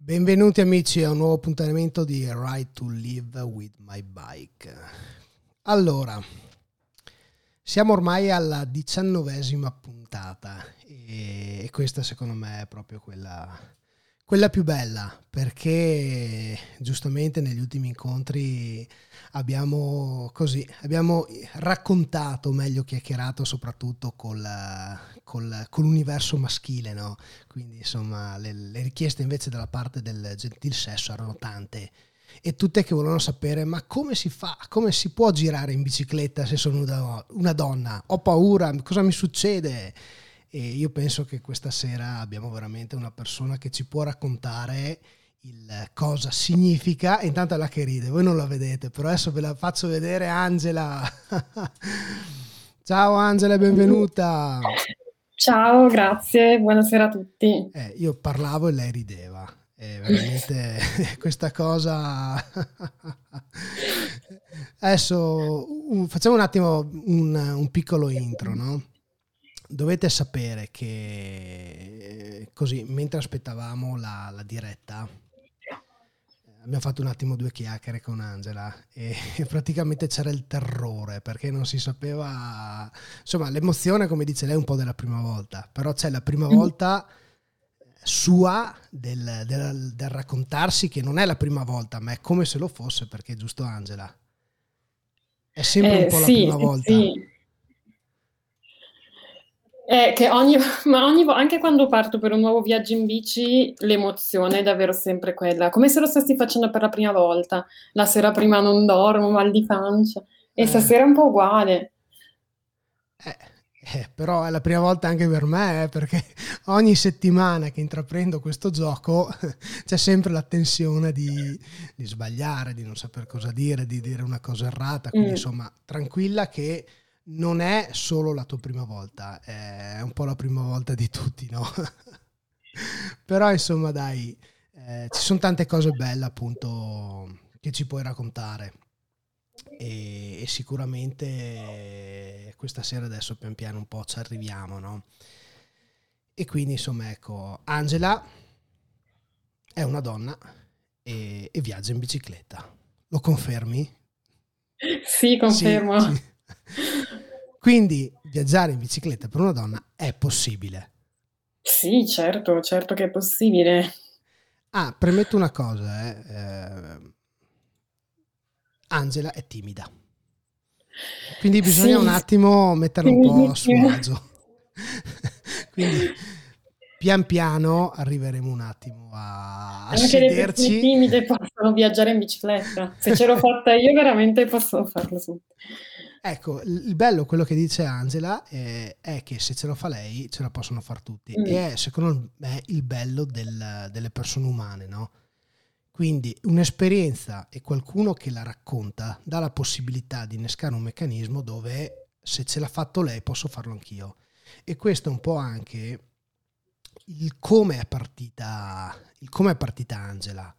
[0.00, 4.72] Benvenuti amici a un nuovo appuntamento di Ride to Live with My Bike.
[5.62, 6.22] Allora,
[7.60, 13.58] siamo ormai alla diciannovesima puntata e questa secondo me è proprio quella,
[14.28, 18.86] quella più bella perché giustamente negli ultimi incontri
[19.32, 24.46] abbiamo così abbiamo raccontato meglio chiacchierato soprattutto col,
[25.24, 27.16] col, con l'universo maschile no?
[27.46, 31.90] quindi insomma le, le richieste invece dalla parte del gentil sesso erano tante
[32.42, 36.44] e tutte che volevano sapere ma come si fa, come si può girare in bicicletta
[36.44, 39.94] se sono una, una donna, ho paura, cosa mi succede?
[40.50, 44.98] E io penso che questa sera abbiamo veramente una persona che ci può raccontare
[45.40, 47.20] il cosa significa.
[47.20, 50.26] Intanto è la che ride, voi non la vedete, però adesso ve la faccio vedere
[50.26, 51.02] Angela.
[52.82, 54.60] Ciao Angela, benvenuta.
[55.34, 57.68] Ciao, grazie, buonasera a tutti.
[57.72, 59.46] Eh, io parlavo e lei rideva.
[59.74, 60.78] È veramente
[61.20, 62.34] questa cosa.
[64.80, 68.82] Adesso un, facciamo un attimo un, un piccolo intro, no?
[69.70, 75.06] Dovete sapere che così, mentre aspettavamo la, la diretta,
[76.62, 79.14] abbiamo fatto un attimo due chiacchiere con Angela e
[79.46, 84.64] praticamente c'era il terrore perché non si sapeva, insomma l'emozione come dice lei è un
[84.64, 86.54] po' della prima volta, però c'è la prima mm.
[86.54, 87.06] volta
[88.02, 92.58] sua del, del, del raccontarsi che non è la prima volta ma è come se
[92.58, 94.12] lo fosse perché giusto Angela?
[95.50, 96.92] È sempre eh, un po' sì, la prima volta.
[96.92, 97.36] Sì.
[99.88, 104.58] È che ogni, ma ogni, anche quando parto per un nuovo viaggio in bici, l'emozione
[104.58, 107.66] è davvero sempre quella, come se lo stessi facendo per la prima volta.
[107.92, 110.22] La sera prima non dormo, mal di pancia,
[110.52, 110.66] e eh.
[110.66, 111.92] stasera è un po' uguale.
[113.16, 113.36] Eh,
[113.94, 116.22] eh, però è la prima volta anche per me, eh, perché
[116.66, 119.34] ogni settimana che intraprendo questo gioco
[119.86, 121.58] c'è sempre la tensione di,
[121.94, 125.08] di, sbagliare, di non saper cosa dire, di dire una cosa errata.
[125.08, 125.32] Quindi, mm.
[125.32, 126.84] insomma, tranquilla che
[127.28, 131.48] non è solo la tua prima volta, è un po' la prima volta di tutti,
[131.50, 131.64] no?
[133.24, 134.36] Però insomma dai,
[134.72, 138.72] eh, ci sono tante cose belle appunto che ci puoi raccontare
[139.76, 145.04] e, e, sicuramente questa sera adesso pian piano un po' ci arriviamo, no?
[146.34, 148.24] E quindi insomma ecco, Angela
[149.74, 150.38] è una donna
[151.02, 152.74] e, e viaggia in bicicletta,
[153.08, 153.96] lo confermi?
[155.04, 156.00] Sì, confermo.
[156.00, 156.36] Sì, sì.
[157.60, 160.92] Quindi viaggiare in bicicletta per una donna è possibile.
[161.60, 163.92] Sì, certo, certo che è possibile.
[164.70, 166.16] Ah, premetto una cosa, eh.
[166.28, 167.12] eh
[168.88, 169.90] Angela è timida.
[171.40, 172.02] Quindi bisogna sì.
[172.02, 174.30] un attimo metterla un po' a suo agio.
[175.72, 176.12] Quindi
[176.98, 180.74] pian piano arriveremo un attimo a, a Anche sederci.
[180.74, 182.94] le timide possono viaggiare in bicicletta.
[182.98, 185.54] Se ce l'ho fatta io veramente posso farlo tutti.
[186.30, 190.28] Ecco, il bello, quello che dice Angela, è, è, che se ce lo fa lei,
[190.30, 191.34] ce la possono fare tutti.
[191.38, 191.44] Mm.
[191.46, 195.10] E è, secondo me, il bello del, delle persone umane, no?
[195.90, 202.10] Quindi un'esperienza e qualcuno che la racconta dà la possibilità di innescare un meccanismo dove
[202.22, 204.16] se ce l'ha fatto lei posso farlo anch'io.
[204.64, 206.04] E questo è un po' anche
[207.06, 210.54] il come è partita, il come è partita Angela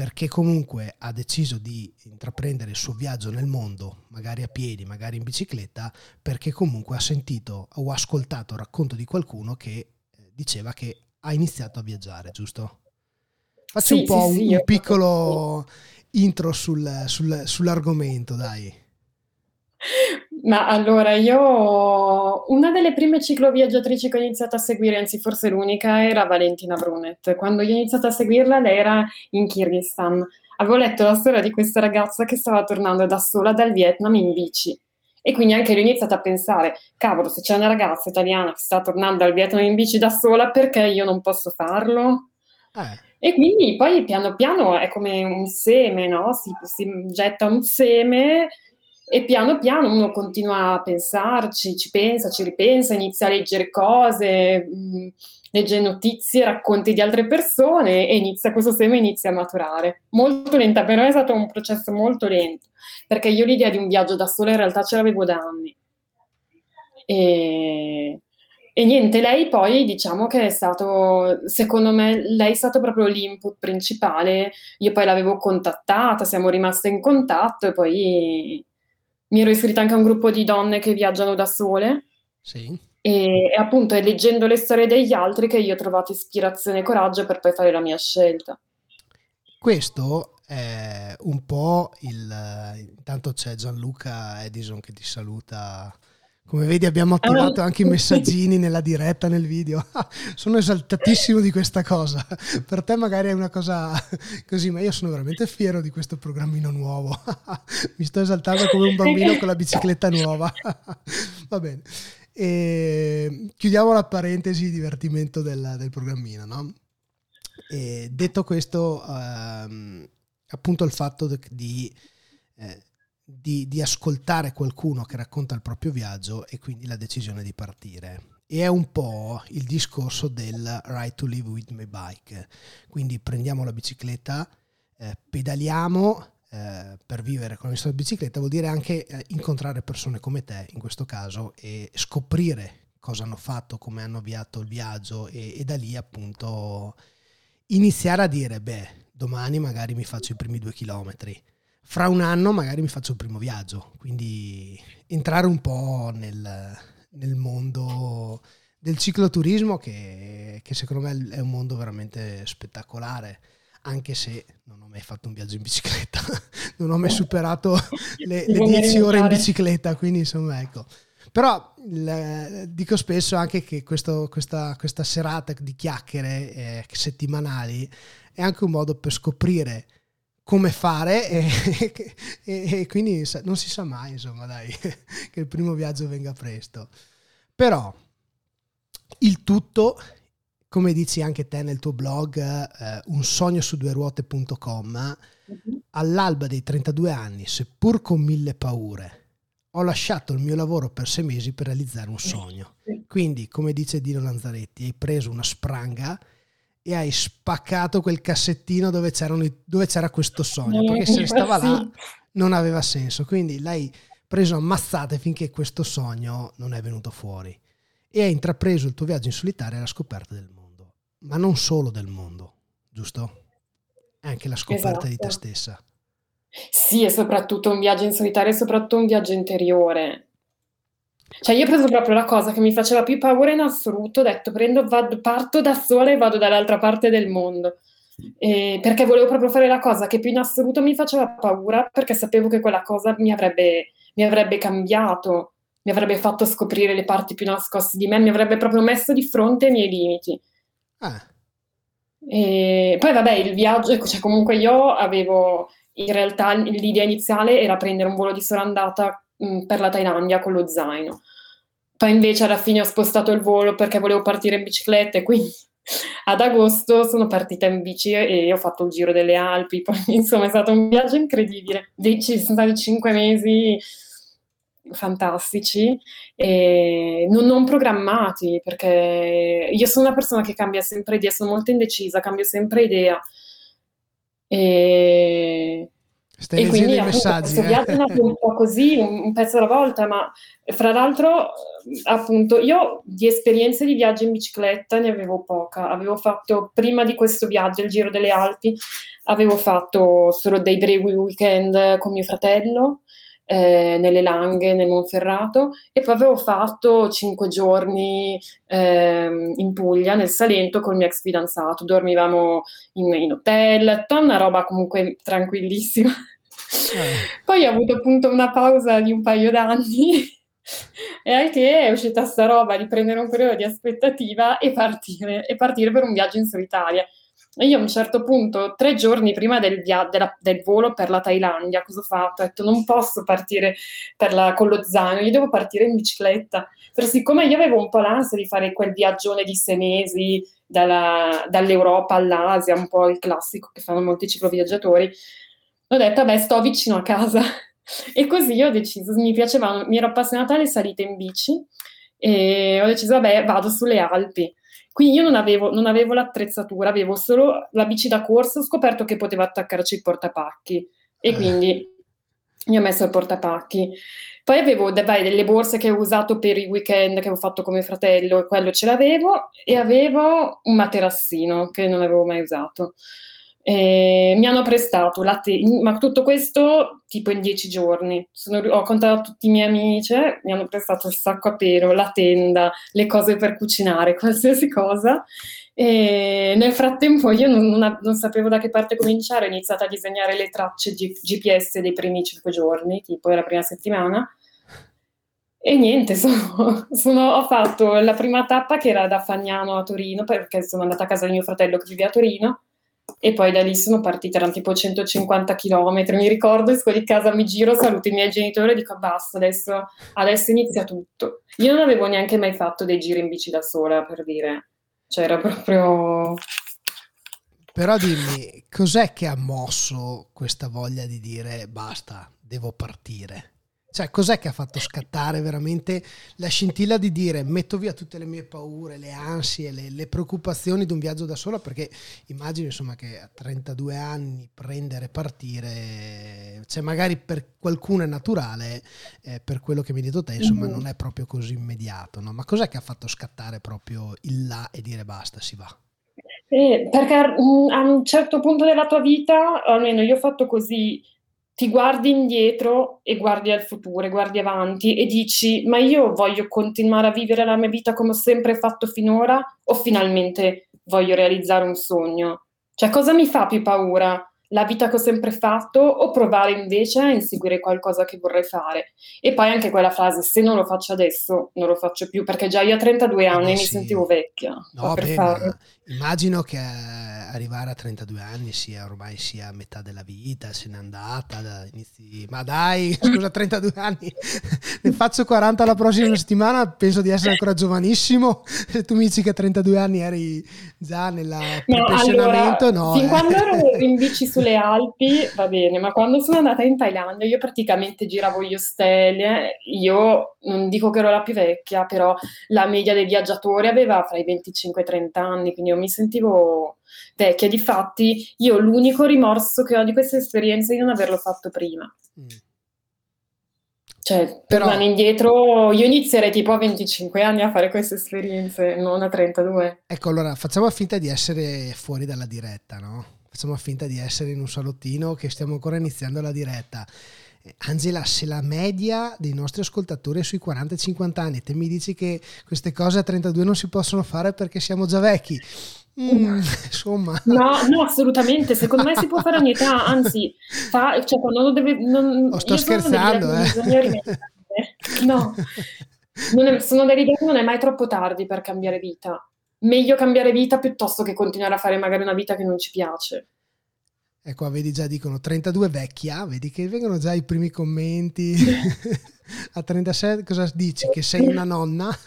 [0.00, 5.18] perché comunque ha deciso di intraprendere il suo viaggio nel mondo, magari a piedi, magari
[5.18, 9.86] in bicicletta, perché comunque ha sentito o ascoltato il racconto di qualcuno che eh,
[10.32, 12.78] diceva che ha iniziato a viaggiare, giusto?
[13.66, 15.68] Faccio sì, un po' sì, un, un piccolo
[16.12, 18.72] intro sul, sul, sull'argomento, dai.
[20.42, 26.02] Ma allora, io una delle prime cicloviaggiatrici che ho iniziato a seguire, anzi forse l'unica,
[26.02, 27.34] era Valentina Brunet.
[27.36, 30.26] Quando io ho iniziato a seguirla, lei era in Kirghizistan.
[30.56, 34.32] Avevo letto la storia di questa ragazza che stava tornando da sola dal Vietnam in
[34.32, 34.78] bici.
[35.22, 38.60] E quindi anche io ho iniziato a pensare, cavolo, se c'è una ragazza italiana che
[38.60, 42.30] sta tornando dal Vietnam in bici da sola, perché io non posso farlo?
[42.74, 43.08] Eh.
[43.18, 46.32] E quindi poi piano piano è come un seme, no?
[46.32, 48.48] Si, si getta un seme
[49.12, 54.68] e piano piano uno continua a pensarci, ci pensa, ci ripensa, inizia a leggere cose,
[54.70, 55.08] mh, mm,
[55.50, 60.02] legge notizie, racconti di altre persone e inizia, questo seme inizia a maturare.
[60.10, 62.68] Molto lenta, però è stato un processo molto lento,
[63.08, 65.76] perché io l'idea di un viaggio da sola in realtà ce l'avevo da anni.
[67.04, 68.20] E,
[68.72, 73.56] e niente, lei poi diciamo che è stato, secondo me, lei è stato proprio l'input
[73.58, 74.52] principale.
[74.78, 78.64] Io poi l'avevo contattata, siamo rimaste in contatto e poi
[79.30, 82.06] mi ero iscritta anche a un gruppo di donne che viaggiano da sole.
[82.40, 82.78] Sì.
[83.00, 86.82] E, e, appunto è leggendo le storie degli altri che io ho trovato ispirazione e
[86.82, 88.58] coraggio per poi fare la mia scelta.
[89.58, 92.74] questo è un po' il...
[92.76, 95.94] Intanto c'è Gianluca Edison che ti saluta
[96.50, 99.86] come vedi abbiamo attivato anche i messaggini nella diretta, nel video.
[100.34, 102.26] sono esaltatissimo di questa cosa.
[102.66, 103.92] Per te magari è una cosa
[104.48, 107.16] così, ma io sono veramente fiero di questo programmino nuovo.
[107.98, 110.52] Mi sto esaltando come un bambino con la bicicletta nuova.
[111.48, 111.82] Va bene.
[112.32, 116.46] E chiudiamo la parentesi divertimento del, del programmino.
[116.46, 116.74] No?
[118.10, 120.04] detto questo, ehm,
[120.48, 121.94] appunto il fatto di...
[122.56, 122.82] Eh,
[123.38, 128.38] di, di, ascoltare qualcuno che racconta il proprio viaggio e quindi la decisione di partire.
[128.46, 132.48] E è un po' il discorso del Right to Live with My Bike.
[132.88, 134.48] Quindi prendiamo la bicicletta,
[134.96, 140.18] eh, pedaliamo eh, per vivere con la nostra bicicletta, vuol dire anche eh, incontrare persone
[140.18, 145.28] come te in questo caso e scoprire cosa hanno fatto, come hanno avviato il viaggio
[145.28, 146.96] e, e da lì appunto
[147.66, 151.40] iniziare a dire, beh, domani magari mi faccio i primi due chilometri
[151.90, 156.78] fra un anno magari mi faccio il primo viaggio, quindi entrare un po' nel,
[157.10, 158.42] nel mondo
[158.78, 163.40] del cicloturismo che, che, secondo me è un mondo veramente spettacolare,
[163.82, 166.20] anche se non ho mai fatto un viaggio in bicicletta,
[166.78, 167.76] non ho mai superato
[168.24, 170.86] le, le 10 ore in bicicletta, quindi insomma ecco.
[171.32, 177.90] Però il, dico spesso anche che questo, questa, questa, serata di chiacchiere eh, settimanali
[178.32, 179.86] è anche un modo per scoprire
[180.50, 181.46] come fare e,
[182.42, 184.66] e, e, quindi non si sa mai, insomma, dai,
[185.30, 186.88] che il primo viaggio venga presto.
[187.54, 187.94] Però
[189.18, 189.96] il tutto,
[190.66, 195.82] come dici anche te nel tuo blog, eh, un sogno su due ruote.com, uh-huh.
[195.90, 199.26] all'alba dei 32 anni, seppur con mille paure,
[199.70, 202.78] ho lasciato il mio lavoro per sei mesi per realizzare un sogno.
[203.06, 206.18] Quindi, come dice Dino Lanzaretti, hai preso una spranga
[206.82, 209.12] e hai spaccato quel cassettino dove,
[209.64, 211.88] dove c'era questo sogno, perché se stava là
[212.32, 213.24] non aveva senso.
[213.24, 213.92] Quindi l'hai
[214.26, 217.58] preso ammazzate finché questo sogno non è venuto fuori
[218.08, 221.90] e hai intrapreso il tuo viaggio in solitaria alla scoperta del mondo, ma non solo
[221.90, 222.54] del mondo,
[222.88, 223.44] giusto?
[224.20, 225.06] È anche la scoperta esatto.
[225.06, 225.46] di te esatto.
[225.46, 225.84] stessa.
[226.70, 230.29] Sì, è soprattutto un viaggio in solitaria, soprattutto un viaggio interiore.
[231.38, 234.24] Cioè, io ho preso proprio la cosa che mi faceva più paura in assoluto, ho
[234.24, 237.78] detto prendo, vado, parto da sola e vado dall'altra parte del mondo.
[238.36, 242.14] E perché volevo proprio fare la cosa che più in assoluto mi faceva paura, perché
[242.14, 247.34] sapevo che quella cosa mi avrebbe, mi avrebbe cambiato, mi avrebbe fatto scoprire le parti
[247.34, 250.38] più nascoste di me, mi avrebbe proprio messo di fronte ai miei limiti.
[250.98, 251.24] Ah.
[252.28, 257.76] E poi vabbè, il viaggio, ecco, cioè comunque io avevo, in realtà l'idea iniziale era
[257.76, 261.22] prendere un volo di sola andata Mm, per la Thailandia con lo zaino.
[261.96, 265.50] Poi invece alla fine ho spostato il volo perché volevo partire in bicicletta e quindi
[266.24, 269.80] ad agosto sono partita in bici e ho fatto il giro delle Alpi.
[269.82, 271.92] Poi insomma è stato un viaggio incredibile.
[272.00, 273.78] Ci sono stati cinque mesi
[274.92, 275.98] fantastici
[276.34, 281.70] e non, non, programmati perché io sono una persona che cambia sempre idea, sono molto
[281.70, 283.20] indecisa, cambio sempre idea.
[284.48, 285.90] E
[286.40, 287.52] Stai e quindi i messaggi.
[287.52, 287.66] Questo eh?
[287.66, 290.32] viaggio è nato un po' così, un, un, pezzo alla volta, ma
[290.64, 291.50] fra l'altro,
[292.04, 295.90] appunto, io di esperienze di viaggio in bicicletta ne avevo poca.
[295.90, 298.74] Avevo fatto, prima di questo viaggio, il Giro delle Alpi,
[299.24, 303.02] avevo fatto solo dei brevi weekend con mio fratello,
[303.44, 310.28] eh, nelle Langhe, nel Monferrato, e poi avevo fatto cinque giorni eh, in Puglia, nel
[310.30, 311.84] Salento, con il mio ex fidanzato.
[311.84, 312.62] Dormivamo
[312.94, 316.10] in, in hotel, una roba comunque tranquillissima.
[316.72, 317.42] Eh.
[317.44, 320.22] Poi ho avuto appunto una pausa di un paio d'anni
[321.22, 325.56] e anche è uscita sta roba di prendere un periodo di aspettativa e partire, e
[325.56, 327.04] partire per un viaggio in solitaria.
[327.56, 331.10] E io a un certo punto, tre giorni prima del, via- della, del volo per
[331.10, 332.42] la Thailandia, cosa ho fatto?
[332.42, 333.74] Ho detto non posso partire
[334.30, 336.68] la, con lo zaino, io devo partire in bicicletta.
[336.94, 341.44] Però siccome io avevo un po' l'ansia di fare quel viaggione di sei mesi dalla,
[341.48, 345.10] dall'Europa all'Asia, un po' il classico che fanno molti cicloviaggiatori,
[345.92, 347.42] ho detto, vabbè, sto vicino a casa.
[348.14, 351.60] E così ho deciso, mi piaceva, mi ero appassionata alle salite in bici
[352.16, 354.54] e ho deciso, vabbè, vado sulle Alpi.
[354.92, 359.04] Quindi io non avevo, non avevo l'attrezzatura, avevo solo la bici da corsa, ho scoperto
[359.04, 361.34] che potevo attaccarci il portapacchi e eh.
[361.34, 361.84] quindi
[362.66, 363.90] mi ho messo il portapacchi.
[364.44, 367.74] Poi avevo vai, delle borse che ho usato per i weekend che ho fatto con
[367.74, 372.94] mio fratello e quello ce l'avevo e avevo un materassino che non avevo mai usato.
[373.62, 378.26] E mi hanno prestato la tenda, ma tutto questo tipo in dieci giorni.
[378.32, 380.14] Sono, ho contato tutti i miei amici,
[380.44, 385.24] mi hanno prestato il sacco a pelo, la tenda, le cose per cucinare, qualsiasi cosa.
[385.74, 389.88] E nel frattempo io non, non, non, sapevo da che parte cominciare, ho iniziato a
[389.88, 394.28] disegnare le tracce G- GPS dei primi cinque giorni, tipo la prima settimana.
[395.62, 400.24] E niente, sono, sono, ho fatto la prima tappa che era da Fagnano a Torino,
[400.24, 402.62] perché sono andata a casa di mio fratello che vive a Torino,
[403.18, 407.34] e poi da lì sono partita, erano tipo 150 km, mi ricordo, esco di casa,
[407.34, 411.42] mi giro, saluto i miei genitori e dico basta, adesso, adesso inizia tutto.
[411.58, 414.70] Io non avevo neanche mai fatto dei giri in bici da sola, per dire,
[415.08, 416.34] cioè era proprio...
[417.72, 423.59] Però dimmi, cos'è che ha mosso questa voglia di dire basta, devo partire?
[423.92, 426.02] Cioè, cos'è che ha fatto scattare veramente
[426.36, 430.86] la scintilla di dire metto via tutte le mie paure, le ansie, le, le preoccupazioni
[430.86, 431.58] di un viaggio da sola?
[431.58, 431.90] Perché
[432.26, 438.82] immagino insomma che a 32 anni prendere e partire, cioè magari per qualcuno è naturale,
[439.22, 440.74] eh, per quello che mi hai detto te, insomma, mm-hmm.
[440.74, 442.32] non è proprio così immediato, no?
[442.32, 445.68] Ma cos'è che ha fatto scattare proprio il là e dire basta, si va?
[446.48, 451.02] Eh, perché mm, a un certo punto della tua vita, almeno io ho fatto così,
[451.60, 457.08] ti guardi indietro e guardi al futuro, guardi avanti e dici ma io voglio continuare
[457.08, 461.74] a vivere la mia vita come ho sempre fatto finora o finalmente voglio realizzare un
[461.74, 462.46] sogno?
[462.74, 464.26] Cioè cosa mi fa più paura?
[464.52, 468.92] La vita che ho sempre fatto o provare invece a inseguire qualcosa che vorrei fare.
[469.20, 472.48] E poi anche quella frase, se non lo faccio adesso, non lo faccio più, perché
[472.48, 474.54] già io a 32 anni eh mi sentivo vecchia.
[474.72, 475.16] No, beh,
[475.86, 481.66] immagino che arrivare a 32 anni sia ormai sia metà della vita, se n'è andata,
[481.72, 482.26] inizi...
[482.28, 484.12] ma dai, scusa, 32 anni,
[484.82, 489.22] ne faccio 40 la prossima settimana, penso di essere ancora giovanissimo, se tu mi dici
[489.22, 490.44] che a 32 anni eri
[490.76, 491.26] già nel
[491.66, 492.94] no, pensionamento, allora, no.
[492.94, 493.08] Fin eh.
[493.08, 497.26] quando ero in bici su sulle Alpi va bene, ma quando sono andata in Thailandia
[497.26, 499.58] io praticamente giravo gli ostelli, eh.
[499.64, 502.14] io non dico che ero la più vecchia, però
[502.48, 505.88] la media dei viaggiatori aveva fra i 25 e i 30 anni, quindi io mi
[505.88, 506.78] sentivo
[507.16, 507.48] vecchia.
[507.48, 511.92] Difatti io l'unico rimorso che ho di questa esperienza è di non averlo fatto prima.
[512.18, 512.26] Mm.
[514.02, 514.80] Cioè, Però...
[514.80, 519.82] indietro, io inizierei tipo a 25 anni a fare queste esperienze, non a 32.
[519.86, 523.19] Ecco, allora facciamo finta di essere fuori dalla diretta, no?
[523.30, 526.84] Facciamo finta di essere in un salottino che stiamo ancora iniziando la diretta.
[527.68, 532.20] Angela, se la media dei nostri ascoltatori è sui 40-50 anni, te mi dici che
[532.44, 535.40] queste cose a 32 non si possono fare perché siamo già vecchi.
[535.98, 537.18] Mm, insomma.
[537.24, 538.54] No, no, assolutamente.
[538.54, 540.34] Secondo me si può fare ogni età, anzi,
[540.68, 544.18] fa, cioè, quando deve, non, oh, sto scherzando, eh.
[545.06, 545.34] No,
[546.34, 549.29] non è, sono dell'idea che non è mai troppo tardi per cambiare vita
[549.60, 553.28] meglio cambiare vita piuttosto che continuare a fare magari una vita che non ci piace.
[554.22, 558.36] Ecco, vedi già dicono 32 vecchia, vedi che vengono già i primi commenti.
[559.54, 560.86] a 36 cosa dici?
[560.90, 561.88] Che sei una nonna?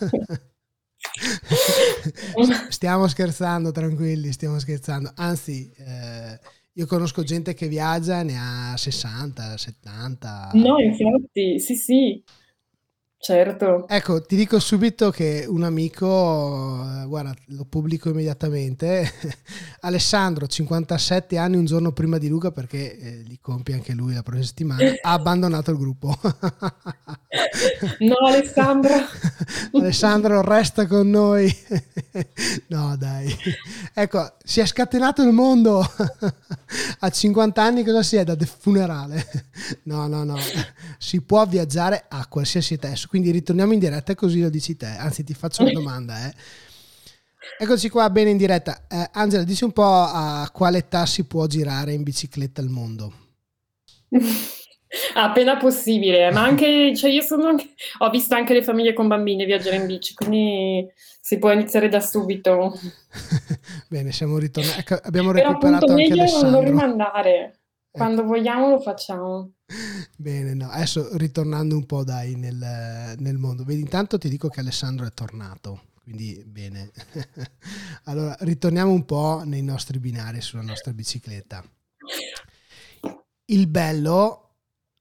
[2.69, 5.11] stiamo scherzando, tranquilli, stiamo scherzando.
[5.15, 6.39] Anzi, eh,
[6.73, 10.51] io conosco gente che viaggia e ne ha 60, 70.
[10.53, 12.23] No, infatti, sì, sì.
[13.25, 13.87] Certo.
[13.87, 19.09] Ecco, ti dico subito che un amico, eh, guarda, lo pubblico immediatamente,
[19.79, 24.23] Alessandro, 57 anni, un giorno prima di Luca, perché eh, li compie anche lui la
[24.23, 26.19] prossima settimana, ha abbandonato il gruppo.
[27.99, 28.93] no, Alessandro.
[29.71, 31.49] Alessandro, resta con noi.
[32.67, 33.33] no, dai.
[33.93, 35.79] Ecco, si è scatenato il mondo.
[36.99, 39.25] a 50 anni cosa si è da funerale?
[39.83, 40.35] no, no, no.
[40.97, 44.87] Si può viaggiare a qualsiasi età quindi ritorniamo in diretta così lo dici te.
[44.87, 46.25] Anzi, ti faccio una domanda.
[46.25, 46.33] Eh.
[47.59, 48.87] Eccoci qua, bene in diretta.
[48.89, 53.13] Eh, Angela, dici un po' a quale età si può girare in bicicletta al mondo?
[55.13, 59.45] Appena possibile, ma anche, cioè io sono anche, ho visto anche le famiglie con bambini
[59.45, 60.87] viaggiare in bici, quindi
[61.21, 62.79] si può iniziare da subito.
[63.89, 66.49] Bene, siamo ritornati, ecco, abbiamo recuperato Però, appunto, anche Alessandro.
[66.49, 67.59] non rimandare.
[67.91, 68.29] Quando ecco.
[68.29, 69.51] vogliamo lo facciamo.
[70.17, 70.69] Bene, no.
[70.69, 73.63] adesso ritornando un po' dai nel, nel, mondo.
[73.63, 76.91] Vedi, intanto ti dico che Alessandro è tornato, quindi bene.
[78.05, 81.63] allora, ritorniamo un po' nei nostri binari sulla nostra bicicletta.
[83.45, 84.55] Il bello,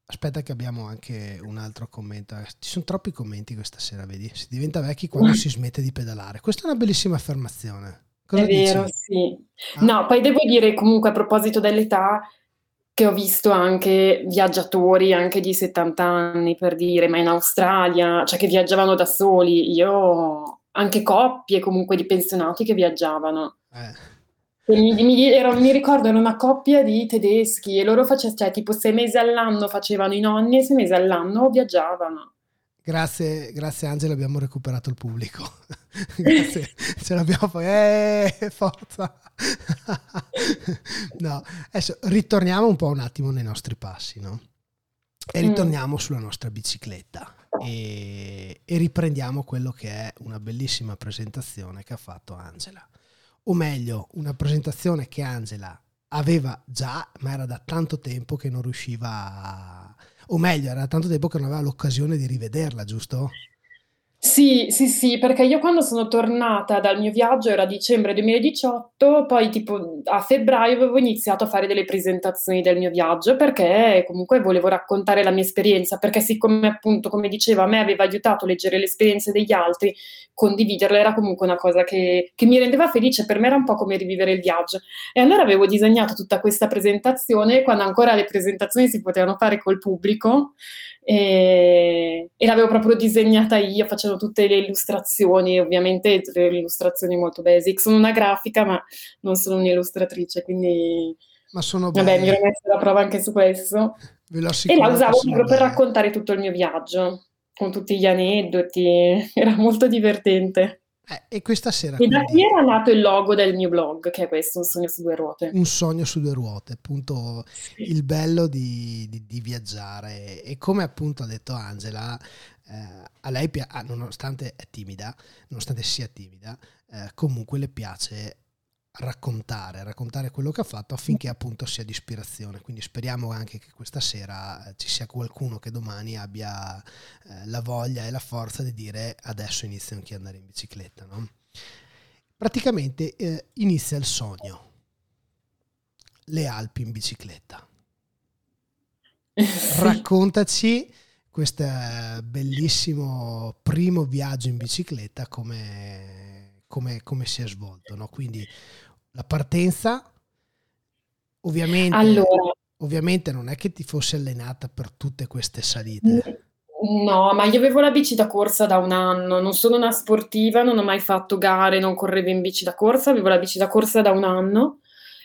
[0.07, 2.37] aspetta che abbiamo anche un altro commento.
[2.59, 4.31] Ci sono troppi commenti questa sera, vedi?
[4.35, 6.41] Si diventa vecchi quando si smette di pedalare.
[6.41, 8.11] Questa è una bellissima affermazione.
[8.27, 8.97] Cosa è vero, dici?
[8.99, 9.47] sì.
[9.77, 9.85] Ah?
[9.85, 12.23] No, poi devo dire comunque a proposito dell'età
[13.03, 18.39] che ho visto anche viaggiatori anche di 70 anni per dire, ma in Australia, cioè
[18.39, 23.57] che viaggiavano da soli, io anche coppie comunque di pensionati che viaggiavano.
[23.75, 24.11] Eh.
[24.75, 28.73] Mi, mi, ero, mi, ricordo era una coppia di tedeschi e loro facevano, cioè tipo
[28.73, 32.35] sei mesi all'anno facevano i nonni e sei mesi all'anno viaggiavano.
[32.85, 35.43] Grazie, grazie Angela, abbiamo recuperato il pubblico.
[36.17, 36.71] grazie,
[37.03, 37.67] ce l'abbiamo poi.
[37.67, 39.13] Eh, forza!
[41.19, 44.41] no, adesso ritorniamo un po' un attimo nei nostri passi, no?
[45.31, 45.49] E mm.
[45.49, 45.99] ritorniamo mm.
[45.99, 52.35] sulla nostra bicicletta e, e riprendiamo quello che è una bellissima presentazione che ha fatto
[52.35, 52.87] Angela.
[53.45, 58.63] O meglio, una presentazione che Angela aveva già, ma era da tanto tempo che non
[58.63, 59.97] riusciva a
[60.33, 63.31] o meglio, era tanto tempo che non aveva l'occasione di rivederla, giusto?
[64.25, 69.49] Sì, sì, sì, perché io quando sono tornata dal mio viaggio era dicembre 2018, poi
[69.51, 74.69] tipo a febbraio avevo iniziato a fare delle presentazioni del mio viaggio perché comunque volevo
[74.69, 78.79] raccontare la mia esperienza, perché siccome appunto, come diceva, a me aveva aiutato a leggere
[78.79, 79.93] le esperienze degli altri,
[80.35, 83.75] condividerle era comunque una cosa che, che mi rendeva felice, per me era un po'
[83.75, 84.79] come rivivere il viaggio.
[85.13, 89.79] E allora avevo disegnato tutta questa presentazione quando ancora le presentazioni si potevano fare col
[89.79, 90.55] pubblico
[91.05, 97.81] e, e, l'avevo proprio disegnata io, facevo tutte le illustrazioni, ovviamente le illustrazioni molto basic.
[97.81, 98.83] Sono una grafica, ma
[99.21, 101.17] non sono un'illustratrice, quindi
[101.53, 103.97] ma sono vabbè, mi ero messa alla prova anche su questo.
[104.31, 109.55] e la usavo proprio per raccontare tutto il mio viaggio, con tutti gli aneddoti, era
[109.57, 110.82] molto divertente.
[111.13, 111.99] Eh, e questa sera...
[111.99, 114.89] E da qui era nato il logo del mio blog, che è questo, un sogno
[114.89, 115.51] su due ruote.
[115.53, 117.91] Un sogno su due ruote, appunto sì.
[117.91, 120.43] il bello di, di, di, viaggiare.
[120.43, 122.19] E come appunto ha detto Angela,
[122.67, 125.15] eh, a lei, ah, nonostante è timida,
[125.49, 126.57] nonostante sia timida,
[126.91, 128.42] eh, comunque le piace
[128.99, 132.61] raccontare, raccontare quello che ha fatto affinché appunto sia di ispirazione.
[132.61, 137.61] Quindi speriamo anche che questa sera eh, ci sia qualcuno che domani abbia eh, la
[137.61, 141.07] voglia e la forza di dire adesso inizio anche ad andare in bicicletta.
[141.07, 141.29] No?
[142.37, 144.71] Praticamente eh, inizia il sogno.
[146.27, 147.67] Le Alpi in bicicletta.
[149.79, 150.93] Raccontaci
[151.31, 151.65] questo
[152.25, 156.12] bellissimo primo viaggio in bicicletta come
[156.73, 157.95] come, come si è svolto.
[157.95, 158.09] No?
[158.09, 158.49] Quindi
[159.11, 160.11] la partenza,
[161.41, 166.47] ovviamente, allora, ovviamente non è che ti fossi allenata per tutte queste salite.
[167.05, 170.63] No, ma io avevo la bici da corsa da un anno, non sono una sportiva,
[170.63, 173.69] non ho mai fatto gare, non correvo in bici da corsa, avevo la bici da
[173.69, 174.79] corsa da un anno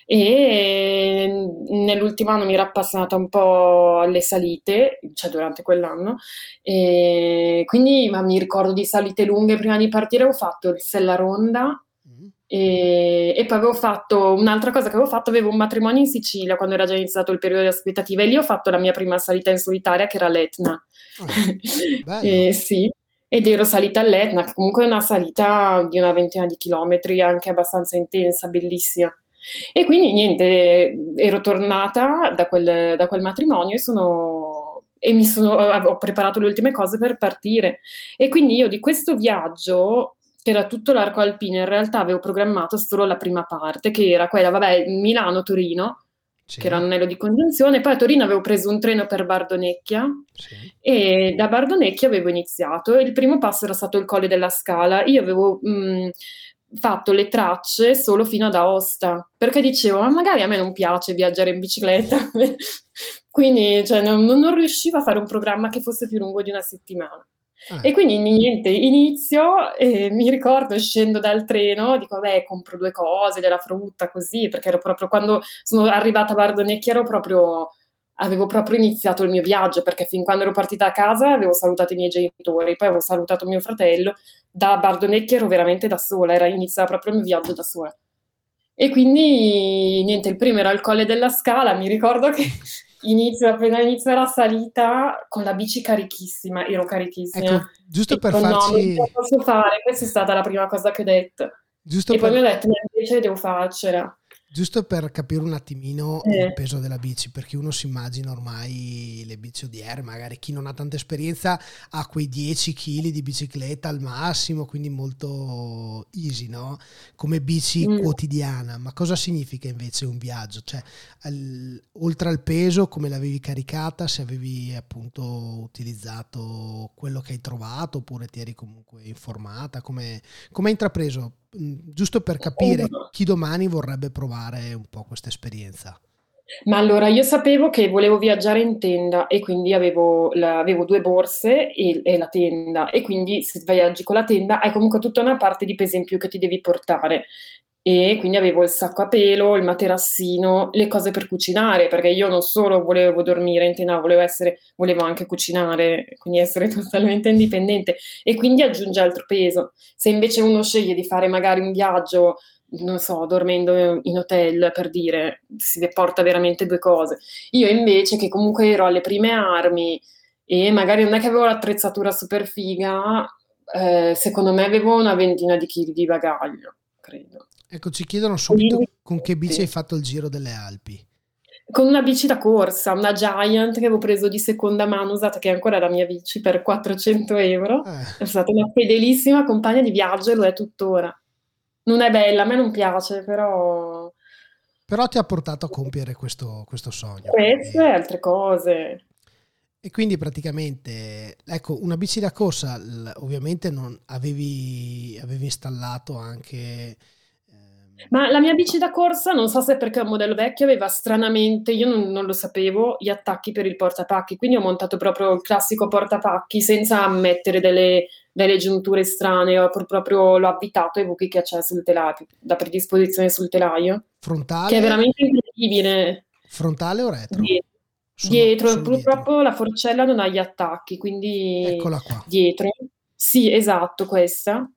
[0.09, 1.29] e
[1.67, 6.15] nell'ultimo anno mi ero appassionata un po' alle salite, cioè durante quell'anno,
[6.61, 11.15] e quindi ma mi ricordo di salite lunghe prima di partire, ho fatto il Sella
[11.15, 12.27] Ronda mm.
[12.47, 16.55] e, e, poi avevo fatto un'altra cosa che avevo fatto, avevo un matrimonio in Sicilia
[16.55, 19.17] quando era già iniziato il periodo di aspettativa e lì ho fatto la mia prima
[19.17, 20.81] salita in solitaria che era l'Etna.
[21.19, 22.89] Oh, e, sì.
[23.29, 27.49] Ed ero salita all'Etna, che comunque è una salita di una ventina di chilometri, anche
[27.49, 29.13] abbastanza intensa, bellissima.
[29.73, 34.67] E quindi niente, ero tornata da quel, da quel matrimonio e sono
[34.99, 37.79] e mi sono, ho preparato le ultime cose per partire.
[38.15, 42.77] E quindi io di questo viaggio, che era tutto l'arco alpino, in realtà avevo programmato
[42.77, 46.05] solo la prima parte, che era quella, vabbè, Milano-Torino,
[46.45, 46.61] sì.
[46.61, 47.81] che era un anello di congiunzione.
[47.81, 50.55] Poi a Torino avevo preso un treno per Bardonecchia sì.
[50.79, 52.97] e da Bardonecchia avevo iniziato.
[52.97, 55.03] Il primo passo era stato il Colle della Scala.
[55.03, 56.09] Io avevo mh,
[56.75, 61.13] fatto le tracce solo fino ad Aosta, perché dicevo, ma magari a me non piace
[61.13, 62.17] viaggiare in bicicletta,
[63.29, 66.61] quindi cioè, non, non, riuscivo a fare un programma che fosse più lungo di una
[66.61, 67.25] settimana.
[67.69, 67.79] Ah.
[67.81, 73.39] E quindi niente, inizio e mi ricordo scendo dal treno, dico vabbè compro due cose,
[73.39, 77.69] della frutta così, perché ero proprio quando sono arrivata a Bardonecchia ero proprio
[78.19, 81.93] avevo proprio iniziato il mio viaggio perché fin quando ero partita a casa avevo salutato
[81.93, 84.15] i miei genitori, poi avevo salutato mio fratello,
[84.49, 87.95] da Bardonecchia ero veramente da sola, era iniziato proprio il mio viaggio da sola.
[88.73, 92.43] E quindi niente, il primo era il colle della scala, mi ricordo che
[93.01, 97.45] inizio, appena inizio la salita con la bici carichissima, ero carichissima.
[97.45, 98.93] Ecco, giusto per dico, farci...
[98.93, 101.51] No, non posso fare, questa è stata la prima cosa che ho detto.
[101.81, 102.29] Giusto e per...
[102.29, 104.16] poi mi ho detto, invece devo farcela.
[104.49, 106.45] Giusto per capire un attimino eh.
[106.45, 110.67] il peso della bici, perché uno si immagina ormai le bici odierne, magari chi non
[110.67, 116.77] ha tanta esperienza ha quei 10 kg di bicicletta al massimo, quindi molto easy, no?
[117.15, 117.99] Come bici mm.
[117.99, 118.77] quotidiana.
[118.77, 120.61] Ma cosa significa invece un viaggio?
[120.63, 120.81] Cioè,
[121.23, 127.97] al, oltre al peso, come l'avevi caricata, se avevi appunto utilizzato quello che hai trovato,
[127.97, 131.33] oppure ti eri comunque informata, come, come hai intrapreso?
[131.55, 135.99] Mm, giusto per capire chi domani vorrebbe provare un po' questa esperienza.
[136.65, 141.01] Ma allora io sapevo che volevo viaggiare in tenda e quindi avevo, la, avevo due
[141.01, 145.21] borse e, e, la tenda e quindi se viaggi con la tenda hai comunque tutta
[145.21, 147.25] una parte di peso in più che ti devi portare
[147.89, 152.27] e quindi avevo il sacco a pelo, il materassino, le cose per cucinare, perché io
[152.27, 154.25] non solo volevo dormire in tenda, volevo,
[154.75, 159.71] volevo anche cucinare, quindi essere totalmente indipendente e quindi aggiunge altro peso.
[159.95, 162.35] Se invece uno sceglie di fare magari un viaggio,
[162.71, 167.19] non so, dormendo in hotel per dire, si porta veramente due cose.
[167.51, 169.97] Io invece che comunque ero alle prime armi
[170.43, 173.25] e magari non è che avevo l'attrezzatura super figa,
[173.73, 177.47] eh, secondo me avevo una ventina di chili di bagaglio, credo.
[177.69, 181.05] Ecco, ci chiedono subito con che bici hai fatto il giro delle Alpi.
[181.69, 185.49] Con una bici da corsa, una Giant che avevo preso di seconda mano, usata che
[185.49, 187.83] è ancora la mia bici per 400 euro.
[187.83, 188.19] Eh.
[188.19, 191.13] È stata una fedelissima compagna di viaggio e lo è tuttora.
[191.83, 194.09] Non è bella, a me non piace, però...
[194.85, 197.29] Però ti ha portato a compiere questo, questo sogno.
[197.31, 199.03] Questo e altre cose.
[199.81, 202.81] E quindi praticamente, ecco, una bici da corsa,
[203.17, 206.95] ovviamente non avevi, avevi installato anche
[208.09, 210.87] ma la mia bici da corsa, non so se perché è un modello vecchio, aveva
[210.87, 215.33] stranamente, io non, non, lo sapevo, gli attacchi per il portapacchi, quindi ho montato proprio
[215.33, 221.27] il classico portapacchi senza mettere delle, delle giunture strane, ho proprio l'ho avvitato ai buchi
[221.27, 224.03] che c'è sul telaio, da predisposizione sul telaio.
[224.19, 224.69] Frontale?
[224.69, 226.25] Che è veramente incredibile.
[226.47, 227.39] Frontale o retro?
[227.39, 227.75] Dietro.
[228.19, 229.41] Sono, dietro, sono purtroppo dietro.
[229.43, 232.23] la forcella non ha gli attacchi, quindi Eccola qua.
[232.25, 232.69] dietro.
[233.13, 234.67] Sì, esatto, questa.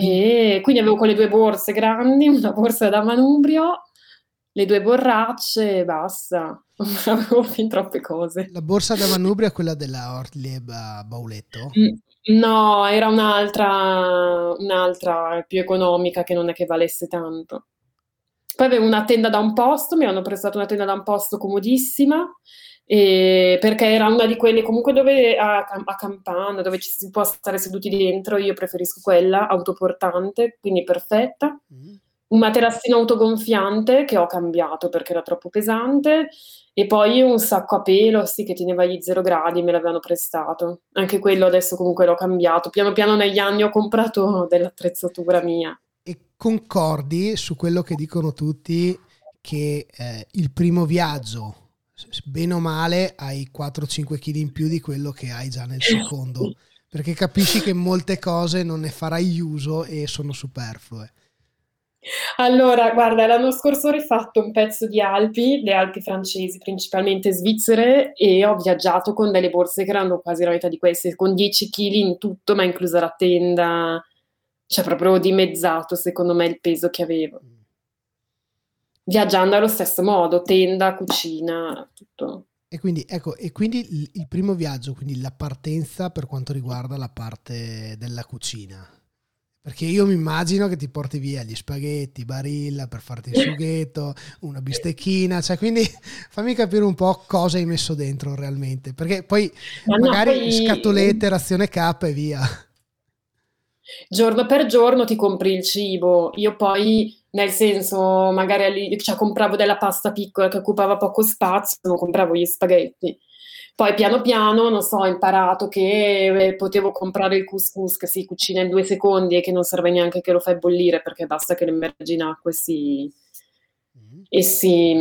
[0.00, 3.82] E quindi avevo quelle due borse grandi, una borsa da manubrio,
[4.52, 6.62] le due borracce e basta.
[7.06, 8.48] avevo fin troppe cose.
[8.52, 10.70] La borsa da manubrio è quella della Ortlieb
[11.04, 11.72] Bauletto?
[12.30, 17.66] No, era un'altra, un'altra più economica che non è che valesse tanto.
[18.54, 21.38] Poi avevo una tenda da un posto, mi hanno prestato una tenda da un posto
[21.38, 22.28] comodissima
[22.90, 27.22] e perché era una di quelle comunque dove a, a, campana, dove ci si può
[27.22, 31.48] stare seduti dentro, io preferisco quella autoportante, quindi perfetta.
[31.70, 31.94] Mm.
[32.28, 36.30] Un materassino autogonfiante che ho cambiato perché era troppo pesante
[36.72, 40.80] e poi un sacco a pelo, sì, che teneva gli zero gradi, me l'avevano prestato.
[40.92, 42.70] Anche quello adesso comunque l'ho cambiato.
[42.70, 45.78] Piano piano negli anni ho comprato dell'attrezzatura mia.
[46.02, 48.98] E concordi su quello che dicono tutti
[49.42, 51.67] che eh, il primo viaggio
[52.24, 56.54] bene o male hai 4-5 kg in più di quello che hai già nel secondo,
[56.88, 61.12] perché capisci che molte cose non ne farai uso e sono superflue.
[62.36, 68.12] Allora, guarda, l'anno scorso ho rifatto un pezzo di Alpi, le Alpi francesi, principalmente svizzere,
[68.14, 71.68] e ho viaggiato con delle borse che erano quasi la metà di queste, con 10
[71.68, 74.02] kg in tutto, ma inclusa la tenda,
[74.66, 77.40] cioè proprio dimezzato secondo me il peso che avevo.
[79.08, 82.48] Viaggiando allo stesso modo, tenda, cucina, tutto.
[82.70, 86.98] E quindi, ecco, e quindi il, il primo viaggio, quindi la partenza per quanto riguarda
[86.98, 88.86] la parte della cucina.
[89.62, 94.14] Perché io mi immagino che ti porti via gli spaghetti, barilla per farti il sughetto,
[94.40, 95.82] una bistecchina, cioè quindi
[96.30, 99.50] fammi capire un po' cosa hai messo dentro realmente, perché poi
[99.84, 100.52] Ma magari no, poi...
[100.52, 102.67] scatolette, razione K e via.
[104.08, 109.76] Giorno per giorno ti compri il cibo, io poi nel senso, magari cioè, compravo della
[109.76, 113.18] pasta piccola che occupava poco spazio, non compravo gli spaghetti.
[113.74, 118.24] Poi piano piano, non so, ho imparato che eh, potevo comprare il couscous che si
[118.24, 121.54] cucina in due secondi e che non serve neanche che lo fai bollire perché basta
[121.54, 123.12] che lo immergi in acqua e si.
[124.28, 124.92] E, si,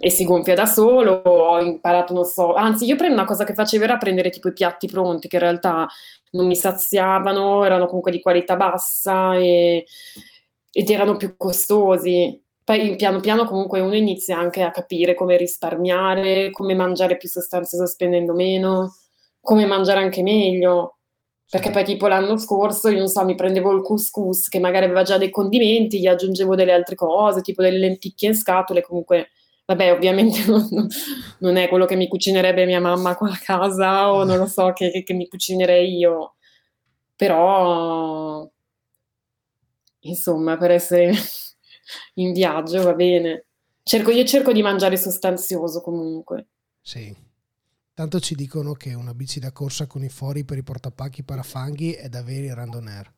[0.00, 1.12] e si gonfia da solo.
[1.24, 4.52] Ho imparato, non so, anzi, io prendo una cosa che facevo era prendere tipo i
[4.52, 5.86] piatti pronti che in realtà
[6.32, 9.84] non mi saziavano, erano comunque di qualità bassa e
[10.72, 12.40] ed erano più costosi.
[12.64, 17.86] Poi piano piano comunque uno inizia anche a capire come risparmiare, come mangiare più sostanzioso
[17.86, 18.96] spendendo meno,
[19.40, 20.98] come mangiare anche meglio.
[21.50, 25.02] Perché poi tipo l'anno scorso, io non so, mi prendevo il couscous che magari aveva
[25.02, 29.30] già dei condimenti, gli aggiungevo delle altre cose, tipo delle lenticchie in scatole, comunque,
[29.66, 30.66] vabbè, ovviamente non,
[31.38, 34.72] non è quello che mi cucinerebbe mia mamma qua a casa o non lo so,
[34.72, 36.34] che, che mi cucinerei io.
[37.16, 38.48] Però
[40.00, 41.12] insomma, per essere
[42.14, 43.46] in viaggio va bene.
[43.82, 46.46] Cerco, io cerco di mangiare sostanzioso comunque.
[46.80, 47.14] Sì.
[47.94, 51.92] Tanto ci dicono che una bici da corsa con i fori per i portapacchi parafanghi
[51.92, 53.12] è da veri randoner.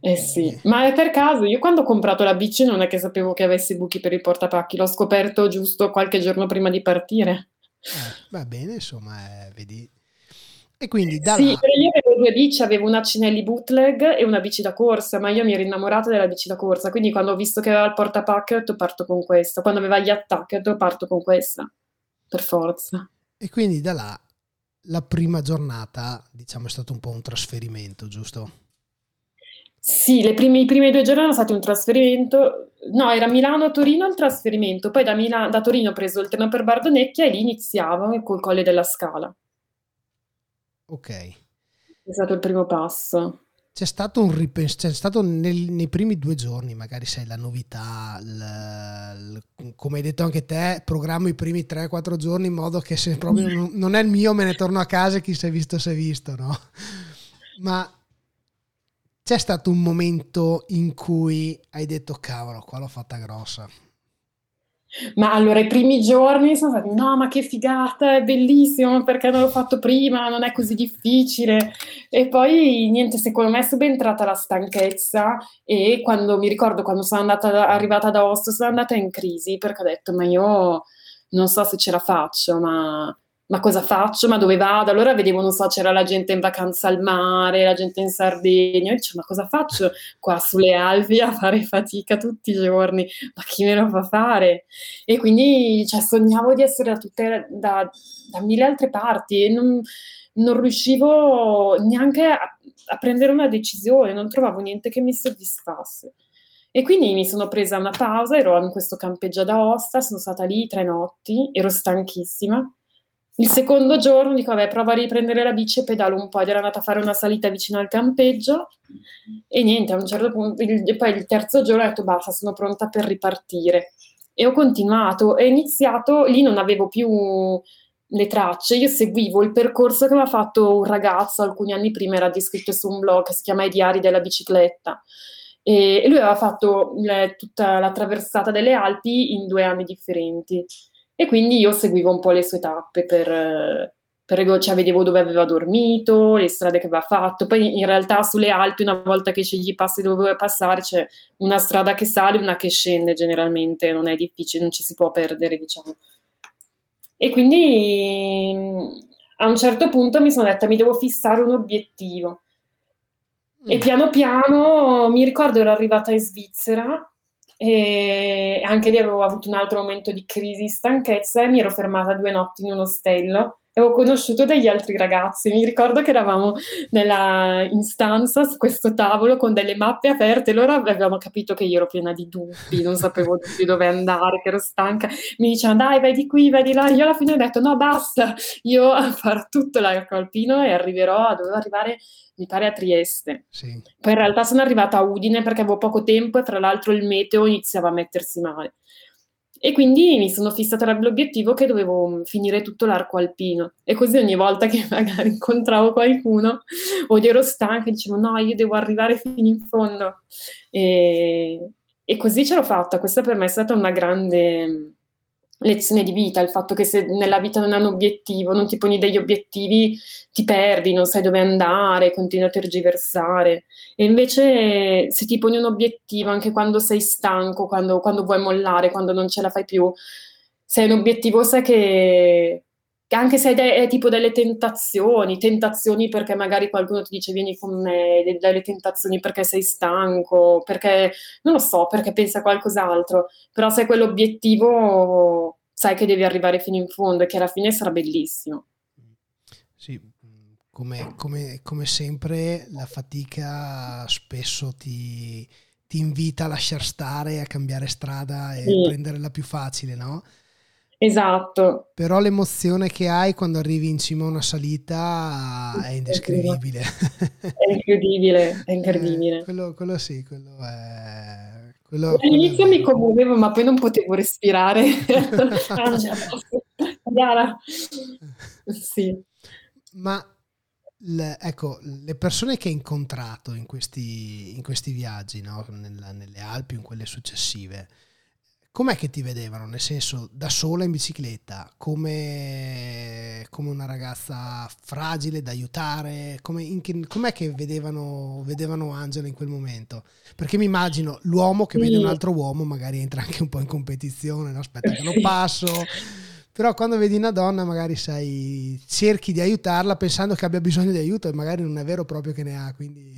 [0.00, 2.98] Eh sì, ma è per caso, io quando ho comprato la bici non è che
[2.98, 7.48] sapevo che avessi buchi per i portapacchi, l'ho scoperto giusto qualche giorno prima di partire.
[7.80, 9.90] Eh, va bene, insomma, eh, vedi,
[10.76, 14.60] e quindi da Sì, io avevo due bici, avevo una Cinelli bootleg e una bici
[14.60, 17.60] da corsa, ma io mi ero innamorata della bici da corsa, quindi quando ho visto
[17.60, 20.76] che aveva il portapack ho detto parto con questa, quando aveva gli attacchi ho detto
[20.76, 21.70] parto con questa,
[22.28, 23.10] per forza.
[23.42, 24.20] E quindi da là
[24.84, 28.50] la prima giornata, diciamo, è stato un po' un trasferimento, giusto?
[29.78, 32.72] Sì, le prime, i primi due giorni erano stati un trasferimento.
[32.92, 36.64] No, era Milano-Torino il trasferimento, poi da, Mila- da Torino ho preso il treno per
[36.64, 39.34] Bardonecchia e lì iniziavo col Colle della Scala.
[40.88, 41.10] Ok.
[41.10, 43.46] È stato il primo passo.
[43.72, 48.20] C'è stato un ripenso, c'è stato nel, nei primi due giorni, magari sai, la novità,
[48.20, 52.96] l, l, come hai detto anche te, programmo i primi 3-4 giorni in modo che
[52.96, 55.46] se proprio non, non è il mio me ne torno a casa e chi si
[55.46, 56.58] è visto si è visto, no?
[57.60, 57.90] Ma
[59.22, 63.68] c'è stato un momento in cui hai detto cavolo, qua l'ho fatta grossa.
[65.14, 69.40] Ma allora i primi giorni sono stati, no, ma che figata, è bellissimo, perché non
[69.40, 71.72] l'ho fatto prima, non è così difficile.
[72.08, 77.20] E poi niente, secondo me è subentrata la stanchezza e quando mi ricordo quando sono
[77.20, 80.82] andata, arrivata da Oslo, sono andata in crisi perché ho detto, ma io
[81.30, 83.16] non so se ce la faccio, ma
[83.50, 84.28] ma cosa faccio?
[84.28, 84.90] Ma dove vado?
[84.92, 88.92] Allora vedevo, non so, c'era la gente in vacanza al mare, la gente in Sardegna,
[88.92, 93.06] e ma cosa faccio qua sulle Alpi a fare fatica tutti i giorni?
[93.34, 94.66] Ma chi me lo fa fare?
[95.04, 97.90] E quindi cioè, sognavo di essere da, tutte, da,
[98.30, 99.80] da mille altre parti e non,
[100.34, 102.38] non riuscivo neanche a,
[102.86, 106.14] a prendere una decisione, non trovavo niente che mi soddisfasse.
[106.70, 110.44] E quindi mi sono presa una pausa, ero in questo campeggio ad Aosta, sono stata
[110.44, 112.64] lì tre notti, ero stanchissima
[113.40, 116.40] il secondo giorno dico, vabbè, prova a riprendere la bici e pedalo un po'.
[116.40, 118.68] Ed ero andata a fare una salita vicino al campeggio
[119.48, 122.52] e niente, a un certo punto, il, poi il terzo giorno ho detto, basta, sono
[122.52, 123.92] pronta per ripartire.
[124.34, 127.60] E ho continuato, e iniziato, lì non avevo più
[128.12, 132.28] le tracce, io seguivo il percorso che aveva fatto un ragazzo alcuni anni prima, era
[132.28, 135.02] descritto su un blog si chiama I diari della bicicletta.
[135.62, 140.64] E, lui aveva fatto le, tutta la traversata delle Alpi in due anni differenti.
[141.20, 143.92] E quindi io seguivo un po' le sue tappe per,
[144.24, 147.46] per cioè vedevo dove aveva dormito, le strade che aveva fatto.
[147.46, 151.06] Poi in realtà sulle Alpi, una volta che scegli i passi dove vuoi passare, c'è
[151.40, 154.94] una strada che sale e una che scende generalmente, non è difficile, non ci si
[154.94, 155.94] può perdere, diciamo.
[157.18, 158.56] E quindi
[159.36, 162.40] a un certo punto mi sono detta mi devo fissare un obiettivo.
[163.66, 163.80] E mm.
[163.80, 167.10] piano piano mi ricordo ero arrivata in Svizzera
[167.62, 172.14] e anche lì avevo avuto un altro momento di crisi, stanchezza e mi ero fermata
[172.14, 175.50] due notti in un ostello ho conosciuto degli altri ragazzi.
[175.50, 176.54] Mi ricordo che eravamo
[176.90, 180.52] nella, in stanza su questo tavolo con delle mappe aperte.
[180.52, 184.48] Loro avevamo capito che io ero piena di dubbi, non sapevo più dove andare, che
[184.48, 185.08] ero stanca.
[185.38, 186.88] Mi dicevano dai, vai di qui, vai di là.
[186.88, 191.54] Io alla fine ho detto no, basta, io farò tutto l'arco alpino e arriverò, dovevo
[191.54, 191.98] arrivare
[192.40, 193.44] mi pare a Trieste.
[193.50, 193.82] Sì.
[194.00, 197.06] Poi in realtà sono arrivata a Udine perché avevo poco tempo e tra l'altro il
[197.06, 198.76] meteo iniziava a mettersi male.
[199.62, 203.74] E quindi mi sono fissata l'obiettivo che dovevo finire tutto l'arco alpino.
[203.84, 206.62] E così ogni volta che magari incontravo qualcuno
[207.08, 210.22] o ero stanca dicevo no, io devo arrivare fino in fondo.
[210.70, 212.98] E, e così ce l'ho fatta.
[212.98, 214.94] Questa per me è stata una grande
[215.60, 218.76] lezione di vita, il fatto che se nella vita non hai un obiettivo, non ti
[218.78, 219.98] poni degli obiettivi,
[220.32, 223.64] ti perdi, non sai dove andare, continui a tergiversare.
[223.96, 228.90] E invece se ti poni un obiettivo anche quando sei stanco, quando, quando vuoi mollare,
[228.90, 229.92] quando non ce la fai più,
[230.64, 232.64] se hai un obiettivo sai che,
[233.16, 238.22] anche se hai tipo delle tentazioni, tentazioni perché magari qualcuno ti dice vieni con me,
[238.38, 243.80] delle tentazioni perché sei stanco, perché non lo so, perché pensa a qualcos'altro, però se
[243.80, 248.66] hai quell'obiettivo sai che devi arrivare fino in fondo e che alla fine sarà bellissimo.
[249.74, 249.98] Sì,
[250.70, 255.48] come, come, come sempre la fatica spesso ti,
[255.86, 258.82] ti, invita a lasciare stare, a cambiare strada e sì.
[258.84, 260.22] prendere la più facile, no?
[261.02, 261.92] Esatto.
[261.94, 266.82] Però l'emozione che hai quando arrivi in cima a una salita è indescrivibile.
[267.40, 269.38] È incredibile, è incredibile.
[269.38, 271.72] Eh, quello, quello, sì, quello è...
[271.82, 274.84] Quello, All'inizio quello mi commuovevo, ma poi non potevo respirare.
[278.66, 279.18] Sì.
[279.92, 280.22] Ma
[280.98, 285.64] le, ecco, le persone che hai incontrato in questi, in questi viaggi, no?
[285.70, 287.88] Nella, nelle Alpi o in quelle successive,
[288.72, 289.66] com'è che ti vedevano?
[289.66, 296.38] Nel senso, da sola in bicicletta, come, come una ragazza fragile da aiutare?
[296.40, 300.04] Come, in, com'è che vedevano, vedevano Angela in quel momento?
[300.36, 303.66] Perché mi immagino l'uomo che vede un altro uomo magari entra anche un po' in
[303.66, 304.60] competizione, no?
[304.60, 305.66] aspetta che lo passo.
[306.52, 310.98] Però quando vedi una donna magari sai, cerchi di aiutarla pensando che abbia bisogno di
[310.98, 313.14] aiuto e magari non è vero proprio che ne ha, quindi...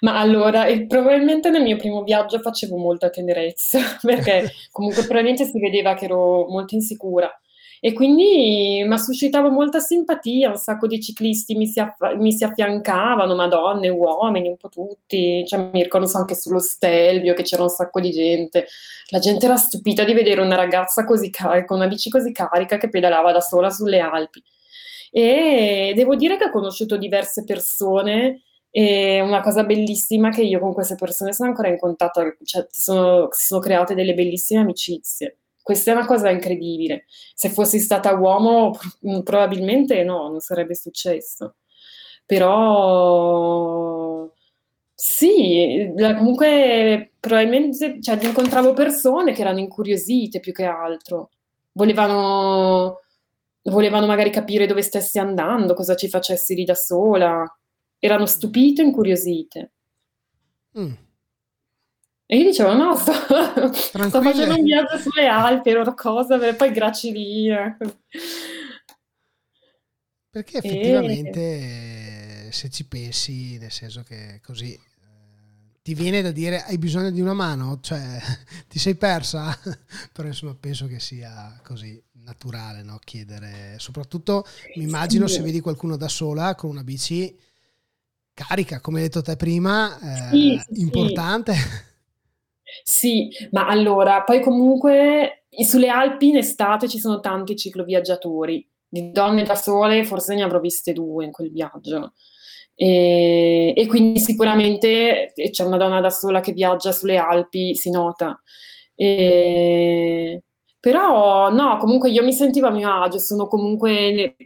[0.00, 5.58] Ma allora, e probabilmente nel mio primo viaggio facevo molta tenerezza, perché comunque probabilmente si
[5.58, 7.30] vedeva che ero molto insicura.
[7.78, 12.42] E quindi mi suscitava molta simpatia, un sacco di ciclisti mi si, aff- mi si
[12.42, 15.44] affiancavano, ma donne, uomini, un po' tutti.
[15.46, 18.66] Cioè, mi ricordo anche sullo Stelvio che c'era un sacco di gente.
[19.10, 22.78] La gente era stupita di vedere una ragazza così car- con una bici così carica
[22.78, 24.42] che pedalava da sola sulle Alpi.
[25.10, 28.42] E devo dire che ho conosciuto diverse persone
[28.78, 33.28] e una cosa bellissima che io con queste persone sono ancora in contatto, cioè sono,
[33.30, 35.38] si sono create delle bellissime amicizie.
[35.62, 37.06] Questa è una cosa incredibile.
[37.34, 38.78] Se fossi stata uomo,
[39.24, 41.54] probabilmente no, non sarebbe successo.
[42.26, 44.30] Però
[44.94, 51.30] sì, comunque probabilmente cioè, incontravo persone che erano incuriosite più che altro.
[51.72, 53.00] Volevano,
[53.62, 57.42] volevano magari capire dove stessi andando, cosa ci facessi lì da sola
[57.98, 59.72] erano stupite e incuriosite.
[60.78, 60.92] Mm.
[62.28, 63.12] E io dicevo, no, sto,
[63.72, 67.76] sto, facendo un viaggio sulle Alpi, ero cosa, poi Gracilia.
[70.28, 72.52] Perché effettivamente, e...
[72.52, 77.20] se ci pensi, nel senso che così eh, ti viene da dire hai bisogno di
[77.20, 78.20] una mano, cioè
[78.68, 79.56] ti sei persa,
[80.12, 82.98] però insomma penso che sia così naturale no?
[83.04, 87.38] chiedere, soprattutto mi immagino se vedi qualcuno da sola con una bici
[88.36, 91.54] carica, come hai detto te prima, eh, sì, sì, importante.
[92.82, 99.42] Sì, ma allora, poi comunque sulle Alpi in estate ci sono tanti cicloviaggiatori, di donne
[99.42, 102.12] da sole forse ne avrò viste due in quel viaggio.
[102.74, 108.38] E, e, quindi sicuramente c'è una donna da sola che viaggia sulle Alpi, si nota.
[108.94, 110.42] E,
[110.78, 114.36] però no, comunque io mi sentivo a mio agio, sono comunque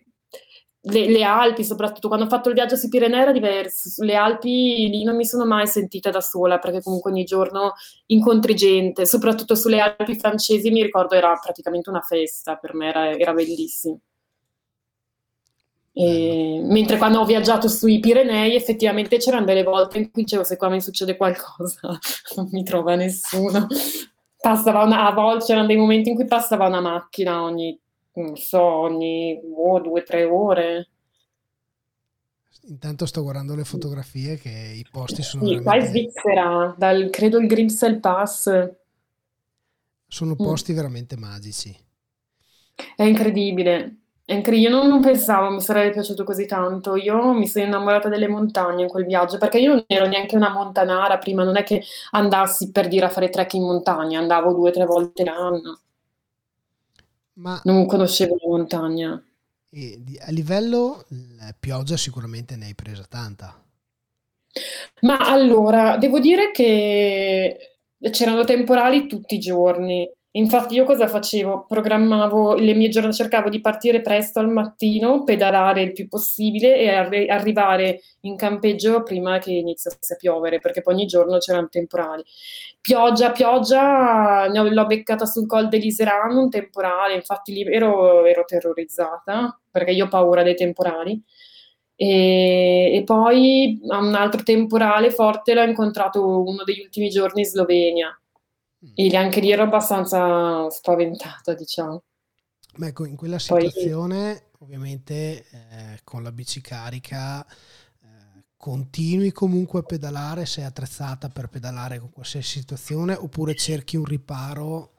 [0.82, 4.02] le, le, Alpi, soprattutto quando ho fatto il viaggio sui Pirenei era diverso.
[4.02, 7.74] Le Alpi lì non mi sono mai sentita da sola perché comunque ogni giorno
[8.06, 13.10] incontri gente, soprattutto sulle Alpi francesi mi ricordo era praticamente una festa, per me era,
[13.10, 14.00] era bellissimo.
[15.92, 20.56] E, mentre quando ho viaggiato sui Pirenei effettivamente c'erano delle volte in cui dicevo se
[20.56, 21.98] qua mi succede qualcosa
[22.36, 23.66] non mi trova nessuno.
[24.40, 27.78] Passava una, a volte c'erano dei momenti in cui passava una macchina ogni
[28.22, 30.88] non so, ogni oh, due o tre ore.
[32.70, 35.62] Intanto sto guardando le fotografie che i posti sono sì, veramente...
[35.64, 38.70] qua in Svizzera, dal, credo il Grimsel Pass.
[40.06, 40.44] Sono mm.
[40.44, 40.76] posti mm.
[40.76, 41.76] veramente magici.
[42.94, 43.96] È incredibile.
[44.24, 44.70] È incredibile.
[44.70, 46.96] Io non, non, pensavo mi sarebbe piaciuto così tanto.
[46.96, 50.50] Io mi sono innamorata delle montagne in quel viaggio perché io non ero neanche una
[50.50, 54.68] montanara prima, non è che andassi per dire a fare trek in montagna, andavo due
[54.68, 55.80] o tre volte l'anno.
[57.40, 59.24] Ma non conoscevo la montagna.
[60.18, 61.07] a livello
[61.59, 63.64] pioggia sicuramente ne hai presa tanta.
[65.03, 67.79] Ma allora, devo dire che
[68.11, 70.09] c'erano temporali tutti i giorni.
[70.34, 71.64] Infatti io cosa facevo?
[71.66, 76.88] Programmavo le mie giornate, cercavo di partire presto al mattino, pedalare il più possibile e
[76.88, 82.22] arri- arrivare in campeggio prima che iniziasse a piovere, perché poi ogni giorno c'erano temporali.
[82.80, 89.90] Pioggia, pioggia, l'ho beccata sul Col dell'Iserano, un temporale, infatti lì ero, ero terrorizzata, perché
[89.90, 91.20] io ho paura dei temporali.
[91.96, 98.19] E, e, poi un altro temporale forte l'ho incontrato uno degli ultimi giorni in Slovenia
[98.94, 102.02] e anche lì ero abbastanza spaventata, diciamo.
[102.76, 104.66] Beh, ecco, in quella situazione, Poi...
[104.66, 111.98] ovviamente, eh, con la bici carica, eh, continui comunque a pedalare, sei attrezzata per pedalare
[111.98, 114.92] con qualsiasi situazione, oppure cerchi un riparo,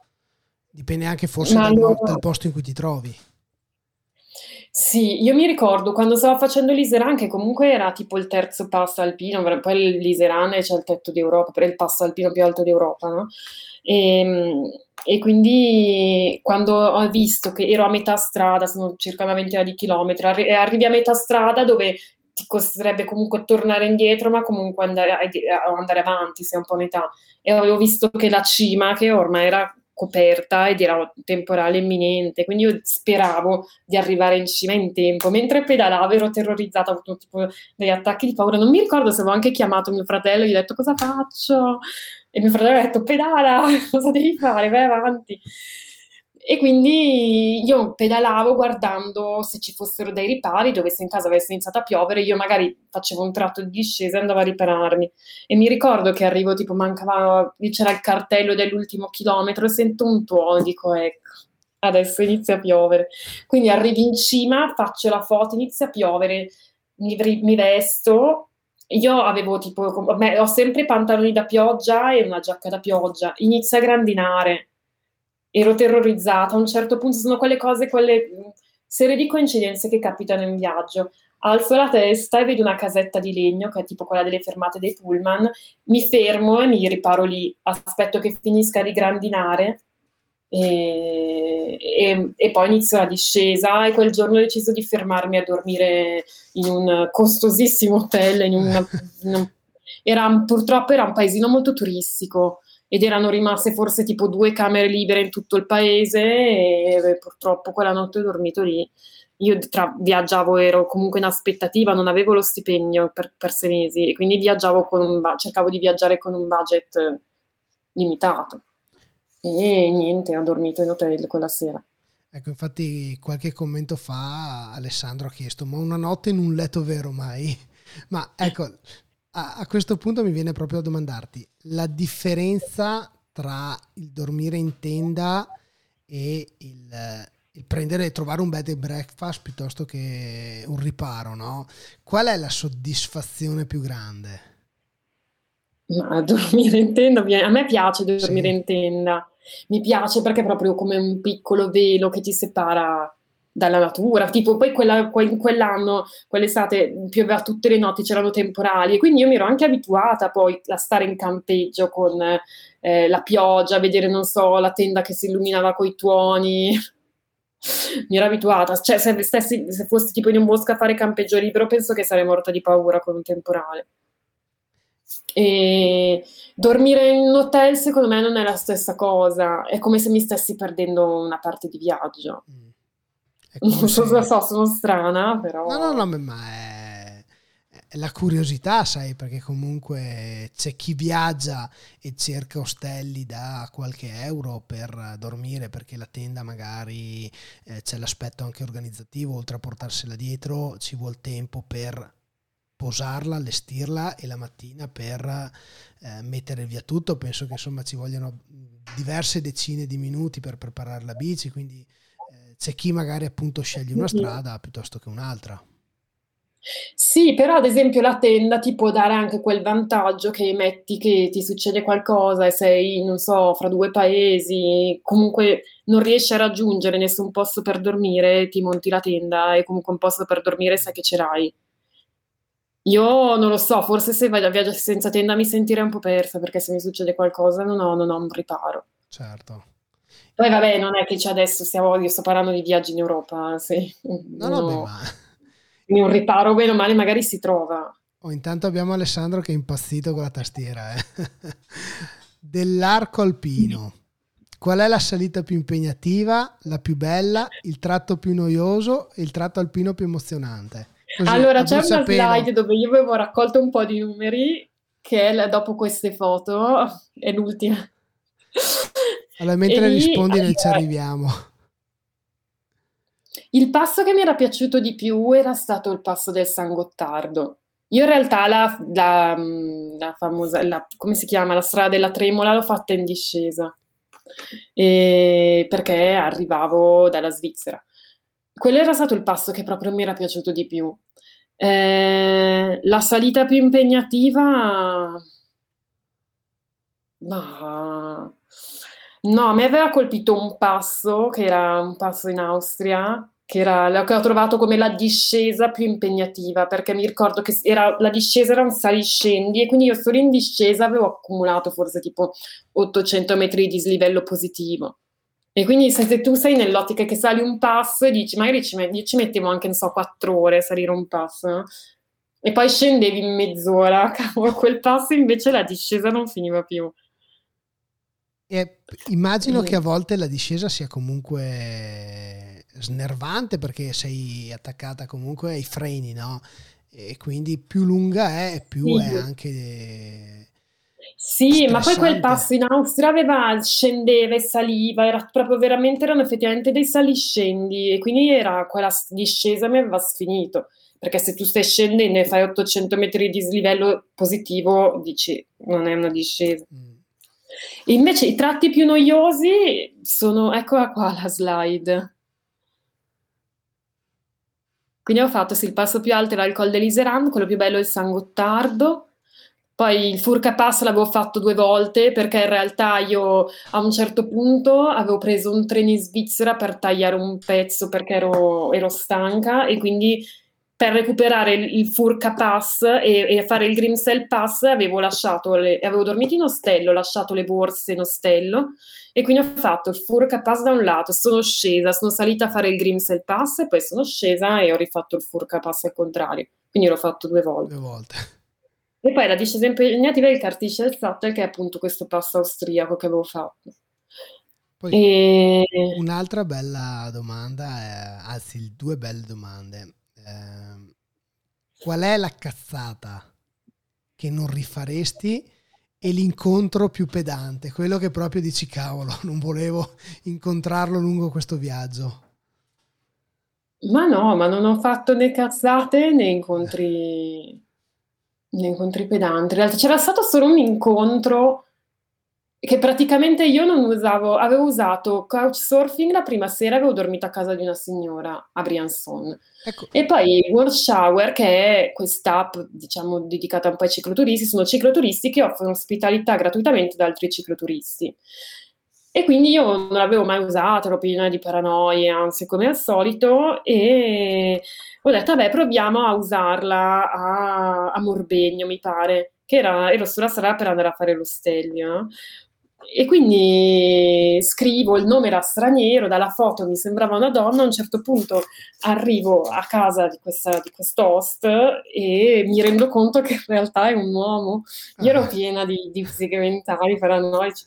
[0.70, 1.98] dipende anche forse dal, allora...
[2.04, 3.16] dal posto in cui ti trovi.
[4.70, 9.02] Sì, io mi ricordo quando stavo facendo l'Iseran, che comunque era tipo il terzo passo
[9.02, 13.28] alpino, poi l'Iseran c'è il tetto d'Europa, per il passo alpino più alto d'Europa, no?
[13.82, 14.70] E, ehm,
[15.04, 19.74] e, quindi quando ho visto che ero a metà strada, sono circa una ventina di
[19.74, 21.96] chilometri, arri- arrivi a metà strada dove
[22.34, 25.10] ti costrerebbe comunque tornare indietro, ma comunque andare,
[25.76, 27.10] andare avanti, sei un po' a metà.
[27.42, 32.64] E avevo visto che la cima, che ormai era coperta ed era temporale imminente, quindi
[32.64, 35.30] io speravo di arrivare in cima in tempo.
[35.30, 38.56] Mentre pedalavo ero terrorizzata, ho avuto tipo degli attacchi di paura.
[38.56, 41.78] Non mi ricordo se avevo anche chiamato mio fratello gli ho detto cosa faccio?
[42.34, 44.70] E mio fratello ha detto pedala, cosa devi fare?
[44.70, 45.38] Vai avanti.
[46.44, 51.52] E quindi io pedalavo guardando se ci fossero dei ripari, dove se in casa avesse
[51.52, 55.12] iniziato a piovere, io magari facevo un tratto di discesa e andavo a ripararmi.
[55.46, 60.24] E mi ricordo che arrivo, tipo, mancava, c'era il cartello dell'ultimo chilometro, e sento un
[60.24, 61.30] tuono, dico, ecco,
[61.80, 63.08] adesso inizia a piovere.
[63.46, 66.48] Quindi arrivi in cima, faccio la foto, inizia a piovere,
[66.96, 68.51] mi, mi vesto,
[68.96, 73.80] io avevo tipo, ho sempre pantaloni da pioggia e una giacca da pioggia, inizia a
[73.80, 74.68] grandinare.
[75.50, 76.54] Ero terrorizzata.
[76.54, 78.54] A un certo punto sono quelle cose, quelle
[78.86, 81.12] serie di coincidenze che capitano in viaggio.
[81.44, 84.78] Alzo la testa e vedo una casetta di legno, che è tipo quella delle fermate
[84.78, 85.50] dei pullman,
[85.84, 89.80] mi fermo e mi riparo lì, aspetto che finisca di grandinare
[90.54, 95.44] e, e, e, poi inizio la discesa e quel giorno ho deciso di fermarmi a
[95.44, 98.86] dormire in un costosissimo hotel, una,
[99.24, 99.50] in un,
[100.02, 105.22] era, purtroppo era un paesino molto turistico ed erano rimaste forse tipo due camere libere
[105.22, 108.86] in tutto il paese e purtroppo quella notte ho dormito lì.
[109.38, 114.10] Io tra, viaggiavo, ero comunque in aspettativa, non avevo lo stipendio per, per sei mesi
[114.10, 117.20] e quindi viaggiavo con un, cercavo di viaggiare con un budget
[117.92, 118.64] limitato.
[119.44, 121.82] E niente, ho dormito in hotel quella sera.
[122.30, 127.10] Ecco, infatti qualche commento fa Alessandro ha chiesto, ma una notte in un letto vero
[127.10, 127.58] mai?
[128.08, 128.62] Ma ecco,
[129.32, 134.78] a, a questo punto mi viene proprio a domandarti, la differenza tra il dormire in
[134.78, 135.48] tenda
[136.06, 141.66] e il, il prendere e trovare un bed and breakfast piuttosto che un riparo, no?
[142.04, 144.40] Qual è la soddisfazione più grande?
[145.86, 148.54] Ma dormire in tenda, a me piace dormire sì.
[148.54, 149.26] in tenda
[149.68, 153.12] mi piace perché è proprio come un piccolo velo che ti separa
[153.52, 158.98] dalla natura, tipo poi quella, que- quell'anno, quell'estate pioveva tutte le notti, c'erano temporali e
[158.98, 162.18] quindi io mi ero anche abituata poi a stare in campeggio con
[162.80, 166.74] eh, la pioggia, vedere, non so, la tenda che si illuminava coi tuoni,
[168.08, 171.38] mi ero abituata, cioè se, stessi, se fossi tipo in un bosco a fare campeggio
[171.38, 173.86] libero penso che sarei morta di paura con un temporale.
[175.34, 180.10] E dormire in un hotel secondo me non è la stessa cosa, è come se
[180.10, 182.44] mi stessi perdendo una parte di viaggio.
[182.50, 182.70] Mm.
[183.60, 185.66] Non so se so, sono strana, però...
[185.66, 187.24] No, no, no, ma è,
[187.88, 194.62] è la curiosità, sai, perché comunque c'è chi viaggia e cerca ostelli da qualche euro
[194.64, 197.30] per dormire, perché la tenda magari
[197.64, 202.20] eh, c'è l'aspetto anche organizzativo, oltre a portarsela dietro ci vuole tempo per
[202.82, 205.24] posarla, allestirla e la mattina per
[206.00, 207.16] eh, mettere via tutto.
[207.16, 208.40] Penso che insomma ci vogliono
[208.96, 211.86] diverse decine di minuti per preparare la bici, quindi
[212.32, 215.64] eh, c'è chi magari appunto sceglie una strada piuttosto che un'altra.
[216.94, 221.28] Sì, però ad esempio la tenda ti può dare anche quel vantaggio che metti che
[221.30, 226.98] ti succede qualcosa e sei, non so, fra due paesi, comunque non riesci a raggiungere
[226.98, 230.92] nessun posto per dormire, ti monti la tenda e comunque un posto per dormire sai
[230.92, 231.52] che ce l'hai.
[232.84, 236.00] Io non lo so, forse se vado a viaggio senza tenda mi sentirei un po'
[236.00, 238.86] persa perché se mi succede qualcosa non ho, non ho un riparo.
[239.08, 239.64] Certo.
[240.34, 243.58] Poi vabbè, non è che c'è adesso stiamo, io sto parlando di viaggi in Europa,
[243.58, 243.94] sì.
[244.02, 245.00] No, no, beh, ma...
[245.84, 247.94] Quindi un riparo bene o male magari si trova.
[248.24, 250.94] Oh, intanto abbiamo Alessandro che è impazzito con la tastiera.
[250.94, 251.04] Eh.
[252.38, 253.92] Dell'arco alpino.
[254.58, 259.32] Qual è la salita più impegnativa, la più bella, il tratto più noioso e il
[259.32, 260.86] tratto alpino più emozionante?
[261.16, 264.68] Così, allora, c'è una slide dove io avevo raccolto un po' di numeri,
[265.00, 267.76] che è la, dopo queste foto, è l'ultima.
[269.38, 271.28] Allora, mentre e rispondi, lì, noi ci arriviamo.
[273.50, 277.58] Il passo che mi era piaciuto di più era stato il passo del San Gottardo.
[277.88, 282.54] Io in realtà la, la, la famosa, la, come si chiama, la strada della Tremola
[282.54, 283.76] l'ho fatta in discesa,
[284.72, 287.82] e perché arrivavo dalla Svizzera
[288.54, 290.94] quello era stato il passo che proprio mi era piaciuto di più.
[291.56, 295.14] Eh, la salita più impegnativa,
[297.18, 298.32] ma
[299.22, 304.14] no, mi aveva colpito un passo che era un passo in Austria, che, era, che
[304.14, 308.62] ho trovato come la discesa più impegnativa, perché mi ricordo che era, la discesa era
[308.62, 312.32] un saliscendi e quindi io solo in discesa avevo accumulato forse tipo
[312.72, 314.98] 800 metri di dislivello positivo.
[315.54, 319.16] E quindi se tu sei nell'ottica che sali un passo e dici, magari ci, ci
[319.16, 321.64] mettevo anche, non so, quattro ore a salire un passo, no?
[322.40, 326.90] E poi scendevi in mezz'ora, cavolo, quel passo invece la discesa non finiva più.
[328.46, 329.64] E immagino e...
[329.64, 336.40] che a volte la discesa sia comunque snervante perché sei attaccata comunque ai freni, no?
[336.90, 339.04] E quindi più lunga è, più sì.
[339.04, 340.41] è anche
[341.16, 346.22] sì, ma poi quel passo in Austria aveva, scendeva e saliva, era proprio veramente, erano
[346.22, 351.64] effettivamente dei saliscendi e quindi era quella discesa mi aveva sfinito, perché se tu stai
[351.64, 356.64] scendendo e fai 800 metri di slivello positivo, dici, non è una discesa.
[356.74, 357.00] Mm.
[357.86, 362.14] Invece i tratti più noiosi sono, eccola qua la slide.
[365.02, 367.76] Quindi ho fatto, sì, il passo più alto era il Col dell'Iseran, quello più bello
[367.76, 369.08] è il San Gottardo,
[369.82, 374.28] Poi il Furca Pass l'avevo fatto due volte perché in realtà io a un certo
[374.28, 379.66] punto avevo preso un treno in Svizzera per tagliare un pezzo perché ero, ero stanca
[379.66, 380.24] e quindi
[380.76, 386.04] per recuperare il, Furca Pass e, e, fare il Grimsel Pass avevo lasciato le, avevo
[386.04, 388.74] dormito in ostello, lasciato le borse in ostello
[389.12, 392.50] e quindi ho fatto il Furca Pass da un lato, sono scesa, sono salita a
[392.50, 395.92] fare il Grimsel Pass e poi sono scesa e ho rifatto il Furca Pass al
[395.92, 397.74] contrario, quindi l'ho fatto due volte.
[397.74, 398.40] Due volte.
[399.04, 402.38] E poi la discesa impegnativa è il Cartisce del Sattel, che è appunto questo passo
[402.38, 403.74] austriaco che avevo fatto.
[404.76, 405.66] Poi e...
[405.98, 409.94] un'altra bella domanda, è, anzi due belle domande.
[410.14, 410.94] Eh,
[411.80, 413.28] qual è la cazzata
[414.14, 415.50] che non rifaresti
[415.98, 419.94] e l'incontro più pedante, quello che proprio dici cavolo, non volevo
[420.24, 422.22] incontrarlo lungo questo viaggio?
[423.90, 427.61] Ma no, ma non ho fatto né cazzate né incontri
[428.52, 429.54] ne incontri pedanti.
[429.54, 431.66] In realtà c'era stato solo un incontro
[432.64, 437.56] che praticamente io non usavo, avevo usato couchsurfing la prima sera, avevo dormito a casa
[437.56, 439.36] di una signora a Briançon.
[439.64, 439.88] Ecco.
[439.90, 445.30] E poi World Shower, che è quest'app, diciamo, dedicata un po' ai cicloturisti, sono cicloturisti
[445.30, 448.14] che offrono ospitalità gratuitamente ad altri cicloturisti.
[449.10, 453.64] E quindi io non l'avevo mai usata, ero piena di paranoie, anzi, come al solito,
[453.64, 454.62] e
[455.02, 460.28] ho detto, vabbè, proviamo a usarla a, a Morbegno, mi pare, che era, ero sulla
[460.28, 462.08] strada per andare a fare lo stelio.
[462.94, 467.70] E quindi scrivo, il nome era straniero, dalla foto mi sembrava una donna, a un
[467.70, 468.42] certo punto
[468.80, 471.44] arrivo a casa di, questa, di quest'host
[471.94, 474.64] e mi rendo conto che in realtà è un uomo.
[474.98, 475.26] Io ero ah.
[475.26, 477.64] piena di, di psiche mentali, paranoici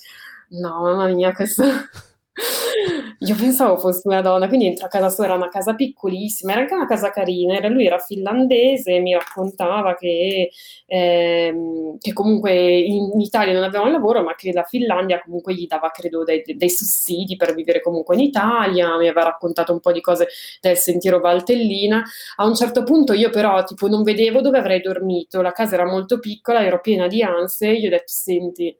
[0.49, 1.63] no, mamma mia, questo...
[3.19, 6.61] Io pensavo fosse una donna, quindi entro a casa sua, era una casa piccolissima, era
[6.61, 10.49] anche una casa carina, era, lui era finlandese, mi raccontava che,
[10.85, 15.65] ehm, che comunque in, Italia non aveva un lavoro, ma che la Finlandia comunque gli
[15.65, 19.91] dava, credo, dei, dei, sussidi per vivere comunque in Italia, mi aveva raccontato un po'
[19.91, 20.27] di cose
[20.59, 22.03] del sentiero Valtellina.
[22.37, 25.85] A un certo punto io però tipo non vedevo dove avrei dormito, la casa era
[25.85, 28.75] molto piccola, ero piena di ansie, io ho detto, senti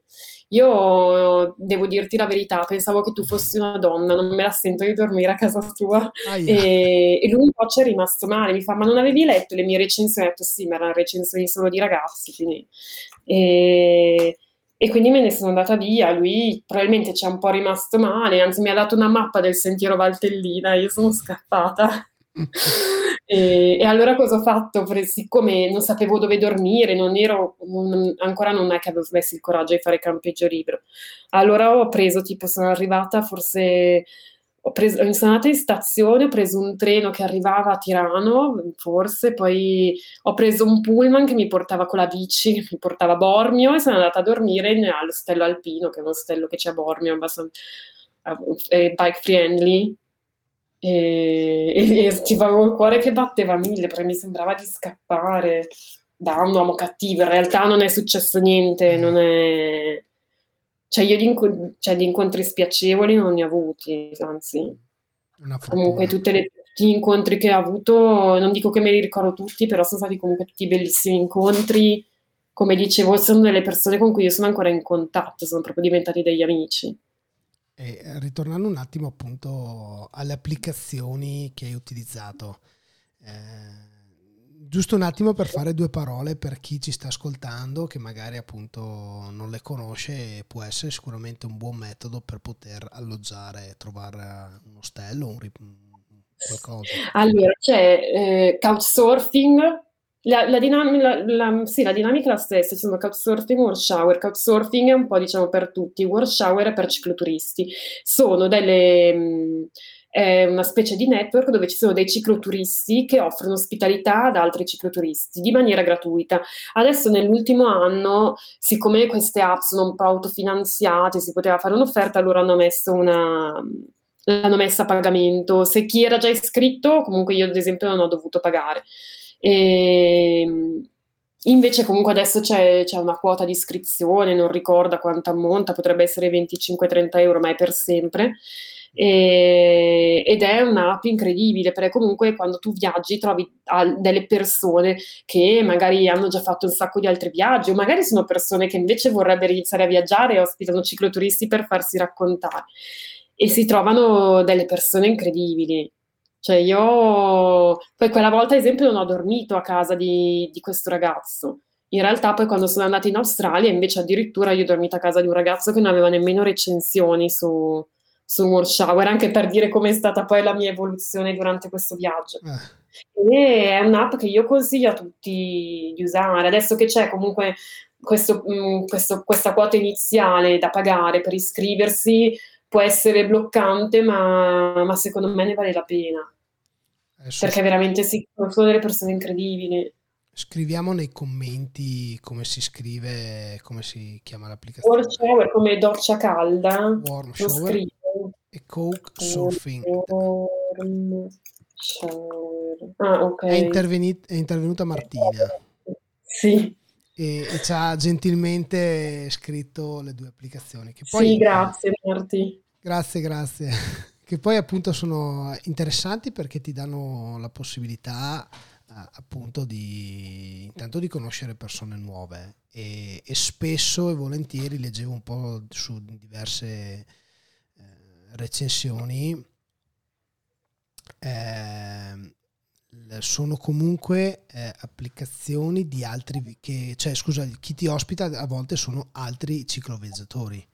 [0.48, 4.84] io devo dirti la verità, pensavo che tu fossi una donna, non me la sento
[4.84, 6.10] di dormire a casa tua.
[6.36, 9.54] E, e, lui un po' ci è rimasto male, mi fa, ma non avevi letto
[9.54, 10.28] le mie recensioni?
[10.28, 12.32] Ho detto sì, ma erano recensioni solo di ragazzi.
[12.34, 12.66] Quindi...
[13.24, 14.38] E,
[14.78, 16.10] e quindi me ne sono andata via.
[16.10, 19.54] Lui probabilmente ci è un po' rimasto male, anzi mi ha dato una mappa del
[19.54, 22.08] sentiero Valtellina, io sono scappata.
[23.28, 24.86] E, e, allora cosa ho fatto?
[25.04, 29.40] Siccome non sapevo dove dormire, non ero, non, ancora non è che avevo messo il
[29.40, 30.82] coraggio di fare campeggio libero.
[31.30, 34.04] Allora ho preso, tipo, sono arrivata forse,
[34.60, 39.34] ho preso, sono andata in stazione, ho preso un treno che arrivava a Tirano, forse,
[39.34, 43.74] poi ho preso un pullman che mi portava con la bici, mi portava a Bormio
[43.74, 47.14] e sono andata a dormire all'ostello alpino, che è un ostello che c'è a Bormio,
[47.14, 47.50] abbastanza
[48.70, 49.96] eh, bike friendly
[50.86, 55.66] e, e, e avevo il cuore che batteva mille perché mi sembrava di scappare
[56.14, 57.22] da un uomo cattivo.
[57.22, 60.00] In realtà non è successo niente, non è...
[60.88, 64.78] Cioè io di, inco- cioè, di incontri spiacevoli non ne ho avuti, anzi.
[65.68, 69.82] Comunque tutti gli incontri che ho avuto, non dico che me li ricordo tutti, però
[69.82, 72.06] sono stati comunque tutti bellissimi incontri.
[72.52, 76.22] Come dicevo, sono delle persone con cui io sono ancora in contatto, sono proprio diventati
[76.22, 76.96] degli amici.
[77.78, 82.60] E ritornando un attimo appunto alle applicazioni che hai utilizzato,
[83.22, 83.86] eh,
[84.66, 88.80] giusto un attimo per fare due parole per chi ci sta ascoltando che magari appunto
[89.30, 95.28] non le conosce può essere sicuramente un buon metodo per poter alloggiare, trovare un ostello,
[95.28, 95.38] un,
[96.38, 96.92] qualcosa.
[97.12, 99.84] Allora c'è eh, Couchsurfing
[100.28, 103.76] la, la, dinam- la, la, sì, la dinamica è la stessa, ci sono couchsurfing world
[103.76, 104.18] shower.
[104.18, 107.68] Couchsurfing è un po' diciamo per tutti, world shower è per cicloturisti.
[108.02, 109.14] Sono delle...
[109.14, 109.66] Mh,
[110.16, 114.64] è una specie di network dove ci sono dei cicloturisti che offrono ospitalità ad altri
[114.64, 116.40] cicloturisti di maniera gratuita.
[116.72, 122.40] Adesso nell'ultimo anno, siccome queste app sono un po' autofinanziate, si poteva fare un'offerta, allora
[122.40, 123.62] hanno messo una,
[124.24, 125.64] l'hanno messa a pagamento.
[125.64, 128.84] Se chi era già iscritto, comunque io ad esempio non ho dovuto pagare.
[129.38, 130.88] E, ehm,
[131.44, 136.28] invece comunque adesso c'è, c'è, una quota di iscrizione, non ricordo quanto ammonta, potrebbe essere
[136.30, 138.34] 25-30 euro, ma è per sempre.
[138.98, 143.46] E, ed è un'app incredibile perché comunque quando tu viaggi trovi
[143.98, 148.24] delle persone che magari hanno già fatto un sacco di altri viaggi o magari sono
[148.24, 152.64] persone che invece vorrebbero iniziare a viaggiare e ospitano cicloturisti per farsi raccontare
[153.34, 155.90] e si trovano delle persone incredibili
[156.46, 160.90] cioè io poi quella volta, ad esempio, non ho dormito a casa di, di questo
[160.90, 161.62] ragazzo.
[161.88, 165.20] In realtà poi quando sono andata in Australia invece addirittura io ho dormito a casa
[165.20, 167.84] di un ragazzo che non aveva nemmeno recensioni su,
[168.24, 172.38] su World Shower, anche per dire com'è stata poi la mia evoluzione durante questo viaggio.
[172.38, 173.34] Eh.
[173.34, 176.46] E è un'app che io consiglio a tutti di usare.
[176.46, 177.56] Adesso che c'è comunque
[178.00, 182.38] questo, mh, mm, questo, questa quota iniziale da pagare per iscriversi,
[182.68, 186.30] può essere bloccante, ma, ma secondo me ne vale la pena.
[187.26, 189.92] Adesso perché veramente sì, sono delle persone incredibili.
[190.32, 194.96] Scriviamo nei commenti come si scrive, come si chiama l'applicazione.
[194.96, 197.00] Warm shower come doccia calda.
[197.02, 197.84] Warm shower
[198.48, 199.84] e coke surfing.
[200.06, 201.26] Warm
[201.74, 202.92] shower.
[202.98, 203.44] Ah, ok.
[203.44, 205.50] È, intervenit- è intervenuta Martina.
[206.22, 206.76] Sì.
[207.18, 210.94] E, e, ci ha gentilmente scritto le due applicazioni.
[211.10, 212.62] Poi, sì, grazie Marti.
[212.78, 213.70] Grazie, grazie.
[214.28, 218.48] Che poi appunto sono interessanti perché ti danno la possibilità
[218.88, 222.56] appunto di intanto di conoscere persone nuove.
[222.72, 227.06] E, e, spesso e volentieri leggevo un po' su diverse eh,
[228.30, 229.46] recensioni
[231.20, 232.34] eh,
[233.20, 239.10] sono comunque eh, applicazioni di altri che cioè scusa chi ti ospita a volte sono
[239.12, 240.66] altri cicloviaggiatori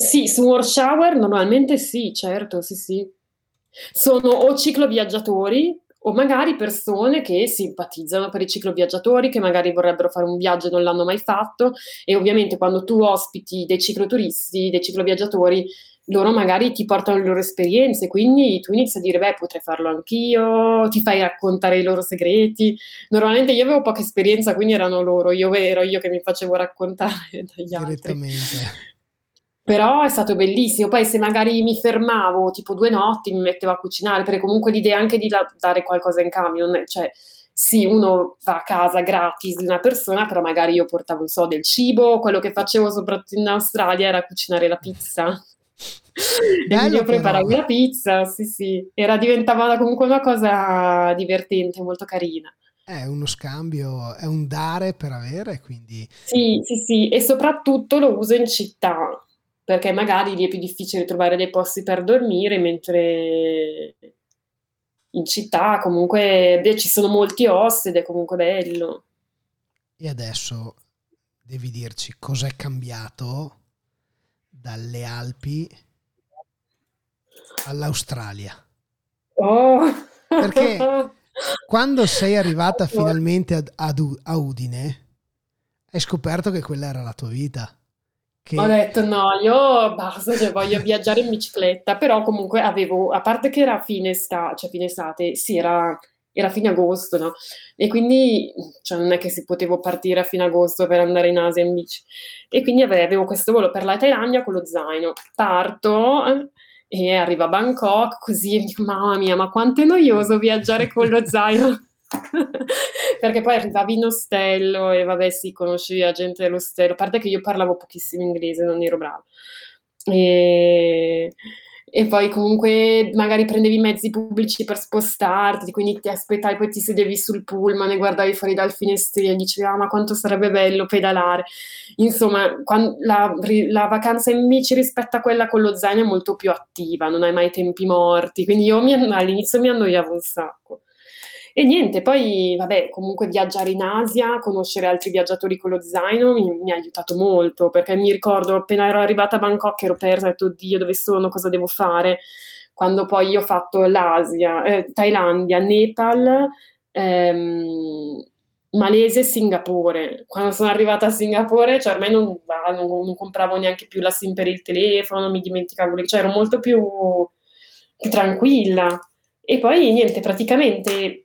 [0.00, 3.06] sì su War Shower normalmente sì certo sì sì
[3.92, 10.24] sono o cicloviaggiatori o magari persone che simpatizzano per i cicloviaggiatori, che magari vorrebbero fare
[10.24, 11.72] un viaggio e non l'hanno mai fatto
[12.04, 15.66] e ovviamente quando tu ospiti dei cicloturisti, dei cicloviaggiatori,
[16.06, 19.90] loro magari ti portano le loro esperienze, quindi tu inizi a dire, beh, potrei farlo
[19.90, 22.76] anch'io, ti fai raccontare i loro segreti.
[23.10, 27.44] Normalmente io avevo poca esperienza, quindi erano loro, io ero io che mi facevo raccontare
[27.54, 28.14] dagli altri.
[28.14, 28.98] Direttamente.
[29.62, 30.88] Però è stato bellissimo.
[30.88, 34.98] Poi se magari mi fermavo tipo due notti, mi mettevo a cucinare, perché comunque l'idea
[34.98, 37.10] anche di dare qualcosa in cambio, cioè
[37.52, 41.46] sì, uno va a casa gratis di una persona, però magari io portavo, non so,
[41.46, 45.44] del cibo, quello che facevo soprattutto in Australia era cucinare la pizza.
[46.68, 52.50] e io preparavo la pizza, sì, sì, era diventava comunque una cosa divertente, molto carina.
[52.82, 56.08] È uno scambio, è un dare per avere, quindi...
[56.24, 58.96] Sì, sì, sì, e soprattutto lo uso in città,
[59.70, 63.94] perché magari lì è più difficile trovare dei posti per dormire, mentre
[65.10, 69.04] in città comunque beh, ci sono molti host ed è comunque bello.
[69.96, 70.74] E adesso
[71.40, 73.58] devi dirci cos'è cambiato
[74.48, 75.70] dalle Alpi
[77.66, 78.52] all'Australia.
[79.34, 79.84] Oh.
[80.26, 81.12] Perché
[81.64, 85.06] quando sei arrivata finalmente ad, ad, a Udine,
[85.92, 87.72] hai scoperto che quella era la tua vita.
[88.42, 88.58] Che...
[88.58, 93.50] Ho detto no, io basta, cioè voglio viaggiare in bicicletta, però comunque avevo, a parte
[93.50, 95.98] che era fine estate, cioè fine estate, sì, era,
[96.32, 97.32] era fine agosto, no?
[97.76, 101.38] E quindi, cioè non è che si potevo partire a fine agosto per andare in
[101.38, 102.02] Asia in bici.
[102.48, 105.12] E quindi avevo questo volo per la Thailandia con lo zaino.
[105.34, 106.48] Parto
[106.92, 111.08] e arrivo a Bangkok così e dico, mamma mia, ma quanto è noioso viaggiare con
[111.08, 111.89] lo zaino.
[113.20, 117.28] perché poi arrivavi in ostello e vabbè sì, conoscevi la gente dell'ostello, a parte che
[117.28, 119.24] io parlavo pochissimo inglese, non ero brava.
[120.04, 121.32] E,
[121.92, 127.16] e poi comunque magari prendevi mezzi pubblici per spostarti, quindi ti aspettavi, poi ti sedevi
[127.16, 131.44] sul pullman e guardavi fuori dal finestrino e dicevi ah, ma quanto sarebbe bello pedalare.
[131.96, 133.34] Insomma, quando, la,
[133.68, 137.22] la, vacanza in bici rispetto a quella con lo zaino è molto più attiva, non
[137.22, 140.82] hai mai tempi morti, quindi io mi, all'inizio mi annoiavo un sacco.
[141.60, 146.50] E niente, poi vabbè, comunque viaggiare in Asia, conoscere altri viaggiatori con lo zaino mi,
[146.54, 150.30] mi ha aiutato molto, perché mi ricordo appena ero arrivata a Bangkok ero persa, ho
[150.30, 152.20] detto, oddio, dove sono, cosa devo fare?
[152.72, 156.48] Quando poi ho fatto l'Asia, eh, Thailandia, Nepal,
[156.92, 158.24] ehm,
[158.70, 160.24] Malesia e Singapore.
[160.26, 164.32] Quando sono arrivata a Singapore, cioè ormai non, non, non compravo neanche più la SIM
[164.32, 166.82] per il telefono, mi dimenticavo, cioè ero molto più,
[167.98, 168.98] più tranquilla.
[169.44, 171.24] E poi niente, praticamente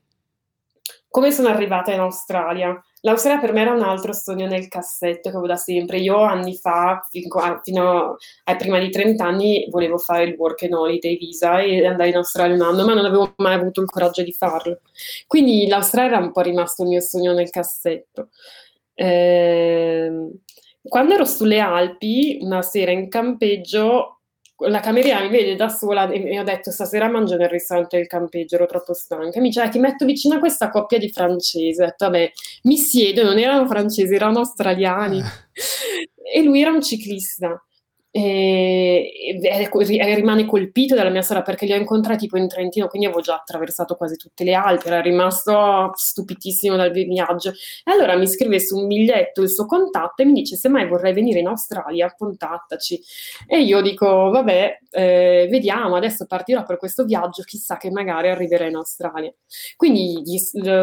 [1.15, 2.77] come sono arrivata in Australia?
[2.99, 5.99] L'Australia per me era un altro sogno nel cassetto che avevo da sempre.
[5.99, 11.15] Io anni fa, fino a prima di 30 anni, volevo fare il work and holiday
[11.15, 14.33] visa e andare in Australia un anno, ma non avevo mai avuto il coraggio di
[14.33, 14.81] farlo.
[15.25, 18.27] Quindi l'Australia era un po' rimasto il mio sogno nel cassetto.
[18.93, 20.31] Eh,
[20.83, 24.14] quando ero sulle Alpi, una sera in campeggio,
[24.59, 28.07] la cameriera mi vede da sola e mi ho detto stasera mangio nel ristorante del
[28.07, 29.39] campeggio, ero troppo stanca.
[29.39, 31.81] Mi dice, eh, ti metto vicino a questa coppia di francesi.
[31.81, 32.31] Ho detto, vabbè,
[32.63, 35.19] mi siedo, non erano francesi, erano australiani.
[35.19, 36.39] Eh.
[36.39, 37.61] E lui era un ciclista.
[38.17, 43.21] E, rimane colpito dalla mia storia perché li ho incontrati tipo in Trentino, quindi avevo
[43.21, 47.49] già attraversato quasi tutte le Alpi, era rimasto stupitissimo dal viaggio.
[47.49, 50.87] E allora mi scrive su un biglietto il suo contatto e mi dice se mai
[50.87, 53.01] vorrei venire in Australia, contattaci.
[53.47, 58.65] E io dico, vabbè, eh, vediamo, adesso partirò per questo viaggio, chissà che magari arriverò
[58.65, 59.33] in Australia.
[59.75, 60.23] Quindi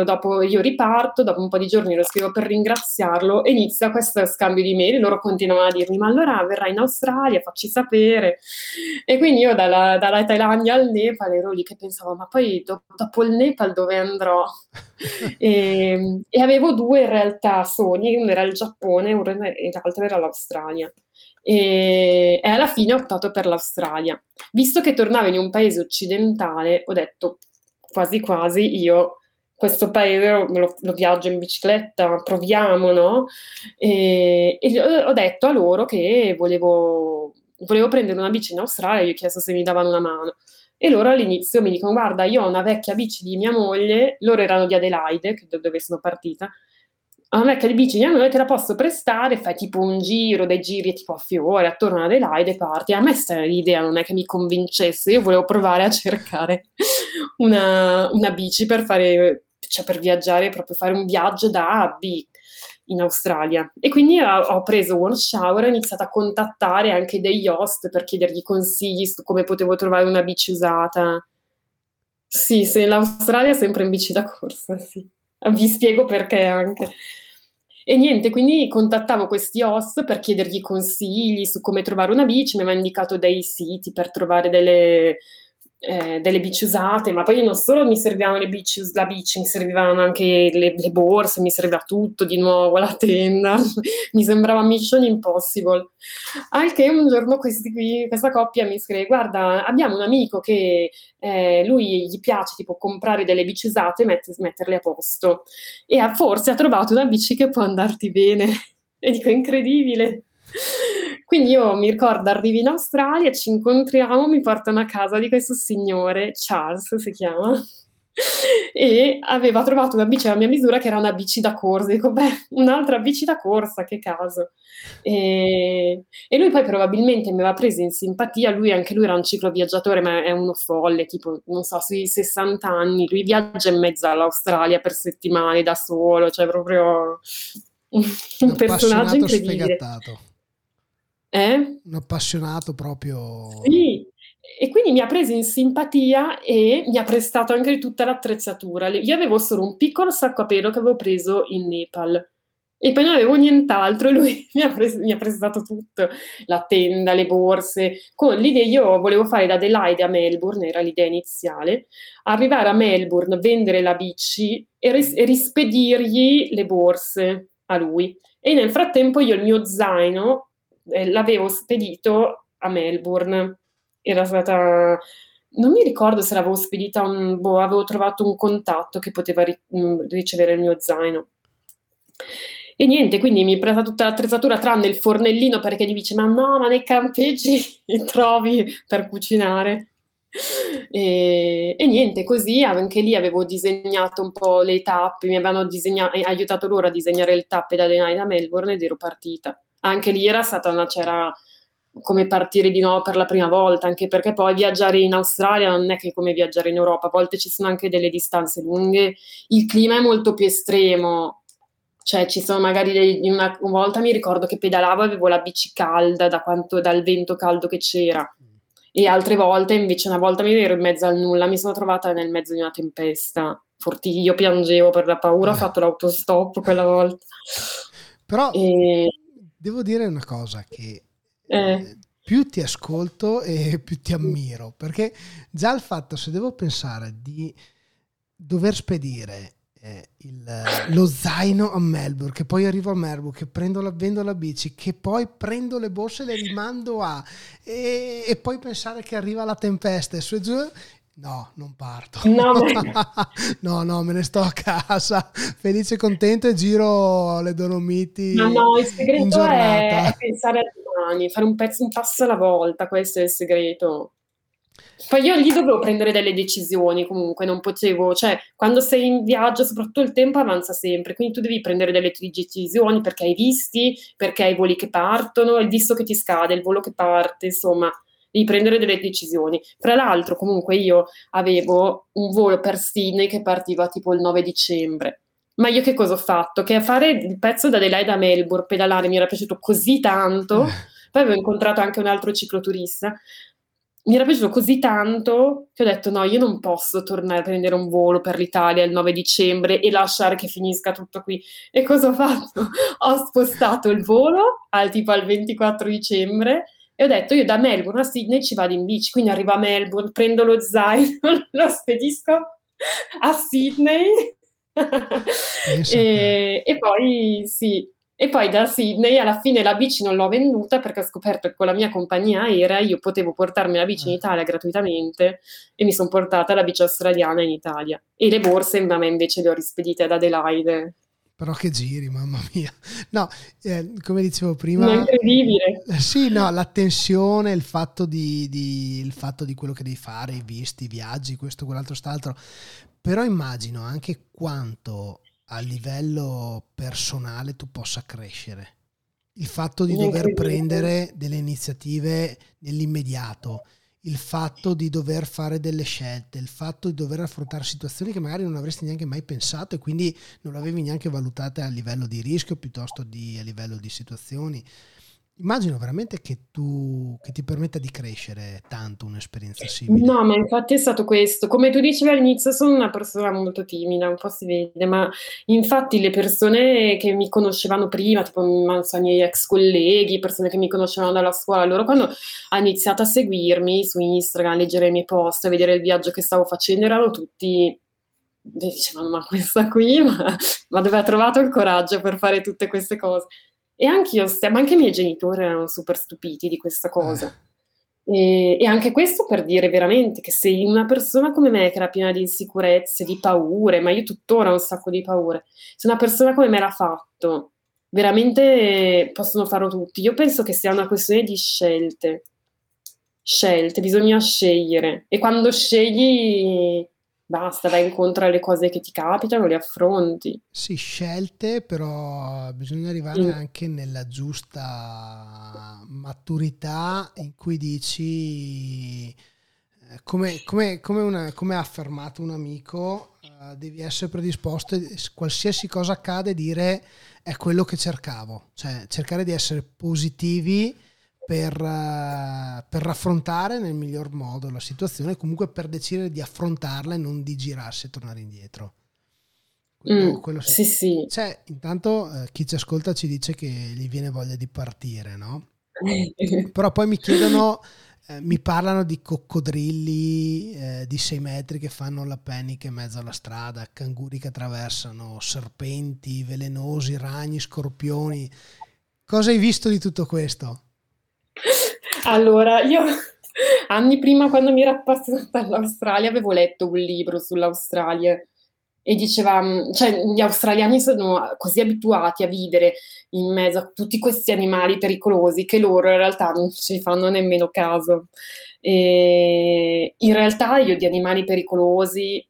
[0.04, 4.26] dopo io riparto, dopo un po' di giorni lo scrivo per ringraziarlo e inizia questo
[4.26, 7.20] scambio di mail, loro continuano a dirmi, ma allora verrai in Australia?
[7.22, 8.38] Italia, facci sapere.
[9.04, 12.82] E quindi io dalla, dalla Thailandia al Nepal ero lì che pensavo, ma poi do,
[12.96, 14.44] dopo il Nepal dove andrò?
[15.38, 20.92] e, e, avevo due in realtà sogni, uno era il Giappone e l'altro era l'Australia.
[21.42, 24.20] E, e alla fine ho optato per l'Australia.
[24.52, 27.38] Visto che tornavo in un paese occidentale, ho detto
[27.80, 29.18] quasi quasi io
[29.62, 33.26] questo paese lo, lo, viaggio in bicicletta, proviamo, no?
[33.78, 39.10] E, e, ho detto a loro che volevo, volevo prendere una bici in Australia, gli
[39.10, 40.34] ho chiesto se mi davano una mano.
[40.76, 44.42] E loro all'inizio mi dicono, guarda, io ho una vecchia bici di mia moglie, loro
[44.42, 46.50] erano di Adelaide, dove sono partita,
[47.28, 50.44] ho una vecchia bici di mia moglie, te la posso prestare, fai tipo un giro,
[50.44, 52.94] dei giri tipo a fiore, attorno ad Adelaide parti.
[52.94, 53.12] A me
[53.46, 56.64] l'idea non è che mi convincesse, io volevo provare a cercare
[57.38, 61.96] una, una bici per fare cioè per viaggiare, proprio fare un viaggio da A a
[61.98, 62.24] B
[62.86, 63.70] in Australia.
[63.78, 67.88] E quindi ho, ho preso One Shower e ho iniziato a contattare anche degli host
[67.90, 71.26] per chiedergli consigli su come potevo trovare una bici usata.
[72.26, 75.06] Sì, se l'Australia è sempre in bici da corsa, sì.
[75.50, 76.92] Vi spiego perché anche.
[77.84, 82.62] E niente, quindi contattavo questi host per chiedergli consigli su come trovare una bici, mi
[82.62, 85.18] aveva indicato dei siti per trovare delle,
[85.84, 89.46] eh, delle bici usate, ma poi non solo mi servivano le bici, la bici, mi
[89.46, 93.56] servivano anche le, le borse, mi serviva tutto di nuovo, la tenda,
[94.12, 95.90] mi sembrava Mission Impossible.
[96.50, 102.06] Anche un giorno qui, questa coppia mi scrive, guarda, abbiamo un amico che eh, lui
[102.08, 105.42] gli piace tipo comprare delle bici usate e mette, metterle a posto
[105.84, 108.46] e ha, forse ha trovato una bici che può andarti bene.
[109.04, 110.26] E dico, incredibile.
[111.24, 115.54] Quindi io mi ricordo, arrivi in Australia, ci incontriamo, mi portano a casa di questo
[115.54, 117.58] signore, Charles si chiama,
[118.74, 121.88] e aveva trovato una bici a mia misura che era una bici da corsa.
[121.88, 124.50] Dico, beh, un'altra bici da corsa, che caso.
[125.00, 129.22] E, e lui poi probabilmente mi aveva preso in simpatia, lui anche lui era un
[129.22, 134.06] cicloviaggiatore, ma è uno folle, tipo, non so, sui 60 anni, lui viaggia in mezzo
[134.06, 137.20] all'Australia per settimane da solo, cioè proprio
[137.90, 138.04] un,
[138.40, 139.64] un personaggio incredibile.
[139.64, 140.18] Sfegattato.
[141.34, 141.80] Eh?
[141.82, 143.62] Un appassionato proprio.
[143.62, 144.06] Sì,
[144.60, 148.88] e quindi mi ha preso in simpatia e mi ha prestato anche tutta l'attrezzatura.
[148.88, 152.22] Io avevo solo un piccolo sacco a pelo che avevo preso in Nepal
[152.76, 156.08] e poi non avevo nient'altro e lui mi ha, pres- mi ha prestato tutto,
[156.46, 161.06] la tenda, le borse, con l'idea, io volevo fare da Adelaide a Melbourne, era l'idea
[161.06, 161.86] iniziale,
[162.24, 168.18] arrivare a Melbourne, vendere la bici e, ris- e rispedirgli le borse a lui.
[168.38, 170.50] E nel frattempo io il mio zaino
[170.90, 173.58] eh, l'avevo spedito a Melbourne.
[174.00, 174.98] Era stata
[175.54, 179.58] non mi ricordo se l'avevo spedita, un, boh, avevo trovato un contatto che poteva ri-
[179.76, 181.28] mm, ricevere il mio zaino.
[182.76, 186.24] E niente, quindi mi è presa tutta l'attrezzatura tranne il fornellino perché gli dice ma
[186.24, 187.60] no, ma nei campeggi
[188.06, 189.88] trovi per cucinare.
[190.90, 196.18] E, e, niente, così anche lì avevo disegnato un po' le tappe, mi avevano disegnato,
[196.22, 200.26] aiutato loro a disegnare le tappe da Denai da Melbourne ed ero partita anche lì
[200.26, 201.32] era stata una, c'era
[202.00, 205.90] come partire di nuovo per la prima volta, anche perché poi viaggiare in Australia non
[205.90, 209.14] è che come viaggiare in Europa, a volte ci sono anche delle distanze lunghe,
[209.48, 211.42] il clima è molto più estremo,
[212.02, 215.40] cioè ci sono magari dei, una, una, volta mi ricordo che pedalavo e avevo la
[215.40, 218.26] bici calda da quanto, dal vento caldo che c'era.
[218.94, 222.12] E altre volte invece una volta mi ero in mezzo al nulla, mi sono trovata
[222.12, 226.84] nel mezzo di una tempesta, forti, io piangevo per la paura, ho fatto l'autostop quella
[226.84, 227.26] volta.
[228.26, 229.08] Però e
[229.62, 231.04] devo dire una cosa che
[231.46, 231.56] eh.
[231.56, 231.98] eh.
[232.20, 235.14] più ti ascolto e più ti ammiro, perché
[235.50, 237.54] già il fatto se devo pensare di
[238.34, 240.44] dover spedire eh, il,
[240.88, 244.74] lo zaino a Melbourne, che poi arrivo a Melbourne, che prendo la, vendo la bici,
[244.74, 247.24] che poi prendo le borse e le rimando a,
[247.62, 250.56] e, e poi pensare che arriva la tempesta e su e giù,
[251.14, 252.20] No, non parto.
[252.24, 252.54] No,
[253.60, 258.34] no, no, me ne sto a casa, felice e contento e giro le Dolomiti.
[258.34, 262.36] No, no, il segreto è, è, pensare a domani, fare un pezzo, un passo alla
[262.36, 264.14] volta, questo è il segreto.
[265.08, 269.64] Poi io lì dovevo prendere delle decisioni comunque, non potevo, cioè quando sei in viaggio
[269.64, 274.44] soprattutto il tempo avanza sempre, quindi tu devi prendere delle decisioni perché hai visti, perché
[274.44, 277.90] hai voli che partono, il visto che ti scade, il volo che parte, insomma,
[278.32, 279.60] devi prendere delle decisioni.
[279.78, 285.22] Tra l'altro comunque io avevo un volo per Sydney che partiva tipo il 9 dicembre.
[285.56, 286.62] Ma io che cosa ho fatto?
[286.62, 290.66] Che a fare il pezzo da Adelaide a Melbourne, pedalare, mi era piaciuto così tanto.
[291.12, 293.14] Poi avevo incontrato anche un altro cicloturista
[294.04, 297.74] mi era piaciuto così tanto che ho detto no, io non posso tornare a prendere
[297.76, 301.40] un volo per l'Italia il 9 dicembre e lasciare che finisca tutto qui.
[301.70, 302.68] E cosa ho fatto?
[302.98, 306.64] ho spostato il volo al tipo al 24 dicembre
[307.02, 309.58] e ho detto io da Melbourne a Sydney ci vado in bici, quindi arrivo a
[309.58, 311.18] Melbourne, prendo lo zaino,
[311.50, 312.32] lo spedisco
[313.20, 314.36] a Sydney
[315.92, 320.78] e, e poi sì, e poi da Sydney alla fine la bici non l'ho venduta
[320.78, 324.12] perché ho scoperto che con la mia compagnia aerea io potevo portarmi la bici in
[324.12, 324.16] eh.
[324.16, 325.40] Italia gratuitamente
[325.74, 328.00] e mi sono portata la bici australiana in Italia.
[328.14, 330.94] E le borse a me invece le ho rispedite ad Adelaide.
[331.42, 332.72] Però che giri, mamma mia.
[333.08, 333.28] No,
[333.62, 334.92] eh, come dicevo prima...
[334.92, 335.82] È incredibile.
[335.98, 340.34] Sì, no, la tensione, il fatto di, di, il fatto di quello che devi fare,
[340.34, 342.36] i visti, i viaggi, questo, quell'altro, st'altro.
[343.00, 348.76] Però immagino anche quanto a livello personale tu possa crescere.
[349.32, 353.64] Il fatto di dover prendere delle iniziative nell'immediato,
[354.06, 358.42] il fatto di dover fare delle scelte, il fatto di dover affrontare situazioni che magari
[358.42, 362.56] non avresti neanche mai pensato e quindi non l'avevi neanche valutate a livello di rischio
[362.56, 364.64] piuttosto di a livello di situazioni.
[365.42, 370.04] Immagino veramente che tu che ti permetta di crescere tanto un'esperienza simile.
[370.04, 371.48] No, ma infatti è stato questo.
[371.48, 375.10] Come tu dicevi all'inizio, sono una persona molto timida, un po' si vede, ma
[375.46, 378.40] infatti le persone che mi conoscevano prima, tipo
[378.84, 382.08] so, i miei ex colleghi, persone che mi conoscevano dalla scuola, loro quando
[382.50, 386.12] hanno iniziato a seguirmi su Instagram, a leggere i miei post, a vedere il viaggio
[386.12, 387.76] che stavo facendo, erano tutti
[388.44, 390.36] dicevano ma questa qui, ma,
[390.70, 393.26] ma dove ha trovato il coraggio per fare tutte queste cose?
[393.82, 397.34] E anche io, ma anche i miei genitori erano super stupiti di questa cosa.
[398.04, 401.88] E, e, anche questo per dire veramente che sei una persona come me che era
[401.88, 405.96] piena di insicurezze, di paure, ma io tuttora ho un sacco di paure, se una
[405.96, 407.54] persona come me l'ha fatto,
[407.88, 410.00] veramente possono farlo tutti.
[410.00, 412.22] Io penso che sia una questione di scelte.
[413.20, 415.06] Scelte, bisogna scegliere.
[415.08, 416.86] E quando scegli
[417.32, 420.38] basta, vai incontro alle cose che ti capitano, le affronti.
[420.50, 423.30] Sì, scelte, però bisogna arrivare mm.
[423.30, 432.20] anche nella giusta maturità in cui dici, eh, come, come, come, una, come ha affermato
[432.20, 434.78] un amico, uh, devi essere predisposto,
[435.14, 436.84] qualsiasi cosa accade, dire
[437.22, 440.76] è quello che cercavo, cioè cercare di essere positivi
[441.32, 446.98] per, uh, per, raffrontare nel miglior modo la situazione, comunque per decidere di affrontarla e
[446.98, 448.74] non di girarsi e tornare indietro.
[449.78, 450.64] Quello, mm, quello sì.
[450.64, 451.06] sì.
[451.08, 455.48] Cioè, intanto uh, chi ci ascolta ci dice che gli viene voglia di partire, no?
[456.52, 457.62] Però poi mi chiedono,
[458.08, 462.98] eh, mi parlano di coccodrilli eh, di 6 metri che fanno la panic in mezzo
[462.98, 468.30] alla strada, canguri che attraversano, serpenti velenosi, ragni, scorpioni.
[469.02, 470.64] Cosa hai visto di tutto questo?
[472.04, 472.82] Allora, io
[473.68, 478.20] anni prima, quando mi ero appassionata all'Australia, avevo letto un libro sull'Australia
[478.84, 482.74] e diceva, mm, cioè gli australiani sono così abituati a vivere
[483.10, 487.48] in mezzo a tutti questi animali pericolosi che loro in realtà non ci fanno nemmeno
[487.48, 488.08] caso.
[488.60, 492.24] E in realtà io di animali pericolosi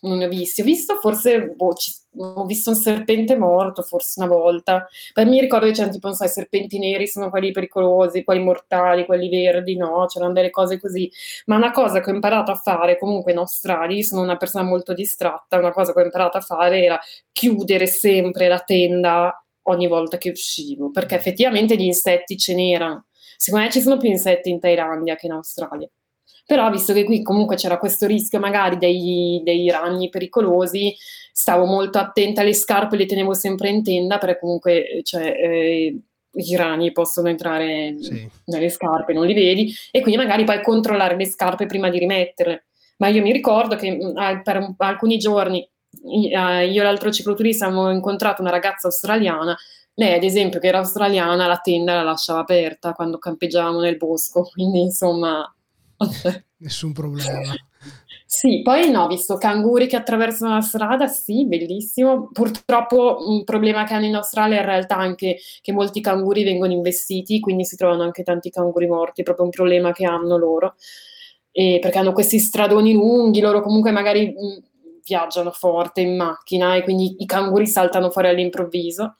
[0.00, 0.62] non ne ho visti.
[0.62, 4.88] Ho visto forse, boh, ci, ho visto un serpente morto forse una volta.
[5.12, 8.42] Poi mi ricordo che c'erano tipo, non so, i serpenti neri sono quelli pericolosi, quelli
[8.42, 11.10] mortali, quelli verdi, no, c'erano delle cose così.
[11.46, 14.94] Ma una cosa che ho imparato a fare comunque in Australia, sono una persona molto
[14.94, 16.98] distratta, una cosa che ho imparato a fare era
[17.32, 23.06] chiudere sempre la tenda ogni volta che uscivo, perché effettivamente gli insetti ce n'erano.
[23.36, 25.88] Secondo me ci sono più insetti in Thailandia che in Australia.
[26.46, 30.94] Però visto che qui comunque c'era questo rischio magari dei, dei ragni pericolosi,
[31.38, 36.00] stavo molto attenta alle scarpe, le tenevo sempre in tenda perché comunque cioè, eh,
[36.32, 38.26] i ragni possono entrare sì.
[38.46, 42.64] nelle scarpe, non li vedi, e quindi magari poi controllare le scarpe prima di rimetterle.
[42.96, 45.68] Ma io mi ricordo che mm, per un, alcuni giorni
[46.08, 49.54] io e l'altro cicloturista avevamo incontrato una ragazza australiana
[49.98, 54.42] lei, ad esempio, che era australiana, la tenda la lasciava aperta quando campeggiavamo nel bosco,
[54.52, 55.50] quindi insomma
[56.58, 57.54] Nessun problema.
[58.28, 62.28] Sì, poi no, visto canguri che attraversano la strada, sì, bellissimo.
[62.32, 66.72] Purtroppo un problema che hanno in Australia è in realtà anche che molti canguri vengono
[66.72, 70.74] investiti, quindi si trovano anche tanti canguri morti, proprio un problema che hanno loro.
[71.52, 74.62] e perché hanno questi stradoni lunghi, loro comunque magari mh,
[75.04, 79.16] viaggiano forte in macchina e quindi i canguri saltano fuori all'improvviso.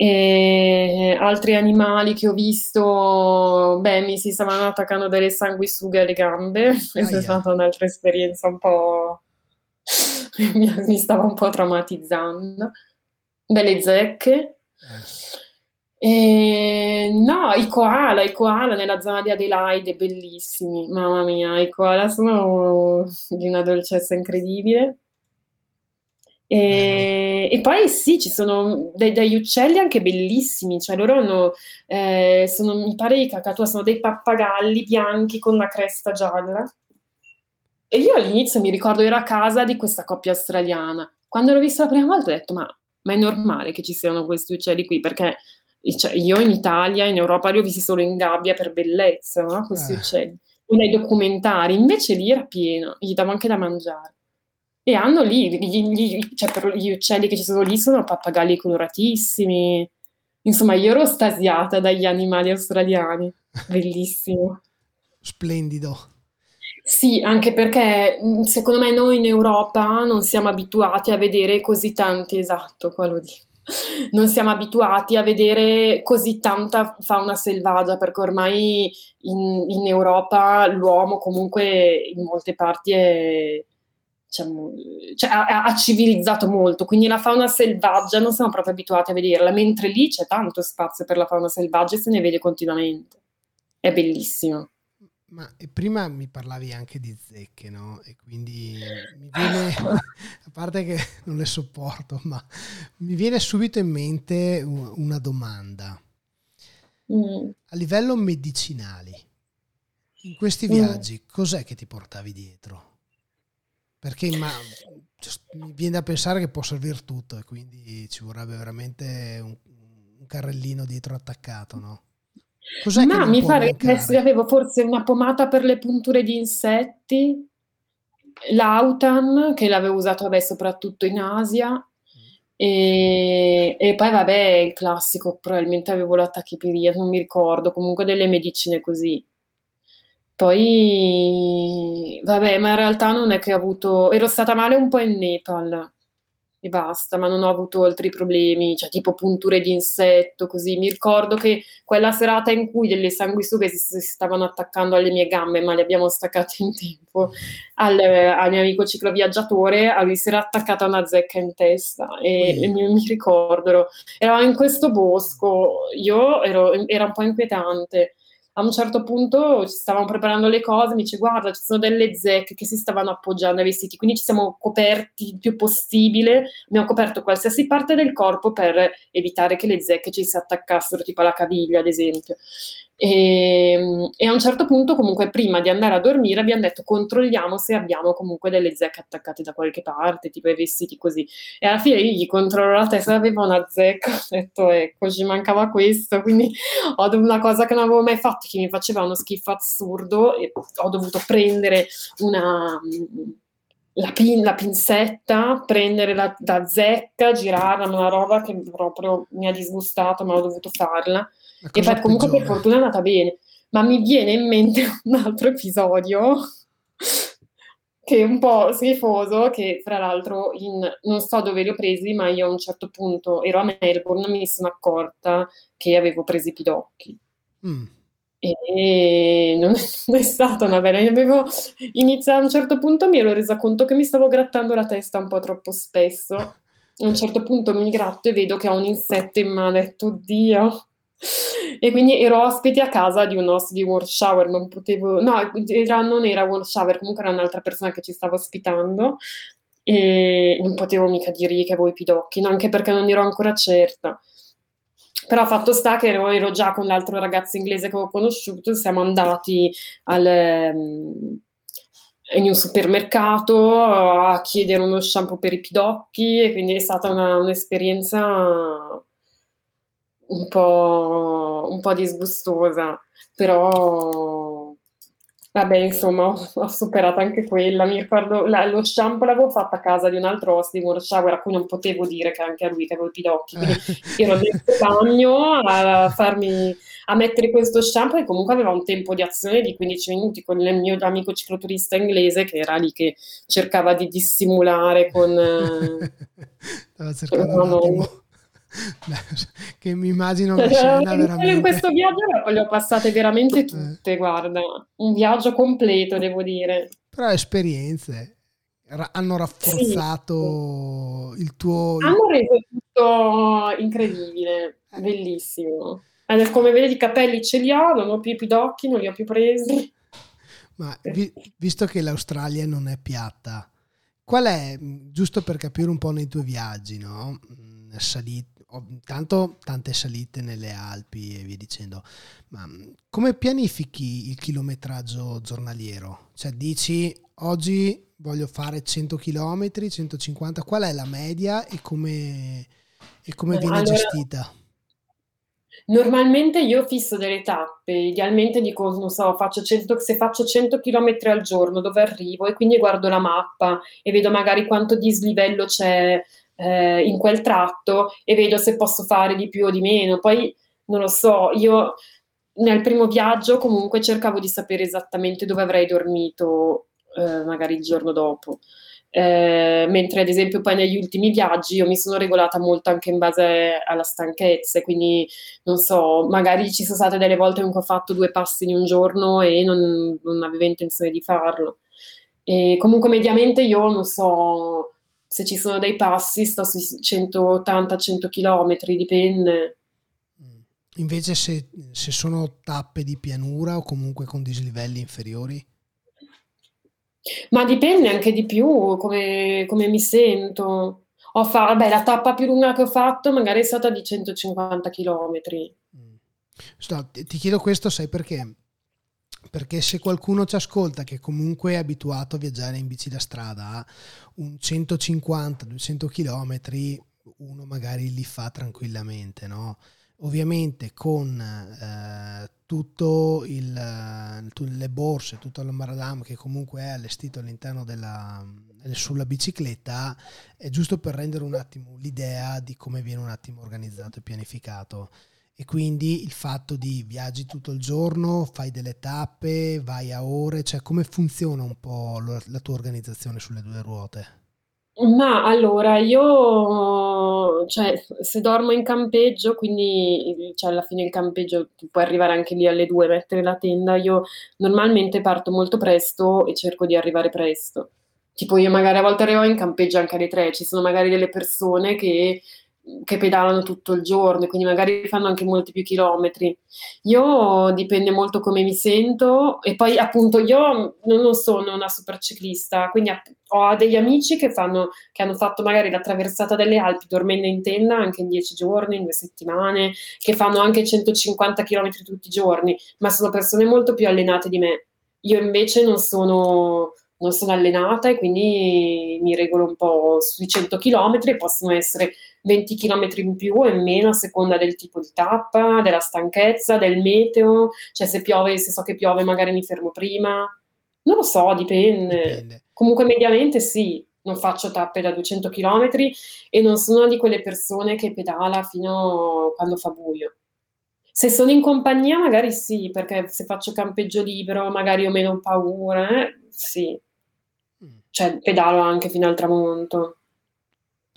[0.00, 6.76] E altri animali che ho visto, beh, mi si stavano attaccando delle sanguisughe alle gambe,
[6.92, 9.22] questa è stata un'altra esperienza un po'...
[10.86, 12.70] mi stava un po' traumatizzando.
[13.44, 14.60] Belle zecche.
[15.98, 22.08] E, no, i koala, i koala nella zona di Adelaide, bellissimi, mamma mia, i koala
[22.08, 24.98] sono di una dolcezza incredibile.
[26.50, 31.52] E, e, poi sì, ci sono dei, degli uccelli anche bellissimi, cioè loro hanno,
[31.86, 36.64] eh, sono, mi pare i cacatua, sono dei pappagalli bianchi con la cresta gialla.
[37.90, 41.10] E io all'inizio mi ricordo ero a casa di questa coppia australiana.
[41.26, 42.66] Quando l'ho vista la prima volta ho detto, ma,
[43.02, 45.00] ma è normale che ci siano questi uccelli qui?
[45.00, 45.36] Perché
[45.96, 49.66] cioè, io in Italia, in Europa, li ho visti solo in gabbia per bellezza, no?
[49.66, 49.96] questi eh.
[49.96, 50.36] uccelli.
[50.66, 54.17] O nei documentari, invece lì era pieno, gli davo anche da mangiare
[54.88, 58.56] e hanno lì, gli, gli, cioè per gli uccelli che ci sono lì sono pappagalli
[58.56, 59.86] coloratissimi.
[60.42, 63.30] Insomma, io ero stasiata dagli animali australiani,
[63.68, 64.62] bellissimo.
[65.20, 65.94] Splendido.
[66.82, 72.38] Sì, anche perché secondo me noi in Europa non siamo abituati a vedere così tanti,
[72.38, 73.44] esatto, qua lo dico.
[74.12, 78.90] Non siamo abituati a vedere così tanta fauna selvaggia perché ormai
[79.24, 83.62] in, in Europa l'uomo comunque in molte parti è,
[84.28, 84.72] diciamo,
[85.16, 89.50] cioè, ha, ha, civilizzato molto, quindi la fauna selvaggia non siamo proprio abituati a vederla,
[89.50, 93.22] mentre lì c'è tanto spazio per la fauna selvaggia e se ne vede continuamente.
[93.80, 94.70] È bellissimo.
[95.30, 98.00] Ma prima mi parlavi anche di zecche, no?
[98.02, 98.78] E quindi
[99.18, 102.42] mi viene, a parte che non le sopporto, ma
[102.98, 106.00] mi viene subito in mente una domanda.
[107.12, 107.50] Mm.
[107.68, 109.20] A livello medicinale,
[110.22, 110.70] in questi mm.
[110.70, 111.28] viaggi, mm.
[111.30, 112.97] cos'è che ti portavi dietro?
[113.98, 114.50] Perché ma,
[115.54, 119.56] mi viene da pensare che può servire tutto e quindi ci vorrebbe veramente un,
[120.20, 122.02] un carrellino dietro attaccato, no?
[122.84, 127.48] Cos'è ma mi pare che avevo forse una pomata per le punture di insetti,
[128.50, 131.82] l'Autan che l'avevo usato vabbè, soprattutto in Asia
[132.60, 138.26] e, e, poi vabbè il classico probabilmente avevo la tachipiria, non mi ricordo, comunque delle
[138.26, 139.24] medicine così.
[140.38, 144.12] Poi, vabbè, ma in realtà non è che ho avuto...
[144.12, 145.92] Ero stata male un po' in Nepal
[146.60, 150.78] e basta, ma non ho avuto altri problemi, cioè tipo punture di insetto, così.
[150.78, 155.26] Mi ricordo che quella serata in cui delle sanguisughe si, si stavano attaccando alle mie
[155.26, 157.32] gambe, ma le abbiamo staccate in tempo,
[157.74, 162.54] al, al mio amico cicloviaggiatore, a lui si era attaccata una zecca in testa e,
[162.58, 162.62] mm.
[162.62, 168.12] e mi, mi, ricordo, eravamo in questo bosco, io ero, era un po' inquietante
[168.58, 172.16] a un certo punto ci stavamo preparando le cose, mi dice guarda ci sono delle
[172.16, 176.86] zecche che si stavano appoggiando ai vestiti, quindi ci siamo coperti il più possibile, abbiamo
[176.86, 181.32] coperto qualsiasi parte del corpo per evitare che le zecche ci si attaccassero, tipo alla
[181.32, 182.36] caviglia ad esempio.
[183.00, 186.82] E, ehm, e, a un certo punto, comunque, prima di andare a dormire, abbiamo detto
[186.82, 191.26] controlliamo se abbiamo comunque delle zecche attaccate da qualche parte, tipo i vestiti così.
[191.60, 195.22] E alla fine io gli controllo la testa, aveva una zecca, ho detto ecco, ci
[195.22, 196.52] mancava questo, quindi
[196.96, 200.52] ho una cosa che non avevo mai fatto, che mi faceva uno schifo assurdo, e
[200.54, 201.86] ho dovuto prendere
[202.18, 202.80] una
[203.94, 209.52] la, pin, la, pinzetta, prendere la, la zecca, girarla, una roba che proprio mi ha
[209.52, 211.28] disgustato, ma ho dovuto farla.
[211.72, 213.38] E poi comunque per fortuna è andata bene.
[213.70, 216.36] Ma mi viene in mente un altro episodio
[218.08, 222.14] che è un po' schifoso, che fra l'altro in, non so dove li ho presi,
[222.14, 225.46] ma io a un certo punto ero a Melbourne e mi sono accorta
[225.76, 227.18] che avevo preso i pidocchi.
[227.66, 227.84] Mm.
[228.40, 230.98] E non è stata una bella.
[231.06, 231.44] Avevo
[231.92, 235.18] iniziato a un certo punto mi ero resa conto che mi stavo grattando la testa
[235.18, 236.34] un po' troppo spesso.
[236.36, 236.56] A
[237.00, 239.68] un certo punto mi gratto e vedo che ho un insetto in mano.
[239.68, 240.86] Ho detto, oddio.
[241.80, 245.52] E quindi ero ospite a casa di un host di World Shower, non potevo, no,
[245.66, 249.16] era, non era World Shower, comunque era un'altra persona che ci stava ospitando
[249.82, 253.54] e non potevo mica dirgli che avevo i pidocchi, no, anche perché non ero ancora
[253.54, 254.20] certa.
[255.26, 259.00] Però fatto sta che ero, ero, già con l'altro ragazzo inglese che ho conosciuto, siamo
[259.00, 259.72] andati
[260.04, 261.40] al, um,
[262.36, 267.36] in un supermercato a chiedere uno shampoo per i pidocchi e quindi è stata una,
[267.36, 269.02] un'esperienza
[270.28, 273.00] un po', un po' disgustosa,
[273.34, 274.74] però
[275.50, 277.84] Vabbè, insomma, ho, ho superato anche quella.
[277.84, 281.00] Mi ricordo la- lo shampoo l'avevo fatto a casa di un altro oste di World
[281.02, 283.56] Shower a cui non potevo dire che anche a lui che avevo i pidocchi.
[283.56, 283.76] Quindi
[284.18, 286.76] ero dentro il bagno a farmi
[287.06, 290.60] a mettere questo shampoo e comunque aveva un tempo di azione di 15 minuti con
[290.60, 293.16] il mio amico cicloturista inglese che era lì che
[293.46, 295.30] cercava di dissimulare con...
[295.30, 296.12] eh,
[296.92, 298.24] Stava cercando
[299.78, 301.60] che mi immagino una scena in veramente...
[301.60, 303.64] questo viaggio le ho passate veramente Eh.
[303.64, 304.60] tutte, guarda,
[304.96, 306.88] un viaggio completo, devo dire.
[307.08, 308.36] Però esperienze
[308.88, 311.98] ra- hanno rafforzato il tuo...
[312.00, 315.00] Hanno reso tutto incredibile, Eh.
[315.00, 316.02] bellissimo.
[316.26, 319.08] Adesso, come vedi, i capelli ce li ho, non ho più i pidocchi, non li
[319.08, 319.90] ho più presi.
[320.76, 323.70] Ma vi- visto che l'Australia non è piatta,
[324.24, 327.38] qual è, giusto per capire un po' nei tuoi viaggi, no?
[327.96, 332.02] Salite, ho- intanto tante salite nelle Alpi e via dicendo,
[332.48, 336.30] ma mh, come pianifichi il chilometraggio giornaliero?
[336.34, 342.66] Cioè dici oggi voglio fare 100 km, 150, qual è la media e come,
[343.22, 344.52] e come viene Allora, gestita?
[345.86, 351.30] Normalmente io fisso delle tappe, idealmente dico, non so, faccio 100 se faccio 100 km
[351.30, 356.22] al giorno dove arrivo e quindi guardo la mappa e vedo magari quanto dislivello c'è
[356.58, 360.18] eh, in quel tratto e vedo se posso fare di più o di meno.
[360.18, 360.54] Poi
[360.86, 361.94] non lo so, io
[362.54, 368.12] nel primo viaggio comunque cercavo di sapere esattamente dove avrei dormito eh, magari il giorno
[368.12, 368.58] dopo.
[369.10, 373.18] Eh, mentre ad esempio poi negli ultimi viaggi io mi sono regolata molto anche in
[373.18, 375.26] base alla stanchezza, quindi
[375.64, 378.76] non so, magari ci sono state delle volte in cui ho fatto due passi in
[378.76, 381.78] un giorno e non, non avevo intenzione di farlo.
[382.44, 384.94] E comunque mediamente io non so
[385.28, 389.78] se ci sono dei passi, sto sui 180-100 km, dipende.
[390.42, 390.60] Mm.
[390.96, 395.64] Invece se, se sono tappe di pianura o comunque con dislivelli inferiori?
[397.50, 401.04] Ma dipende anche di più come, come mi sento.
[401.32, 404.88] Ho fa- vabbè, la tappa più lunga che ho fatto magari è stata di 150
[404.88, 405.40] km.
[405.94, 406.14] Mm.
[407.12, 408.54] Ti ti chiedo questo, sai perché?
[409.50, 413.86] Perché se qualcuno ci ascolta che comunque è abituato a viaggiare in bici da strada,
[414.34, 417.00] un 150-200 km,
[417.38, 419.78] uno magari li fa tranquillamente, no?
[420.22, 427.84] Ovviamente con eh, tutto il, eh, le borse, tutto l'ambaradam che comunque è allestito all'interno
[427.84, 428.44] della
[428.92, 430.16] sulla bicicletta,
[430.56, 435.10] è giusto per rendere un attimo l'idea di come viene un attimo organizzato e pianificato
[435.60, 440.62] e quindi il fatto di viaggi tutto il giorno, fai delle tappe, vai a ore,
[440.62, 444.26] cioè come funziona un po' la tua organizzazione sulle due ruote?
[445.00, 452.04] Ma allora, io, cioè, se dormo in campeggio, quindi cioè, alla fine il campeggio puoi
[452.04, 454.22] arrivare anche lì alle due, mettere la tenda, io
[454.58, 457.90] normalmente parto molto presto e cerco di arrivare presto.
[458.32, 461.28] Tipo io magari a volte arrivo in campeggio anche alle tre, ci sono magari delle
[461.28, 462.42] persone che,
[463.04, 466.56] che pedalano tutto il giorno, quindi magari fanno anche molti più chilometri.
[467.02, 472.88] Io dipende molto come mi sento e poi appunto io non sono una super ciclista,
[472.90, 473.10] quindi
[473.50, 477.62] ho degli amici che fanno, che hanno fatto magari la traversata delle Alpi dormendo in
[477.62, 482.30] tenda anche in dieci giorni, in due settimane, che fanno anche 150 km tutti i
[482.30, 484.86] giorni, ma sono persone molto più allenate di me.
[485.22, 490.76] Io invece non sono, non sono allenata e quindi mi regolo un po' sui 100
[490.78, 492.12] km e possono essere
[492.42, 496.78] 20 km in più o in meno a seconda del tipo di tappa, della stanchezza,
[496.78, 500.46] del meteo, cioè se piove, se so che piove magari mi fermo prima.
[501.02, 502.16] Non lo so, dipende.
[502.22, 502.62] Dipende.
[502.72, 505.88] Comunque mediamente sì, non faccio tappe da 200 km
[506.50, 510.34] e non sono di quelle persone che pedala fino a quando fa buio.
[511.12, 516.26] Se sono in compagnia magari sì, perché se faccio campeggio libero magari ho meno paura,
[516.26, 516.98] eh, sì,
[517.84, 517.98] Mm.
[518.10, 520.18] cioè pedalo anche fino al tramonto.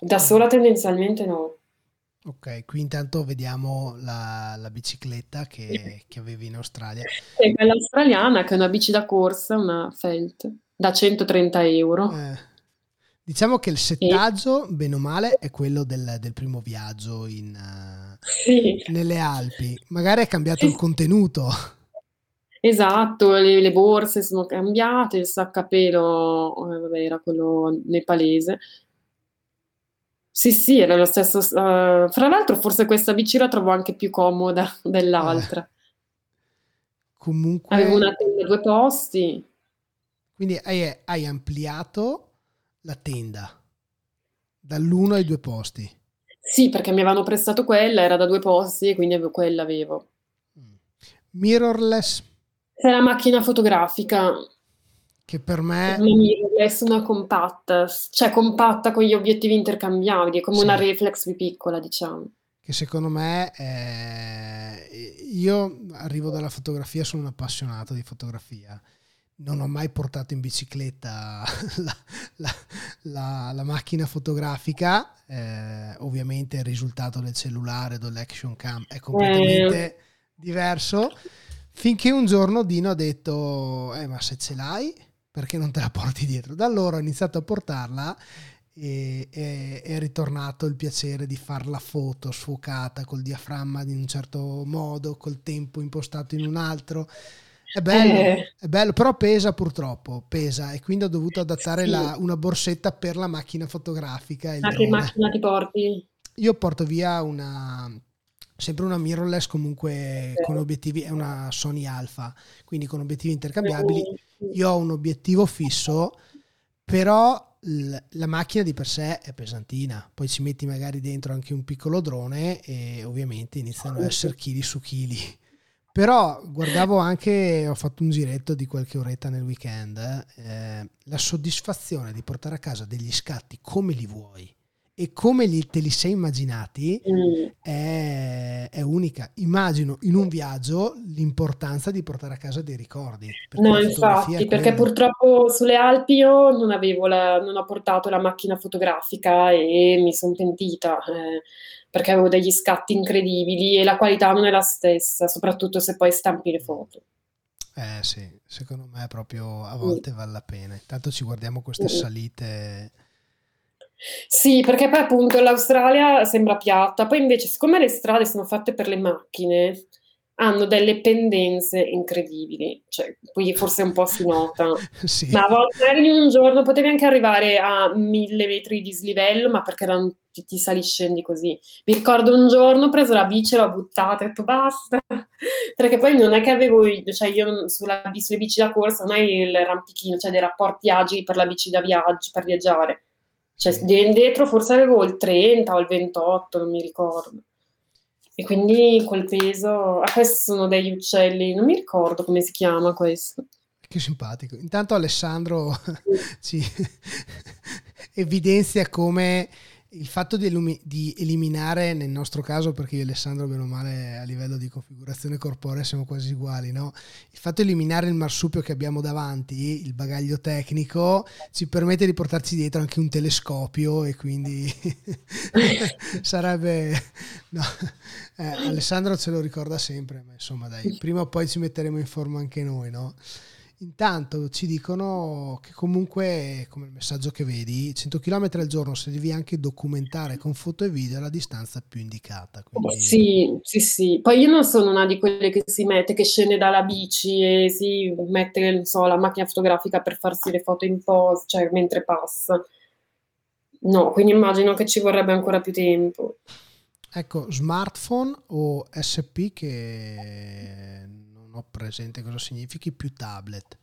[0.04, 1.58] Da sola tendenzialmente no.
[2.24, 7.04] Ok, qui intanto vediamo la, la bicicletta che, che avevi in Australia.
[7.38, 12.12] E quella australiana che è una bici da corsa, una Felt, da 130 euro.
[12.12, 12.38] Eh,
[13.24, 18.18] diciamo che il settaggio, bene o male, è quello del, del primo viaggio in, eh,
[18.22, 19.80] Sì, nelle Alpi.
[19.90, 21.48] Magari è cambiato il contenuto.
[22.60, 28.60] esatto, le, le borse sono cambiate, il sacco a pelo, eh, vabbè, era quello nepalese.
[30.42, 31.38] Sì, sì, era lo stesso.
[31.40, 34.68] eh, fra l'altro, forse questa bici la trovo anche più comoda
[35.20, 35.70] Eh, dell'altra.
[37.18, 39.44] comunque, Avevo una tenda a due posti.
[40.36, 42.32] quindi hai, hai ampliato
[42.82, 43.62] la tenda
[44.60, 45.90] dall'uno ai due posti.
[46.42, 50.10] Sì, perché mi avevano prestato quella, era da due posti e quindi avevo quella avevo.
[50.58, 50.78] Mm.
[51.34, 52.24] Mirrorless,
[52.74, 54.34] È la macchina fotografica.
[55.24, 55.98] Che per me...
[56.00, 60.64] Mirrorless, una compatta, cioè compatta con gli obiettivi intercambiabili, come sì.
[60.64, 62.26] una reflex più piccola, diciamo.
[62.60, 64.88] Che secondo me, è...
[65.34, 68.82] io arrivo dalla fotografia, sono un appassionato di fotografia
[69.44, 71.44] non ho mai portato in bicicletta
[71.78, 71.98] la,
[72.36, 72.56] la,
[73.04, 79.96] la, la macchina fotografica, eh, ovviamente il risultato del cellulare, dell'action cam è completamente eh.
[80.36, 81.12] diverso,
[81.72, 84.94] finché un giorno Dino ha detto, eh, ma se ce l'hai,
[85.32, 86.54] perché non te la porti dietro?
[86.54, 88.18] Da allora ho iniziato a portarla
[88.74, 94.64] e è, ritornato il piacere di fare la foto sfocata col diaframma in un certo
[94.66, 97.08] modo, col tempo impostato in un altro
[97.74, 98.56] è bello, eh.
[98.60, 101.90] è bello, però pesa purtroppo, pesa e quindi ho dovuto adattare sì.
[101.90, 104.58] la, una borsetta per la macchina fotografica.
[104.60, 106.06] Ma che macchina ti porti?
[106.36, 107.90] Io porto via una,
[108.58, 110.44] sempre una mirrorless comunque sì.
[110.44, 112.36] con obiettivi, è una Sony Alpha,
[112.66, 114.20] quindi con obiettivi intercambiabili.
[114.54, 116.12] Io ho un obiettivo fisso,
[116.84, 121.64] però la macchina di per sé è pesantina, poi ci metti magari dentro anche un
[121.64, 125.18] piccolo drone e ovviamente iniziano a essere chili su chili.
[125.92, 129.98] Però guardavo anche, ho fatto un giretto di qualche oretta nel weekend,
[130.36, 134.56] eh, la soddisfazione di portare a casa degli scatti come li vuoi
[135.02, 137.46] e come li, te li sei immaginati mm.
[137.60, 139.32] è, è, unica.
[139.36, 143.28] Immagino in un viaggio l'importanza di portare a casa dei ricordi.
[143.54, 149.50] No, infatti, perché purtroppo sulle Alpi io non, la, non, ho portato la macchina fotografica
[149.50, 150.98] e mi sono pentita.
[150.98, 151.42] Eh
[151.92, 156.14] perché avevo degli scatti incredibili e la qualità non è la stessa, soprattutto se poi
[156.14, 157.02] stampi le foto.
[157.76, 160.16] Eh sì, secondo me proprio a volte mm.
[160.16, 160.74] vale la pena.
[160.74, 161.88] Intanto ci guardiamo queste mm.
[161.88, 162.92] salite.
[164.28, 168.88] Sì, perché poi appunto l'Australia sembra piatta, poi invece siccome le strade sono fatte per
[168.88, 169.88] le macchine,
[170.36, 174.74] hanno delle pendenze incredibili, cioè, qui forse un po' si nota,
[175.06, 175.30] sì.
[175.30, 179.62] ma a volte in un giorno potevi anche arrivare a mille metri di slivello, ma
[179.62, 181.60] perché erano tutti sali e scendi così.
[181.86, 185.00] Mi ricordo un giorno ho preso la bici e l'ho buttata, ho detto basta,
[185.76, 186.84] perché poi non è che avevo,
[187.14, 191.22] cioè io sulla, sulle bici da corsa non hai il rampichino, cioè dei rapporti agili
[191.22, 193.04] per la bici da viaggio, per viaggiare.
[193.62, 197.44] Cioè, dietro forse avevo il 30 o il 28, non mi ricordo.
[198.34, 202.96] E quindi quel peso, ah, questi sono degli uccelli, non mi ricordo come si chiama
[202.96, 203.46] questo.
[203.80, 204.56] Che simpatico.
[204.56, 205.80] Intanto Alessandro
[206.42, 206.60] ci
[208.16, 209.48] evidenzia come
[209.94, 214.18] il fatto di, di, eliminare, nel nostro caso, perché io e Alessandro, bene o male,
[214.18, 216.94] a livello di configurazione corporea siamo quasi uguali, no?
[217.32, 222.14] il fatto di eliminare il marsupio che abbiamo davanti, il bagaglio tecnico, ci permette di
[222.14, 224.74] portarci dietro anche un telescopio e quindi
[226.22, 227.10] sarebbe...
[227.50, 227.64] No.
[228.38, 232.06] Eh, Alessandro ce lo ricorda sempre, ma insomma dai, prima o poi ci metteremo in
[232.06, 233.14] forma anche noi, no?
[233.82, 239.10] Intanto ci dicono che comunque, come il messaggio che vedi, 100 km al giorno se
[239.10, 242.62] devi anche documentare con foto e video la distanza più indicata.
[242.62, 243.00] Quindi...
[243.00, 244.20] Sì, sì, sì.
[244.22, 247.70] Poi io non sono una di quelle che si mette, che scende dalla bici e
[247.72, 252.04] si mette, non so, la macchina fotografica per farsi le foto in posa, cioè mentre
[252.04, 252.64] passa.
[253.80, 256.38] No, quindi immagino che ci vorrebbe ancora più tempo.
[257.12, 261.10] Ecco, smartphone o SP che
[261.52, 263.78] non ho presente cosa significhi, più tablet.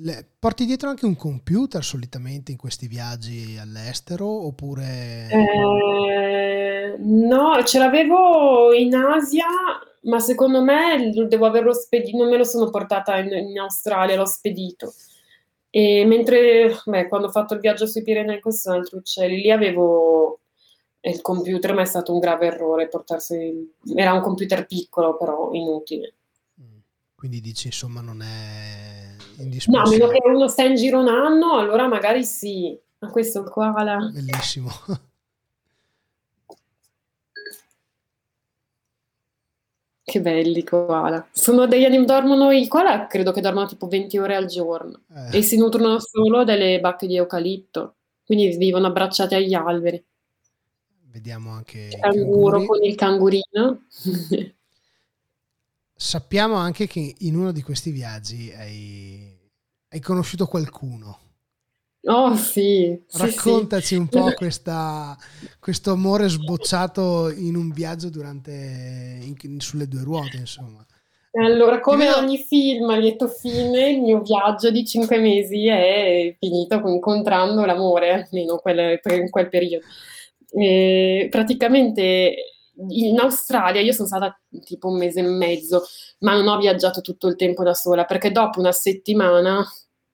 [0.00, 5.26] Le, porti dietro anche un computer solitamente in questi viaggi all'estero oppure...
[5.28, 9.46] Eh, no, ce l'avevo in Asia,
[10.02, 14.26] ma secondo me devo averlo spedito, non me lo sono portata in, in Australia, l'ho
[14.26, 14.92] spedito.
[15.70, 20.40] E mentre beh, quando ho fatto il viaggio sui Pirenei sono altri uccelli, lì avevo
[21.00, 23.74] il computer, ma è stato un grave errore portarsi.
[23.96, 26.14] Era un computer piccolo, però inutile.
[27.18, 29.98] Quindi dici, insomma, non è indispensabile.
[29.98, 32.78] No, a meno che uno sta in giro un anno, allora magari sì.
[33.00, 34.08] Ma questo è il koala.
[34.12, 34.70] Bellissimo.
[40.08, 41.28] Che belli koala.
[41.32, 45.36] Sono degli animali, dormono i koala, credo che dormono tipo 20 ore al giorno eh.
[45.36, 50.02] e si nutrono solo delle bacche di eucalipto, quindi vivono abbracciati agli alberi.
[51.10, 53.82] Vediamo anche il canguro con il cangurino.
[56.00, 59.36] sappiamo anche che in uno di questi viaggi hai,
[59.88, 61.18] hai conosciuto qualcuno.
[62.04, 63.04] Oh sì.
[63.10, 65.16] Raccontaci sì, un po' questa,
[65.58, 68.52] questo amore sbocciato in un viaggio durante,
[69.20, 70.86] in, sulle due ruote, insomma.
[71.32, 72.18] Allora, come vedo...
[72.18, 78.12] ogni film a lieto fine, il mio viaggio di cinque mesi è finito incontrando l'amore,
[78.12, 79.84] almeno quel, in quel periodo.
[80.50, 82.57] E praticamente
[82.88, 85.84] in Australia io sono stata tipo un mese e mezzo,
[86.20, 89.66] ma non ho viaggiato tutto il tempo da sola, perché dopo una settimana...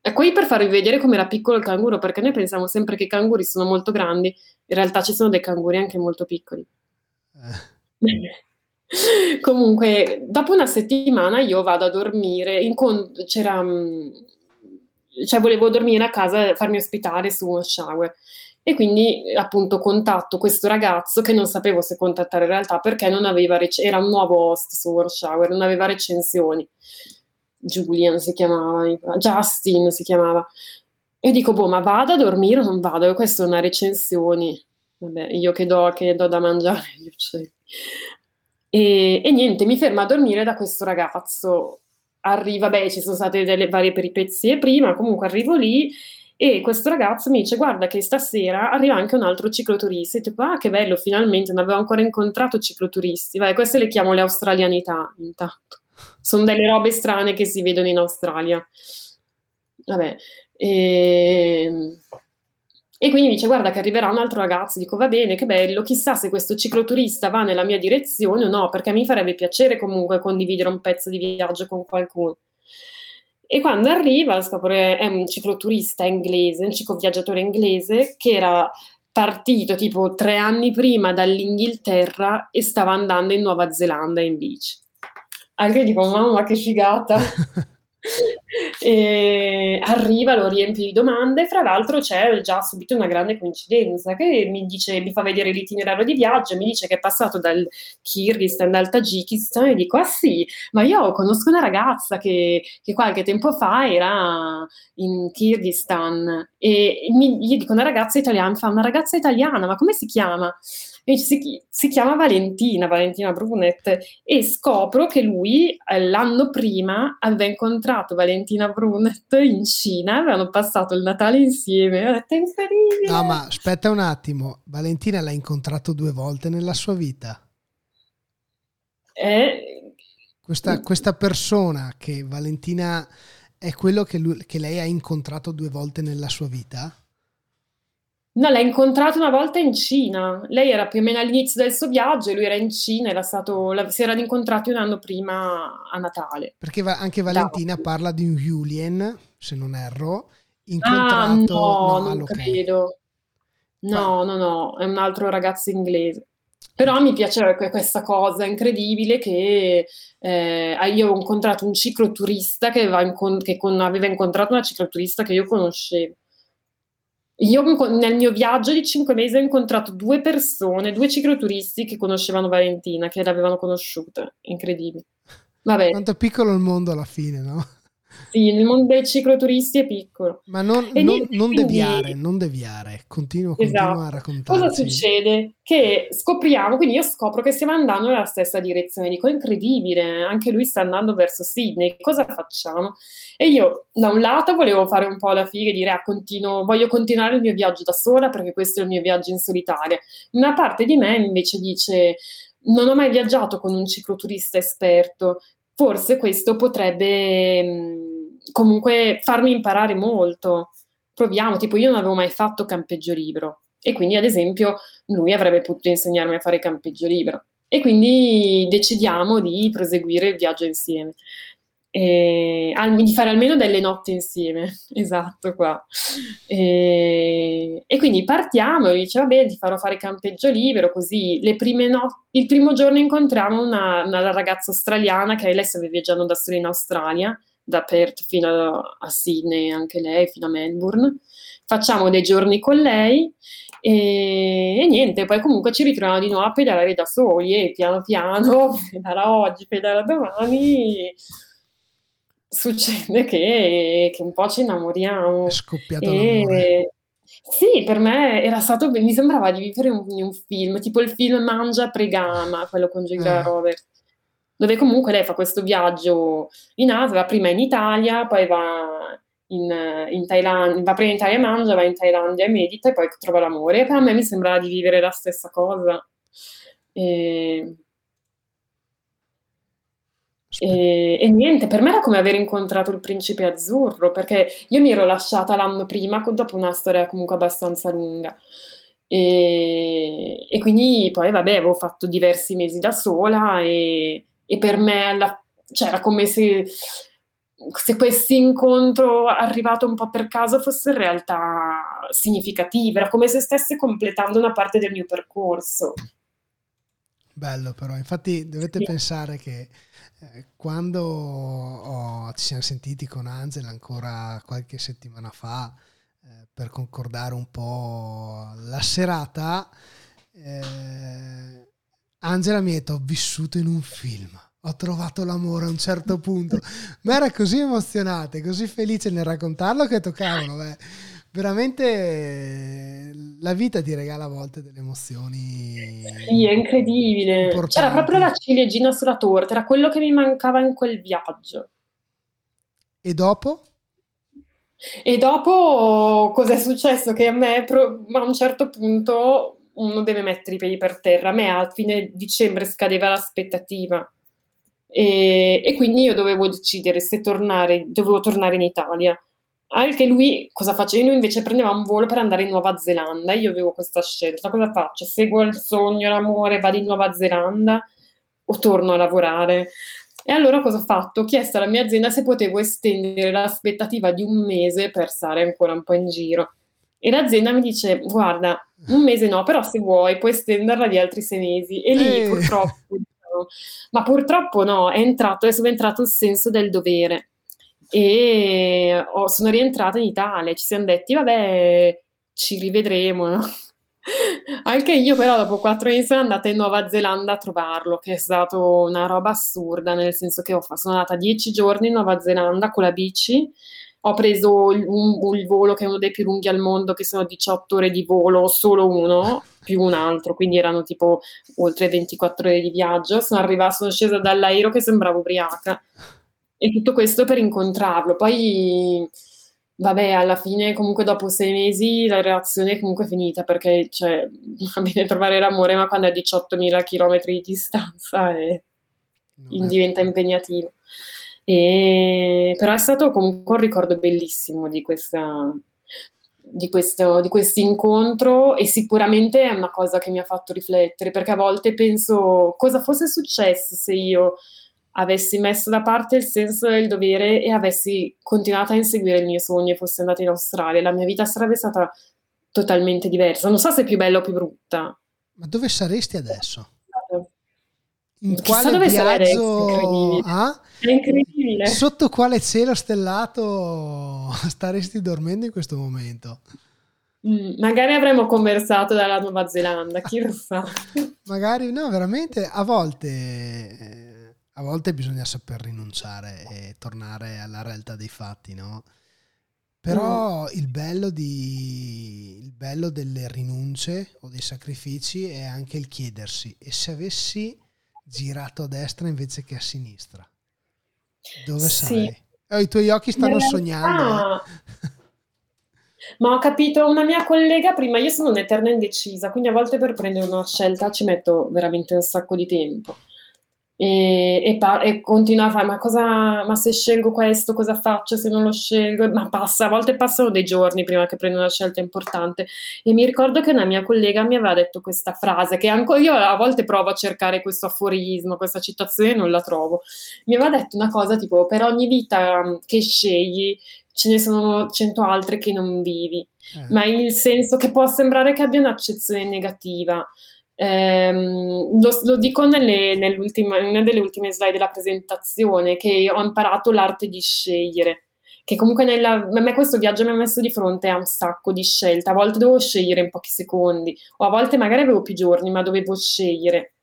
[0.06, 3.08] E qui per farvi vedere com'era piccolo il canguro, perché noi pensiamo sempre che i
[3.08, 4.28] canguri sono molto grandi,
[4.66, 6.66] in realtà ci sono dei canguri anche molto piccoli.
[7.36, 8.44] Eh.
[9.40, 14.10] Comunque, dopo una settimana io vado a dormire, in con- c'era, mm,
[15.26, 18.14] cioè volevo dormire a casa, farmi ospitare su uno shower.
[18.66, 23.26] E quindi appunto contatto questo ragazzo che non sapevo se contattare in realtà perché non
[23.26, 26.66] aveva rec- era un nuovo host su World Shower, non aveva recensioni.
[27.58, 28.86] Julian si chiamava,
[29.18, 30.46] Justin si chiamava.
[31.20, 33.06] E dico, boh, ma vado a dormire o non vado?
[33.06, 34.62] E questa è una recensione.
[34.96, 37.52] Vabbè, io che do, che do da mangiare agli uccelli.
[38.70, 41.80] E, e, niente, mi fermo a dormire da questo ragazzo.
[42.20, 45.92] Arriva, beh, ci sono state delle varie peripezie prima, comunque arrivo lì
[46.36, 50.42] e questo ragazzo mi dice guarda che stasera arriva anche un altro cicloturista e tipo
[50.42, 53.38] ah che bello finalmente non avevo ancora incontrato cicloturisti.
[53.38, 55.80] Vai queste le chiamo le australianità intanto.
[56.20, 58.66] Sono delle robe strane che si vedono in Australia.
[59.86, 60.16] Vabbè
[60.56, 61.98] e, ehm,
[62.98, 64.78] e quindi dice guarda che arriverà un altro ragazzo.
[64.78, 68.68] Dico va bene che bello chissà se questo cicloturista va nella mia direzione o no
[68.70, 72.38] perché mi farebbe piacere comunque condividere un pezzo di viaggio con qualcuno
[73.46, 78.70] e quando arriva scopre è un cicloturista inglese, un cicloviaggiatore inglese che era
[79.12, 84.76] partito tipo tre anni prima dall'Inghilterra e stava andando in Nuova Zelanda in bici.
[85.56, 87.18] Anche dico, mamma che figata!
[88.80, 91.46] e arriva, lo riempie di domande.
[91.46, 96.04] Fra l'altro, c'è già subito una grande coincidenza che mi dice, mi fa vedere l'itinerario
[96.04, 97.66] di viaggio, mi dice che è passato dal
[98.02, 103.22] Kirghizistan, dal Tagikistan, e dico: Ah sì, ma io conosco una ragazza che, che qualche
[103.22, 104.66] tempo fa era
[104.96, 106.50] in Kirghizistan.
[106.58, 110.54] E mi, gli dico: Una ragazza italiana, fa una ragazza italiana, ma come si chiama?
[111.04, 118.14] Si, si, chiama Valentina, Valentina Brunet, e scopro che lui eh, l'anno prima aveva incontrato
[118.14, 123.10] Valentina Brunet in Cina, avevano passato il Natale insieme, ho detto incredibile.
[123.10, 127.38] No, ma aspetta un attimo, Valentina l'ha incontrato due volte nella sua vita.
[129.12, 129.94] Eh,
[130.42, 133.06] questa, questa, persona che Valentina
[133.56, 136.92] è quello che, lui, che lei ha incontrato due volte nella sua vita?
[138.36, 140.42] No, l'ha incontrato una volta in Cina.
[140.48, 143.22] Lei era più o meno all'inizio del suo viaggio e lui era in Cina, era
[143.22, 146.54] stato, si erano incontrati un anno prima a Natale.
[146.58, 147.80] Perché anche Valentina da.
[147.80, 150.30] parla di un Julien, se non erro,
[150.64, 151.14] incontrato...
[151.14, 152.98] Ah, no, no non credo.
[153.80, 156.26] No, no, no, è un altro ragazzo inglese.
[156.74, 159.86] Però mi piaceva questa cosa incredibile che
[160.18, 165.34] eh, io ho incontrato un cicloturista che, aveva, che con, aveva incontrato una cicloturista che
[165.34, 166.14] io conoscevo.
[167.38, 172.48] Io nel mio viaggio di cinque mesi ho incontrato due persone, due cicloturisti che conoscevano
[172.48, 174.32] Valentina, che l'avevano conosciuta.
[174.42, 175.06] Incredibile.
[175.62, 175.90] Vabbè.
[175.90, 177.66] Quanto è piccolo il mondo alla fine, no?
[178.30, 180.42] Sì, il mondo dei cicloturisti è piccolo.
[180.46, 181.64] Ma non, non, niente, non quindi...
[181.64, 184.00] deviare, non deviare, continuo, continuo esatto.
[184.00, 184.58] a raccontare.
[184.58, 185.54] Cosa succede?
[185.62, 190.64] Che scopriamo, quindi io scopro che stiamo andando nella stessa direzione, dico incredibile, anche lui
[190.64, 192.94] sta andando verso Sydney, cosa facciamo?
[193.36, 196.64] E io da un lato volevo fare un po' la figa e dire ah, continuo,
[196.64, 199.98] voglio continuare il mio viaggio da sola perché questo è il mio viaggio in solitaria.
[200.32, 202.16] Una parte di me invece dice
[202.66, 205.40] non ho mai viaggiato con un cicloturista esperto,
[205.74, 210.70] forse questo potrebbe mh, comunque farmi imparare molto.
[211.12, 214.76] Proviamo, tipo io non avevo mai fatto campeggio libero e quindi ad esempio
[215.06, 220.64] lui avrebbe potuto insegnarmi a fare campeggio libero e quindi decidiamo di proseguire il viaggio
[220.64, 221.14] insieme
[221.96, 225.80] e, al, di fare almeno delle notti insieme, esatto qua.
[226.48, 231.54] E, e quindi partiamo e dice, va bene, ti farò fare campeggio libero, così le
[231.54, 236.34] prime notti, il primo giorno incontriamo una, una ragazza australiana che lei stava viaggiando da
[236.34, 241.18] sola in Australia, da Perth fino a, a Sydney, anche lei, fino a Melbourne.
[241.64, 243.32] Facciamo dei giorni con lei
[243.80, 248.02] e, e, niente, poi comunque ci ritroviamo di nuovo a pedalare da soli e piano
[248.02, 251.14] piano, pedala oggi, pedala domani,
[252.54, 255.46] succede che, che un po' ci innamoriamo.
[255.46, 256.88] È scoppiato e...
[257.26, 261.42] Sì, per me era stato, mi sembrava di vivere un, un film, tipo il film
[261.42, 263.42] Mangia Pregama, quello con Julia eh.
[263.42, 263.86] Roberts,
[264.56, 269.18] dove comunque lei fa questo viaggio in Asia, va prima in Italia, poi va
[269.48, 272.92] in, in Thailandia, va prima in Italia e mangia, va in Thailandia e medita e
[272.92, 273.80] poi trova l'amore.
[273.80, 276.06] E per me mi sembrava di vivere la stessa cosa.
[276.92, 277.76] E,
[280.58, 284.90] e, e, niente, per me era come aver incontrato il principe azzurro, perché io mi
[284.90, 288.36] ero lasciata l'anno prima, dopo una storia comunque abbastanza lunga.
[289.06, 295.04] E, e, quindi poi vabbè avevo fatto diversi mesi da sola e, e per me
[295.08, 300.96] alla, cioè, era come se, se questo incontro arrivato un po' per caso fosse in
[300.96, 305.94] realtà significativo, era come se stesse completando una parte del mio percorso.
[307.36, 308.84] Bello però, infatti dovete sì.
[308.84, 309.68] pensare che
[310.56, 315.74] quando ho, ci siamo sentiti con Angela ancora qualche settimana fa
[316.22, 319.68] eh, per concordare un po' la serata,
[320.32, 321.68] eh,
[322.18, 326.18] Angela mi ha detto ho vissuto in un film ho trovato l'amore a un certo
[326.18, 326.58] punto.
[327.02, 330.56] Ma era così emozionante, così felice nel raccontarlo che toccavano.
[330.56, 330.78] Beh,
[331.34, 336.04] veramente la vita ti regala a volte delle emozioni.
[336.28, 337.46] Sì, è incredibile.
[337.46, 337.74] Importanti.
[337.74, 341.70] C'era proprio la ciliegina sulla torta, era quello che mi mancava in quel viaggio.
[343.00, 343.62] E dopo?
[345.02, 347.12] E dopo cosa è successo?
[347.12, 351.30] Che a me a un certo punto uno deve mettere i piedi per terra.
[351.30, 354.08] A me a fine dicembre scadeva l'aspettativa
[354.86, 359.18] e, e, quindi io dovevo decidere se tornare, dovevo tornare in Italia.
[359.76, 361.06] Anche lui cosa faceva?
[361.06, 363.32] Lui invece prendeva un volo per andare in Nuova Zelanda.
[363.32, 364.48] Io avevo questa scelta.
[364.48, 365.04] Cosa faccio?
[365.04, 367.84] Seguo il sogno, l'amore, vado in Nuova Zelanda
[368.44, 369.70] o torno a lavorare?
[370.24, 371.22] E allora cosa ho fatto?
[371.22, 375.72] Ho chiesto alla mia azienda se potevo estendere l'aspettativa di un mese per stare ancora
[375.72, 376.54] un po' in giro.
[376.98, 381.20] E l'azienda mi dice: Guarda, un mese no, però se vuoi puoi estenderla di altri
[381.20, 381.82] sei mesi.
[381.82, 382.28] E lì eh.
[382.28, 382.76] purtroppo
[383.90, 387.30] ma purtroppo no, è entrato, è subentrato il senso del dovere
[387.94, 392.02] e oh, sono rientrata in Italia, ci siamo detti vabbè
[392.32, 393.40] ci rivedremo, no?
[394.64, 398.16] Anche io però dopo quattro anni sono andata in Nuova Zelanda a trovarlo, che è
[398.16, 402.82] stata una roba assurda, nel senso che sono andata dieci giorni in Nuova Zelanda con
[402.82, 403.48] la bici
[404.06, 407.04] ho preso il, un, il, volo che è uno dei più lunghi al mondo, che
[407.04, 411.22] sono 18 ore di volo, solo uno, più un altro, quindi erano tipo
[411.56, 413.20] oltre 24 ore di viaggio.
[413.20, 415.82] Sono arrivata, sono scesa dall'aereo che sembrava ubriaca.
[416.56, 418.16] E tutto questo per incontrarlo.
[418.16, 419.08] Poi,
[419.76, 424.28] vabbè, alla fine, comunque dopo sei mesi, la relazione è comunque finita, perché, cioè,
[424.74, 428.60] va bene trovare l'amore, ma quando è a 18.000 km di distanza è,
[429.34, 430.72] diventa impegnativo.
[431.44, 435.54] E, però è stato comunque un ricordo bellissimo di questa,
[436.40, 441.10] di questo, di questo incontro e sicuramente è una cosa che mi ha fatto riflettere
[441.10, 444.36] perché a volte penso cosa fosse successo se io
[444.96, 449.38] avessi messo da parte il senso del dovere e avessi continuato a inseguire il mio
[449.38, 451.90] sogno e fossi andata in Australia, la mia vita sarebbe stata
[452.50, 453.48] totalmente diversa.
[453.48, 454.96] Non so se è più bella o più brutta.
[455.36, 456.68] Ma dove saresti adesso?
[458.20, 460.18] In quale dove viaggio?
[460.24, 460.58] Ah?
[460.78, 461.66] È incredibile.
[461.66, 466.40] Sotto quale cielo stellato staresti dormendo in questo momento?
[467.26, 470.64] Mm, magari avremmo conversato dalla Nuova Zelanda, chi lo sa.
[471.24, 474.03] magari, no, veramente a volte,
[474.56, 478.84] a volte bisogna saper rinunciare e tornare alla realtà dei fatti, no?
[479.80, 480.46] Però mm.
[480.52, 486.72] il, bello di, il bello delle rinunce o dei sacrifici è anche il chiedersi e
[486.72, 487.58] se avessi
[488.04, 490.26] girato a destra invece che a sinistra.
[491.44, 491.84] Dove sì.
[491.86, 492.22] sei?
[492.50, 493.56] Oh, I tuoi occhi stanno realtà...
[493.56, 494.36] sognando.
[494.36, 494.92] Eh?
[496.18, 499.94] Ma ho capito, una mia collega prima, io sono un'eterna indecisa, quindi a volte per
[499.94, 502.96] prendere una scelta ci metto veramente un sacco di tempo
[503.76, 508.16] e, e, pa- e continua a fare ma cosa ma se scelgo questo cosa faccio
[508.16, 509.08] se non lo scelgo?
[509.10, 512.46] Ma passa a volte passano dei giorni prima che prendo una scelta importante.
[512.82, 516.12] E mi ricordo che una mia collega mi aveva detto questa frase che anche io
[516.14, 519.82] a volte provo a cercare questo aforismo questa citazione e non la trovo.
[520.26, 523.58] Mi aveva detto una cosa tipo per ogni vita mm, che scegli
[523.92, 526.26] ce ne sono cento altre che non vivi.
[526.56, 526.66] Eh.
[526.68, 530.06] ma il senso che può sembrare che abbia un'accezione negativa
[530.64, 536.72] Ehm, lo, lo, dico nelle, in una delle ultime slide della presentazione che ho imparato
[536.72, 538.04] l'arte di scegliere
[538.44, 541.50] che comunque nella, a me questo viaggio mi ha messo di fronte a un sacco
[541.50, 542.10] di scelte.
[542.10, 545.62] A volte dovevo scegliere in pochi secondi o a volte magari avevo più giorni ma
[545.62, 546.74] dovevo scegliere.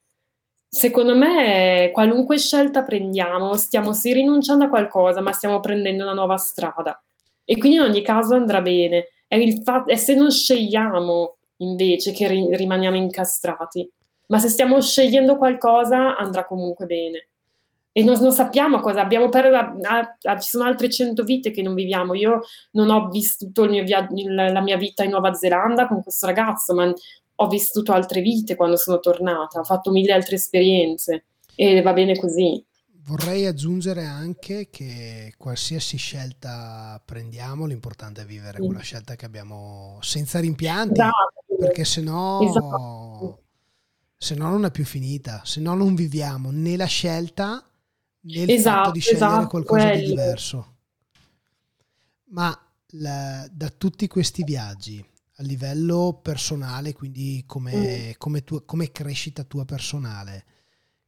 [0.67, 6.37] Secondo me qualunque scelta prendiamo stiamo sì rinunciando a qualcosa ma stiamo prendendo una nuova
[6.37, 6.99] strada.
[7.45, 9.09] E quindi in ogni caso andrà bene.
[9.27, 13.89] È, fa- è se non scegliamo invece che ri- rimaniamo incastrati.
[14.27, 17.27] Ma se stiamo scegliendo qualcosa andrà comunque bene.
[17.93, 21.61] E non, non sappiamo cosa abbiamo per ah, ah, ci sono altre cento vite che
[21.61, 22.13] non viviamo.
[22.13, 26.93] Io non ho vissuto via- la mia vita in Nuova Zelanda con questo ragazzo, ma
[27.35, 31.25] ho vissuto altre vite quando sono tornata, ho fatto mille altre esperienze
[31.55, 32.63] e va bene così.
[33.03, 38.65] Vorrei aggiungere anche che qualsiasi scelta prendiamo, l'importante è vivere mm.
[38.65, 41.01] quella scelta che abbiamo senza rimpianti.
[41.01, 43.43] Esatto perché se no, esatto.
[44.17, 47.63] se no non è più finita, se no non viviamo né la scelta
[48.21, 49.99] né il esatto, fatto di scegliere esatto, qualcosa quello.
[49.99, 50.75] di diverso.
[52.31, 52.57] Ma
[52.93, 55.05] la, da tutti questi viaggi,
[55.35, 58.11] a livello personale, quindi come, mm.
[58.17, 60.45] come, tu, come crescita tua personale,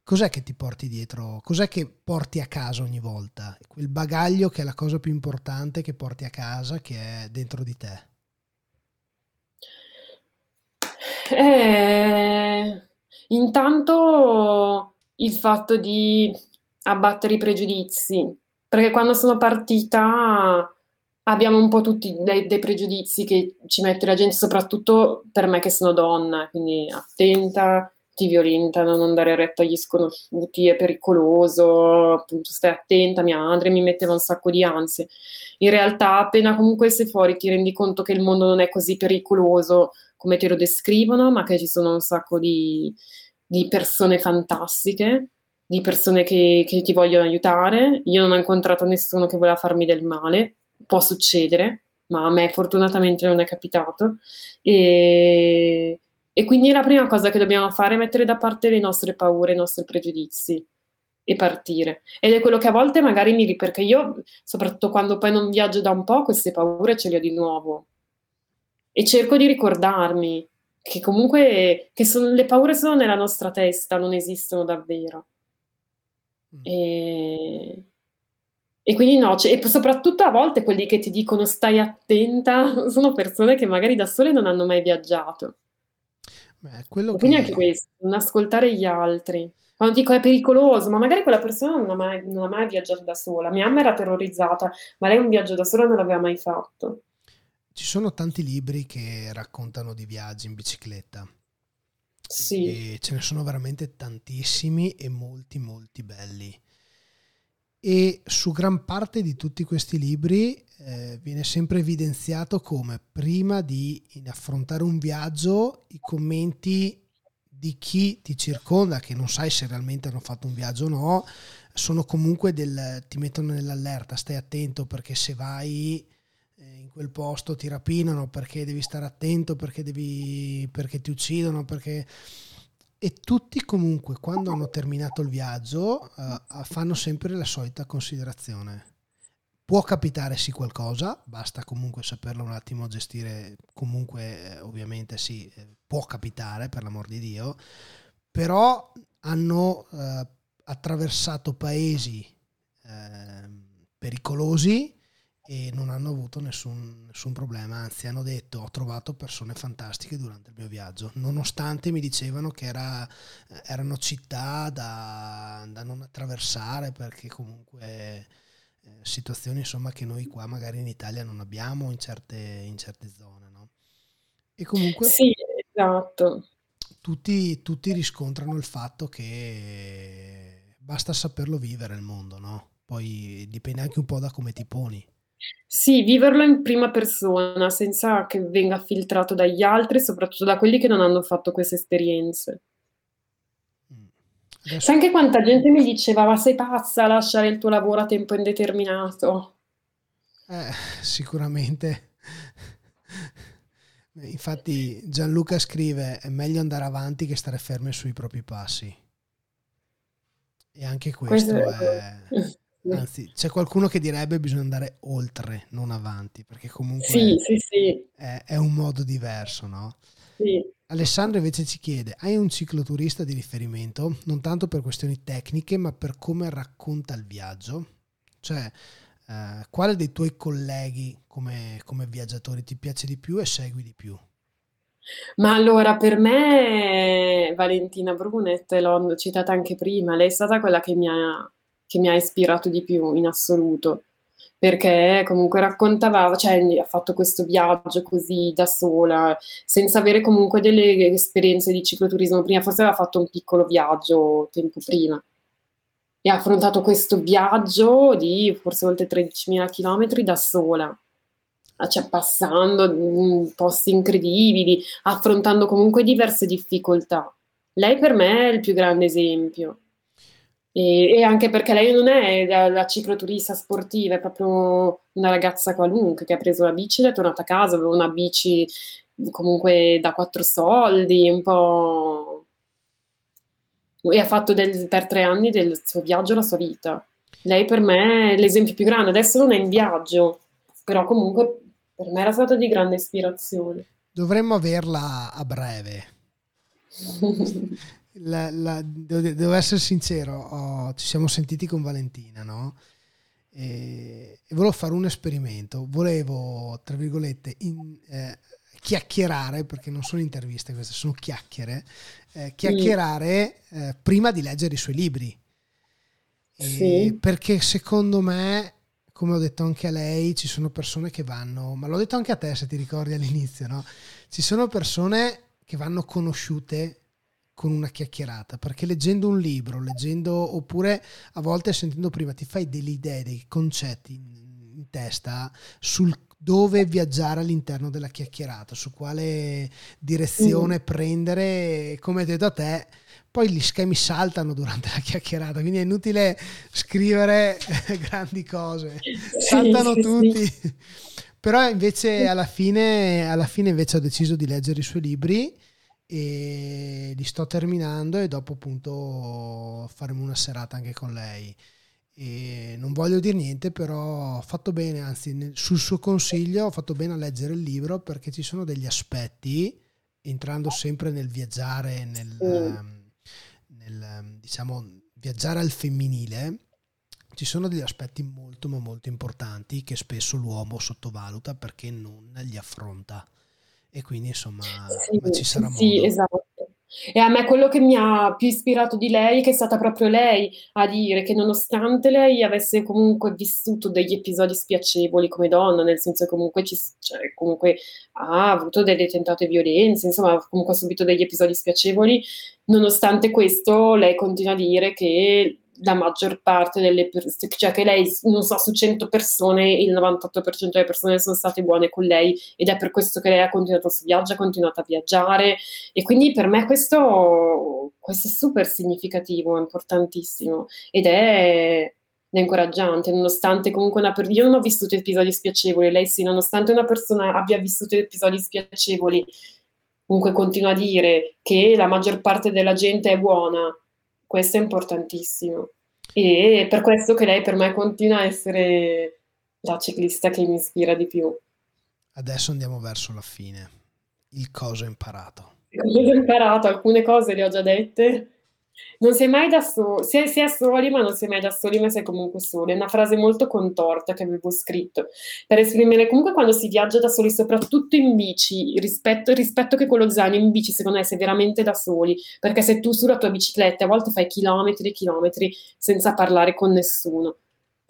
[0.03, 1.39] cos'è che ti porti dietro?
[1.43, 3.57] Cos'è che porti a casa ogni volta?
[3.67, 7.63] Quel bagaglio che è la cosa più importante che porti a casa, che è dentro
[7.63, 8.11] di te.
[11.35, 12.87] Eh,
[13.29, 16.31] intanto il fatto di
[16.83, 18.35] abbattere i pregiudizi,
[18.67, 20.67] perché quando sono partita
[21.23, 25.59] abbiamo un po' tutti dei, dei, pregiudizi che ci mette la gente, soprattutto per me
[25.59, 32.51] che sono donna, quindi attenta, ti violentano, non dare retta agli sconosciuti, è pericoloso, appunto
[32.51, 35.07] stai attenta, mia madre mi metteva un sacco di ansie.
[35.59, 38.97] In realtà appena comunque sei fuori ti rendi conto che il mondo non è così
[38.97, 42.93] pericoloso come te lo descrivono, ma che ci sono un sacco di,
[43.45, 45.29] di persone fantastiche,
[45.65, 48.01] di persone che, che ti vogliono aiutare.
[48.05, 52.49] Io non ho incontrato nessuno che voleva farmi del male, può succedere, ma a me
[52.49, 54.17] fortunatamente non è capitato.
[54.61, 55.99] E,
[56.33, 59.53] e quindi la prima cosa che dobbiamo fare è mettere da parte le nostre paure,
[59.53, 60.65] i nostri pregiudizi
[61.23, 62.01] e partire.
[62.19, 63.55] Ed è quello che a volte magari mi...
[63.55, 67.19] perché io, soprattutto quando poi non viaggio da un po', queste paure ce le ho
[67.19, 67.87] di nuovo.
[68.91, 70.47] E cerco di ricordarmi
[70.81, 75.27] che comunque che sono, le paure sono nella nostra testa, non esistono davvero.
[76.55, 76.61] Mm.
[76.63, 77.83] E,
[78.83, 83.13] e quindi no, cioè, e soprattutto a volte quelli che ti dicono stai attenta sono
[83.13, 85.57] persone che magari da sole non hanno mai viaggiato.
[86.63, 87.35] Beh, quindi che...
[87.35, 89.51] anche questo, non ascoltare gli altri.
[89.75, 93.03] Quando dico è pericoloso, ma magari quella persona non ha, mai, non ha mai viaggiato
[93.03, 93.49] da sola.
[93.49, 97.03] Mia mamma era terrorizzata, ma lei un viaggio da sola non l'aveva mai fatto.
[97.73, 101.27] Ci sono tanti libri che raccontano di viaggi in bicicletta.
[102.25, 102.93] Sì.
[102.93, 106.62] E ce ne sono veramente tantissimi e molti, molti belli
[107.85, 114.01] e su gran parte di tutti questi libri eh, viene sempre evidenziato come prima di
[114.27, 116.97] affrontare un viaggio i commenti
[117.45, 121.25] di chi ti circonda, che non sai se realmente hanno fatto un viaggio o no,
[121.73, 126.07] sono comunque del, ti mettono nell'allerta, stai attento perché se vai
[126.55, 131.65] eh, in quel posto ti rapinano, perché devi stare attento, perché, devi, perché ti uccidono,
[131.65, 132.07] perché
[133.03, 138.85] e tutti comunque quando hanno terminato il viaggio uh, fanno sempre la solita considerazione.
[139.65, 145.67] Può capitare sì qualcosa, basta comunque saperlo un attimo gestire, comunque eh, ovviamente sì, eh,
[145.85, 147.57] può capitare per l'amor di Dio,
[148.31, 150.27] però hanno uh,
[150.63, 152.25] attraversato paesi
[152.83, 153.49] uh,
[153.97, 154.97] pericolosi
[155.53, 160.49] e non hanno avuto nessun, nessun, problema, anzi hanno detto ho trovato persone fantastiche durante
[160.49, 163.07] il mio viaggio, nonostante mi dicevano che era,
[163.65, 168.27] erano città da, da, non attraversare perché comunque
[168.81, 173.07] eh, situazioni insomma che noi qua magari in Italia non abbiamo in certe, in certe
[173.15, 173.49] zone.
[173.51, 173.69] No?
[174.55, 175.31] E comunque sì,
[175.71, 176.47] esatto.
[176.99, 182.69] tutti, tutti riscontrano il fatto che basta saperlo vivere il mondo, no?
[182.85, 185.05] Poi dipende anche un po' da come ti poni.
[185.65, 190.87] Sì, viverlo in prima persona, senza che venga filtrato dagli altri, soprattutto da quelli che
[190.87, 192.61] non hanno fatto queste esperienze.
[193.91, 194.05] Mm.
[194.65, 194.79] Adesso...
[194.79, 198.05] Sai anche quanta gente mi diceva, ma sei pazza a lasciare il tuo lavoro a
[198.05, 199.55] tempo indeterminato?
[200.47, 200.71] Eh,
[201.01, 202.11] sicuramente.
[204.13, 208.95] Infatti Gianluca scrive, è meglio andare avanti che stare fermi sui propri passi.
[210.75, 212.27] E anche questo, questo è...
[212.29, 212.57] è...
[212.91, 217.57] Anzi, c'è qualcuno che direbbe che bisogna andare oltre, non avanti, perché comunque sì, sì,
[217.57, 218.05] sì.
[218.15, 219.95] È, è, un modo diverso, no?
[220.87, 225.93] Alessandro invece ci chiede, hai un cicloturista di riferimento, non tanto per questioni tecniche, ma
[225.93, 227.87] per come racconta il viaggio?
[228.41, 228.69] Cioè,
[229.29, 233.93] eh, quale dei tuoi colleghi come, come viaggiatori ti piace di più e segui di
[233.95, 234.17] più?
[235.37, 240.95] Ma allora, per me Valentina Brunet, l'ho citata anche prima, lei è stata quella che
[240.95, 241.51] mi ha
[241.87, 244.03] che mi ha ispirato di più in assoluto,
[244.57, 251.07] perché comunque raccontava, cioè ha fatto questo viaggio così da sola, senza avere comunque delle
[251.07, 255.21] esperienze di cicloturismo prima, forse aveva fatto un piccolo viaggio tempo prima
[256.25, 260.97] e ha affrontato questo viaggio di forse oltre 13.000 km da sola,
[261.89, 267.29] cioè passando posti incredibili, affrontando comunque diverse difficoltà.
[267.73, 269.79] Lei per me è il più grande esempio.
[270.75, 275.75] E, e, anche perché lei non è la, la, cicloturista sportiva, è proprio una ragazza
[275.75, 278.67] qualunque che ha preso la bici ed è tornata a casa, aveva una bici
[279.29, 282.45] comunque da quattro soldi, un po'...
[284.01, 287.05] E ha fatto del, per tre anni del suo viaggio la sua vita.
[287.43, 290.39] Lei per me è l'esempio più grande, adesso non è in viaggio,
[290.83, 291.59] però comunque
[291.95, 293.85] per me era stata di grande ispirazione.
[294.11, 296.03] Dovremmo averla a breve.
[298.17, 302.75] la, la, devo, essere sincero, oh, ci siamo sentiti con Valentina, no?
[303.49, 305.85] E, e, volevo fare un esperimento.
[305.89, 308.37] Volevo, tra virgolette, in, eh,
[308.79, 311.85] chiacchierare, perché non sono interviste queste, sono chiacchiere,
[312.33, 315.37] eh, chiacchierare eh, prima di leggere i suoi libri.
[316.55, 317.17] Sì.
[317.19, 318.73] Perché secondo me,
[319.11, 322.31] come ho detto anche a lei, ci sono persone che vanno, ma l'ho detto anche
[322.31, 323.83] a te se ti ricordi all'inizio, no?
[324.29, 327.02] Ci sono persone che vanno conosciute
[327.53, 331.03] con una chiacchierata, perché leggendo un libro, leggendo oppure
[331.33, 337.39] a volte sentendo prima ti fai delle idee, dei concetti in, testa sul dove viaggiare
[337.39, 340.83] all'interno della chiacchierata, su quale direzione mm.
[340.83, 342.85] prendere, come detto a te,
[343.31, 346.37] poi gli schemi saltano durante la chiacchierata, quindi è inutile
[346.69, 347.57] scrivere
[348.09, 348.99] grandi cose,
[349.39, 350.45] saltano sì, tutti.
[350.45, 350.73] Sì.
[351.39, 355.53] Però invece alla fine, alla fine invece ho deciso di leggere i suoi libri
[356.13, 361.55] e li sto terminando e dopo appunto faremo una serata anche con lei.
[362.13, 366.93] E non voglio dire niente, però ho fatto bene, anzi sul suo consiglio ho fatto
[366.93, 369.75] bene a leggere il libro perché ci sono degli aspetti,
[370.21, 372.99] entrando sempre nel viaggiare, nel, mm.
[373.77, 374.85] nel diciamo,
[375.15, 376.67] viaggiare al femminile,
[377.33, 382.55] ci sono degli aspetti molto ma molto importanti che spesso l'uomo sottovaluta perché non li
[382.55, 383.27] affronta
[383.93, 385.77] e quindi insomma sì, ci sarà modo.
[385.77, 386.45] Sì, esatto.
[387.11, 390.07] E a me quello che mi ha più ispirato di lei, che è stata proprio
[390.07, 395.99] lei a dire che nonostante lei avesse comunque vissuto degli episodi spiacevoli come donna, nel
[395.99, 397.77] senso che comunque, ci, cioè, comunque
[398.13, 402.23] ha avuto delle tentate violenze, insomma comunque ha subito degli episodi spiacevoli,
[402.65, 408.09] nonostante questo lei continua a dire che la maggior parte delle persone, cioè che lei,
[408.23, 412.69] non so, su 100 persone, il 98% delle persone sono state buone con lei ed
[412.69, 415.57] è per questo che lei ha continuato suo viaggio, ha continuato a viaggiare.
[415.91, 421.93] E quindi per me questo, questo è super significativo, importantissimo ed è,
[422.29, 426.71] è incoraggiante, nonostante comunque una persona, io non ho vissuto episodi spiacevoli, lei sì, nonostante
[426.71, 429.25] una persona abbia vissuto episodi spiacevoli,
[430.05, 433.75] comunque continua a dire che la maggior parte della gente è buona
[434.33, 435.73] questo è importantissimo.
[436.11, 439.19] E per questo che lei per me continua a essere
[439.59, 441.31] la ciclista che mi ispira di più.
[442.13, 443.69] Adesso andiamo verso la fine.
[444.29, 445.57] Il cosa ho imparato.
[445.69, 448.32] Cosa ho imparato, alcune cose le ho già dette,
[448.99, 451.79] non sei mai da soli, si, si è soli ma non sei mai da soli
[451.79, 455.07] ma sei comunque soli, è una frase molto contorta che avevo scritto
[455.47, 459.99] per esprimere comunque quando si viaggia da soli, soprattutto in bici, rispetto, rispetto che con
[459.99, 463.29] lo zaino in bici secondo me sei veramente da soli, perché se tu sulla tua
[463.29, 467.37] bicicletta a volte fai chilometri e chilometri senza parlare con nessuno.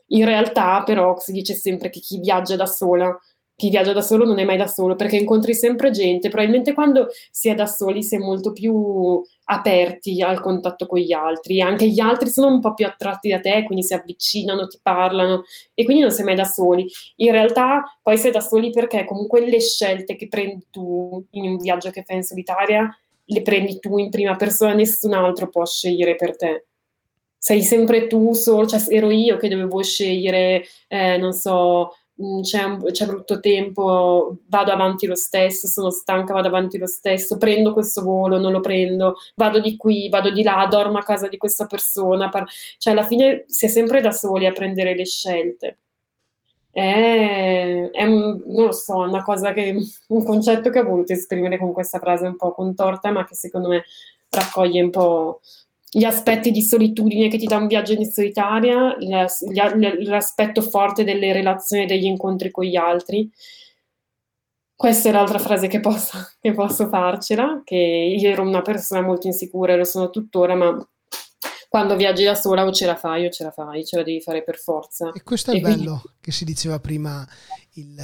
[0.07, 3.17] In realtà però si dice sempre che chi viaggia da sola
[3.55, 7.07] chi viaggia da solo non è mai da solo perché incontri sempre gente, probabilmente quando
[7.31, 11.87] si è da soli si è molto più aperti al contatto con gli altri, anche
[11.87, 15.43] gli altri sono un po' più attratti da te, quindi si avvicinano, ti parlano
[15.73, 16.87] e quindi non sei mai da soli.
[17.17, 21.57] In realtà poi sei da soli perché comunque le scelte che prendi tu in un
[21.57, 22.89] viaggio che fai in solitaria
[23.25, 26.65] le prendi tu in prima persona, nessun altro può scegliere per te
[27.43, 31.93] sei sempre tu solo, cioè ero io che dovevo scegliere, eh, non so,
[32.41, 37.37] c'è, un, c'è, brutto tempo, vado avanti lo stesso, sono stanca, vado avanti lo stesso,
[37.37, 41.27] prendo questo volo, non lo prendo, vado di qui, vado di là, dormo a casa
[41.27, 45.05] di questa persona, par- cioè alla fine si è sempre da soli a prendere le
[45.05, 45.77] scelte.
[46.71, 49.75] È, è un, non lo so, una cosa che,
[50.07, 53.69] un concetto che ho voluto esprimere con questa frase un po' contorta, ma che secondo
[53.69, 53.83] me
[54.29, 55.41] raccoglie un po'
[55.95, 58.97] gli aspetti di solitudine che ti dà un viaggio in solitaria,
[59.99, 63.29] l'aspetto forte delle relazioni e degli incontri con gli altri.
[64.75, 69.27] Questa è l'altra frase che posso, che posso farcela, che io ero una persona molto
[69.27, 70.75] insicura e lo sono tuttora, ma
[71.69, 74.19] quando viaggi da sola o ce la fai o ce la fai, ce la devi
[74.19, 75.11] fare per forza.
[75.13, 76.01] E questo è e bello quindi...
[76.21, 77.23] che si diceva prima,
[77.73, 77.95] il,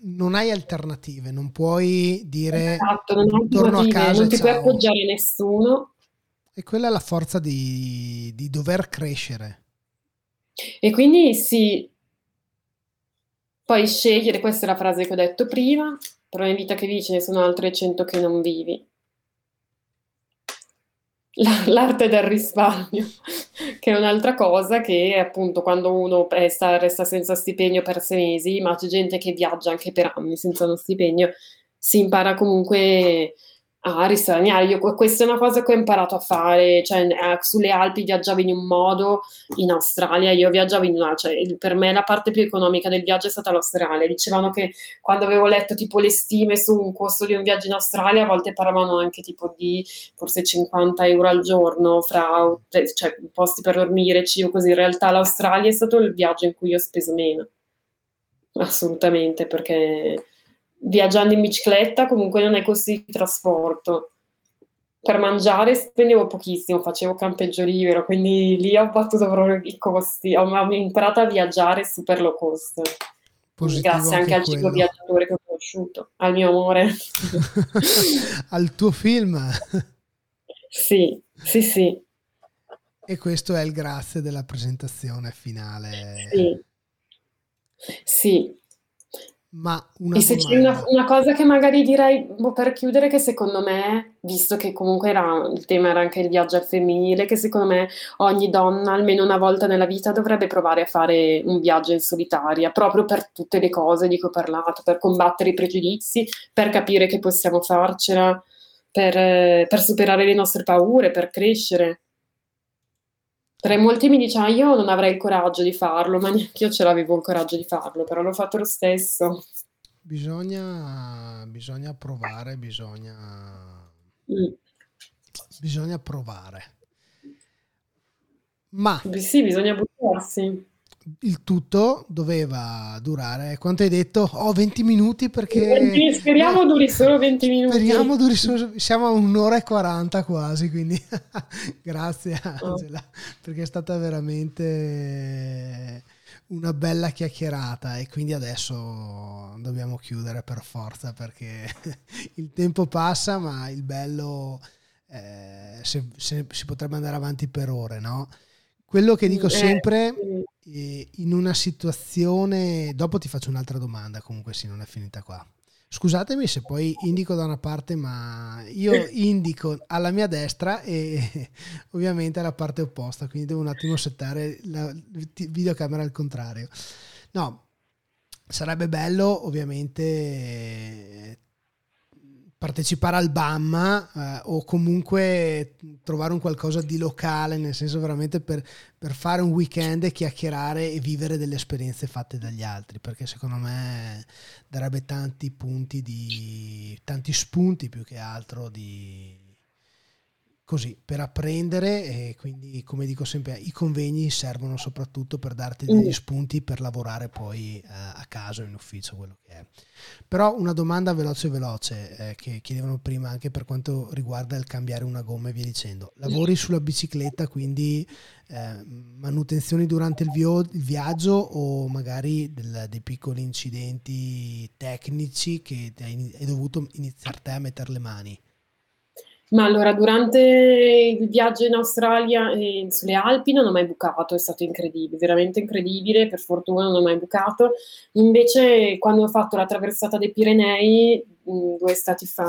[0.00, 5.04] non hai alternative, non puoi dire esatto, non torno a casa non ti puoi appoggiare
[5.04, 5.94] nessuno
[6.52, 9.64] e quella è la forza di, di dover crescere.
[10.80, 11.88] E quindi sì,
[13.64, 15.96] puoi scegliere, questa è la frase che ho detto prima,
[16.28, 18.84] però in vita che vivi ce ne sono altre cento che non vivi.
[21.66, 23.06] l'arte del risparmio,
[23.78, 28.60] che è un'altra cosa che appunto quando uno resta, resta senza stipendio per sei mesi,
[28.60, 31.30] ma c'è gente che viaggia anche per anni senza uno stipendio,
[31.78, 33.34] si impara comunque
[33.82, 34.66] a risparmiare.
[34.66, 38.40] Io, questa è una cosa che ho imparato a fare, cioè eh, sulle Alpi viaggiavo
[38.40, 39.22] in un modo,
[39.56, 43.02] in Australia io viaggiavo in un altro, cioè, per me la parte più economica del
[43.02, 44.06] viaggio è stata l'Australia.
[44.06, 47.72] Dicevano che quando avevo letto tipo le stime su un costo di un viaggio in
[47.72, 49.84] Australia, a volte parlavano anche tipo di
[50.14, 54.68] forse 50 euro al giorno fra cioè, posti per dormire, cibo, così.
[54.70, 57.48] In realtà l'Australia è stato il viaggio in cui ho speso meno.
[58.54, 60.29] Assolutamente, perché
[60.82, 64.12] viaggiando in bicicletta comunque non è così il trasporto.
[65.02, 70.72] Per mangiare spendevo pochissimo, facevo campeggio libero, quindi lì ho battuto proprio i costi, ho
[70.72, 72.82] imparato a viaggiare super low cost.
[73.54, 76.90] Positivo Grazie anche, anche al ciclo viaggiatore che ho conosciuto, al mio amore.
[78.50, 79.38] al tuo film?
[80.68, 82.02] sì, sì, sì.
[83.06, 86.28] E questo è il grazie della presentazione finale.
[86.30, 86.62] Sì,
[88.04, 88.59] sì
[89.52, 93.18] ma una E se c'è una, una cosa che magari direi boh, per chiudere, che
[93.18, 97.36] secondo me, visto che comunque era, il tema era anche il viaggio al femminile, che
[97.36, 101.92] secondo me ogni donna almeno una volta nella vita dovrebbe provare a fare un viaggio
[101.92, 106.28] in solitaria, proprio per tutte le cose di cui ho parlato, per combattere i pregiudizi,
[106.52, 108.40] per capire che possiamo farcela,
[108.90, 112.02] per, per superare le nostre paure, per crescere.
[113.60, 116.82] Tra molti mi dicevano, io non avrei il coraggio di farlo, ma neanche io ce
[116.82, 119.44] l'avevo il coraggio di farlo, però l'ho fatto lo stesso.
[120.00, 123.92] Bisogna, bisogna provare, bisogna,
[124.32, 124.52] mm.
[125.60, 126.76] bisogna provare.
[128.70, 129.00] Ma...
[129.18, 130.69] Sì, bisogna buttarsi
[131.20, 134.28] il tutto doveva durare quanto hai detto?
[134.32, 139.56] Oh 20 minuti perché speriamo duri solo 20 minuti speriamo duri solo siamo a un'ora
[139.56, 141.00] e 40 quasi quindi
[141.82, 142.72] grazie oh.
[142.72, 143.18] Angela oh.
[143.40, 146.02] perché è stata veramente
[146.48, 151.68] una bella chiacchierata e quindi adesso dobbiamo chiudere per forza perché
[152.34, 154.60] il tempo passa ma il bello
[155.08, 158.28] eh, se, se, si potrebbe andare avanti per ore no?
[158.90, 160.12] Quello che dico eh, sempre,
[160.64, 165.46] eh, in una situazione, dopo ti faccio un'altra domanda, comunque sì, non è finita qua.
[165.86, 171.50] Scusatemi se poi indico da una parte, ma io indico alla mia destra e
[171.92, 174.92] ovviamente alla parte opposta, quindi devo un attimo settare la
[175.36, 176.68] videocamera al contrario.
[177.30, 177.68] No,
[178.44, 181.38] sarebbe bello ovviamente
[182.60, 188.62] partecipare al BAM eh, o comunque trovare un qualcosa di locale, nel senso veramente per,
[188.98, 193.56] per, fare un weekend e chiacchierare e vivere delle esperienze fatte dagli altri, perché secondo
[193.56, 194.26] me
[194.68, 199.39] darebbe tanti punti di tanti spunti più che altro di
[200.70, 206.06] così per apprendere e quindi come dico sempre i convegni servono soprattutto per darti degli
[206.06, 206.10] mm.
[206.10, 209.66] spunti per lavorare poi eh, a casa o in ufficio quello che è.
[210.28, 215.02] Però una domanda veloce veloce eh, che chiedevano prima anche per quanto riguarda il cambiare
[215.02, 216.12] una gomma e via dicendo.
[216.18, 218.06] Lavori sulla bicicletta quindi
[218.46, 218.84] eh,
[219.18, 226.32] manutenzioni durante il, vio- il, viaggio o magari del, dei piccoli incidenti tecnici che hai,
[226.38, 228.40] hai dovuto iniziare te a mettere le mani
[229.50, 234.38] ma allora, durante il viaggio in Australia e sulle Alpi non ho mai bucato, è
[234.38, 237.72] stato incredibile, veramente incredibile, per fortuna non ho mai bucato.
[238.12, 242.48] Invece, quando ho fatto la traversata dei Pirenei, mm, due stati fa,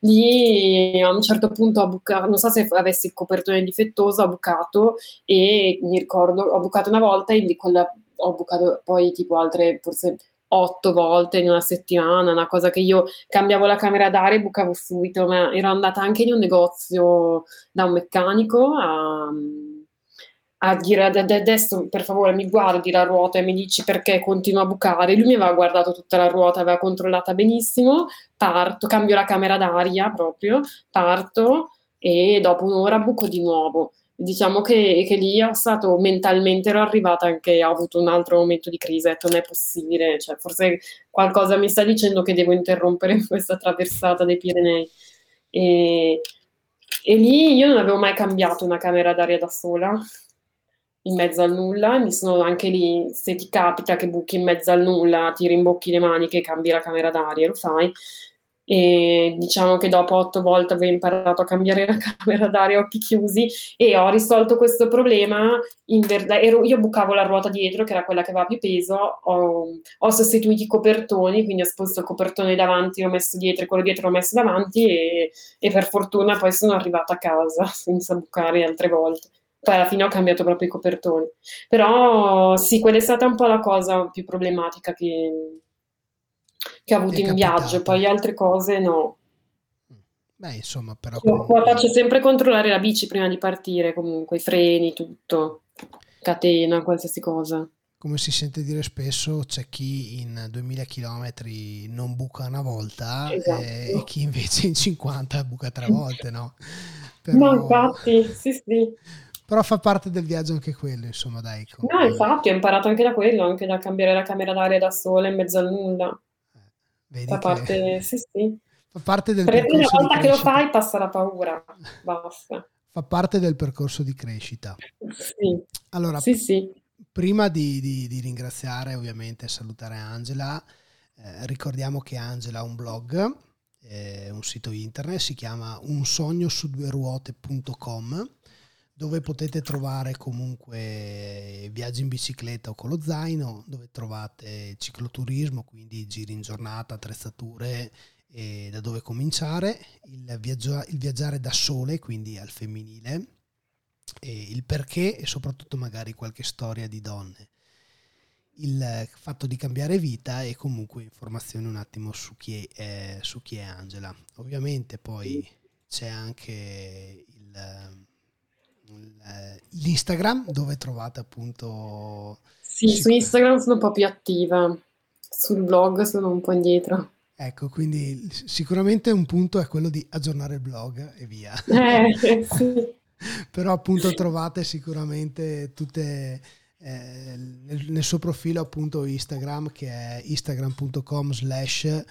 [0.00, 4.28] lì a un certo punto ho bucato, non so se avessi il copertone difettoso, ho
[4.28, 9.80] bucato e mi ricordo, ho bucato una volta e quella, ho bucato poi tipo altre,
[9.82, 10.16] forse
[10.48, 14.72] otto volte in una settimana, una cosa che io cambiavo la camera d'aria e bucavo
[14.74, 19.28] subito, ma ero andata anche in un negozio da un meccanico a,
[20.58, 24.66] a dire adesso per favore mi guardi la ruota e mi dici perché continua a
[24.66, 25.14] bucare.
[25.14, 28.06] Lui mi aveva guardato tutta la ruota, aveva controllata benissimo,
[28.36, 30.60] parto, cambio la camera d'aria proprio,
[30.90, 36.80] parto e dopo un'ora buco di nuovo diciamo che, che, lì è stato mentalmente ero
[36.80, 40.36] arrivata anche ho avuto un altro momento di crisi ho detto non è possibile cioè,
[40.36, 40.78] forse
[41.10, 44.88] qualcosa mi sta dicendo che devo interrompere questa traversata dei Pirenei.
[45.50, 46.20] E,
[47.04, 49.98] e lì io non avevo mai cambiato una camera d'aria da sola
[51.02, 54.70] in mezzo al nulla mi sono anche lì se ti capita che buchi in mezzo
[54.70, 57.92] al nulla ti rimbocchi le maniche cambi la camera d'aria lo fai
[58.68, 62.98] e diciamo che dopo otto volte avevo imparato a cambiare la camera d'aria a occhi
[62.98, 68.04] chiusi e ho risolto questo problema verdad- ero, io bucavo la ruota dietro che era
[68.04, 69.68] quella che aveva più peso ho,
[69.98, 74.08] ho sostituito i copertoni quindi ho sposto il copertone davanti l'ho messo dietro quello dietro
[74.08, 78.88] l'ho messo davanti e, e per fortuna poi sono arrivata a casa senza bucare altre
[78.88, 79.28] volte.
[79.60, 81.26] Poi alla fine ho cambiato proprio i copertoni.
[81.68, 85.60] Però sì quella è stata un po' la cosa più problematica che
[86.84, 89.16] Che ho avuto in viaggio, poi altre cose no.
[90.38, 91.18] Beh, insomma, però...
[91.18, 91.62] Comunque...
[91.64, 95.62] Faccio sempre controllare la bici prima di partire, comunque, i freni, tutto,
[96.20, 97.66] catena, qualsiasi cosa.
[97.98, 101.32] Come si sente dire spesso, c'è chi in 2000 km
[101.88, 103.62] non buca una volta esatto.
[103.62, 106.54] e chi invece in 50 buca tre volte, no?
[107.22, 107.38] Però...
[107.38, 108.92] No, infatti, sì, sì.
[109.46, 111.66] Però fa parte del viaggio anche quello, insomma, dai.
[111.66, 111.92] Come...
[111.92, 115.28] No, infatti, ho imparato anche da quello, anche da cambiare la camera d'aria da sola
[115.28, 116.20] in mezzo al nulla.
[117.16, 117.46] Vedi fa che...
[117.46, 118.58] parte, sì, sì.
[118.90, 121.64] Fa parte del Perché percorso una volta che lo fai passa la paura,
[122.04, 122.68] basta.
[122.90, 124.76] Fa parte del percorso di crescita.
[125.08, 125.58] Sì.
[125.90, 126.70] Allora, sì, sì.
[127.10, 130.62] prima di, di, di ringraziare ovviamente e salutare Angela,
[131.16, 133.34] eh, ricordiamo che Angela ha un blog,
[133.82, 138.30] eh, un sito internet, si chiama unsognosudueruote.com
[138.98, 146.06] dove potete trovare comunque viaggi in bicicletta o con lo zaino, dove trovate cicloturismo, quindi
[146.06, 147.92] giri in giornata, attrezzature
[148.28, 153.26] e da dove cominciare, il, viaggio, il viaggiare da sole, quindi al femminile,
[154.22, 157.50] il perché e soprattutto magari qualche storia di donne.
[158.58, 163.56] Il fatto di cambiare vita e comunque informazioni un attimo su chi è, su chi
[163.56, 164.16] è Angela.
[164.36, 165.46] Ovviamente poi
[165.86, 168.05] c'è anche il,
[169.70, 172.38] l'Instagram dove trovate appunto...
[172.60, 174.76] Sì, su Instagram sono un po' più attiva,
[175.18, 177.12] sul blog sono un po' indietro.
[177.34, 181.54] Ecco, quindi sicuramente un punto è quello di aggiornare il blog e via.
[181.66, 182.94] Eh, sì.
[183.50, 186.40] Però appunto trovate sicuramente tutte
[186.78, 192.04] eh, nel, nel, suo profilo appunto Instagram che è instagram.com slash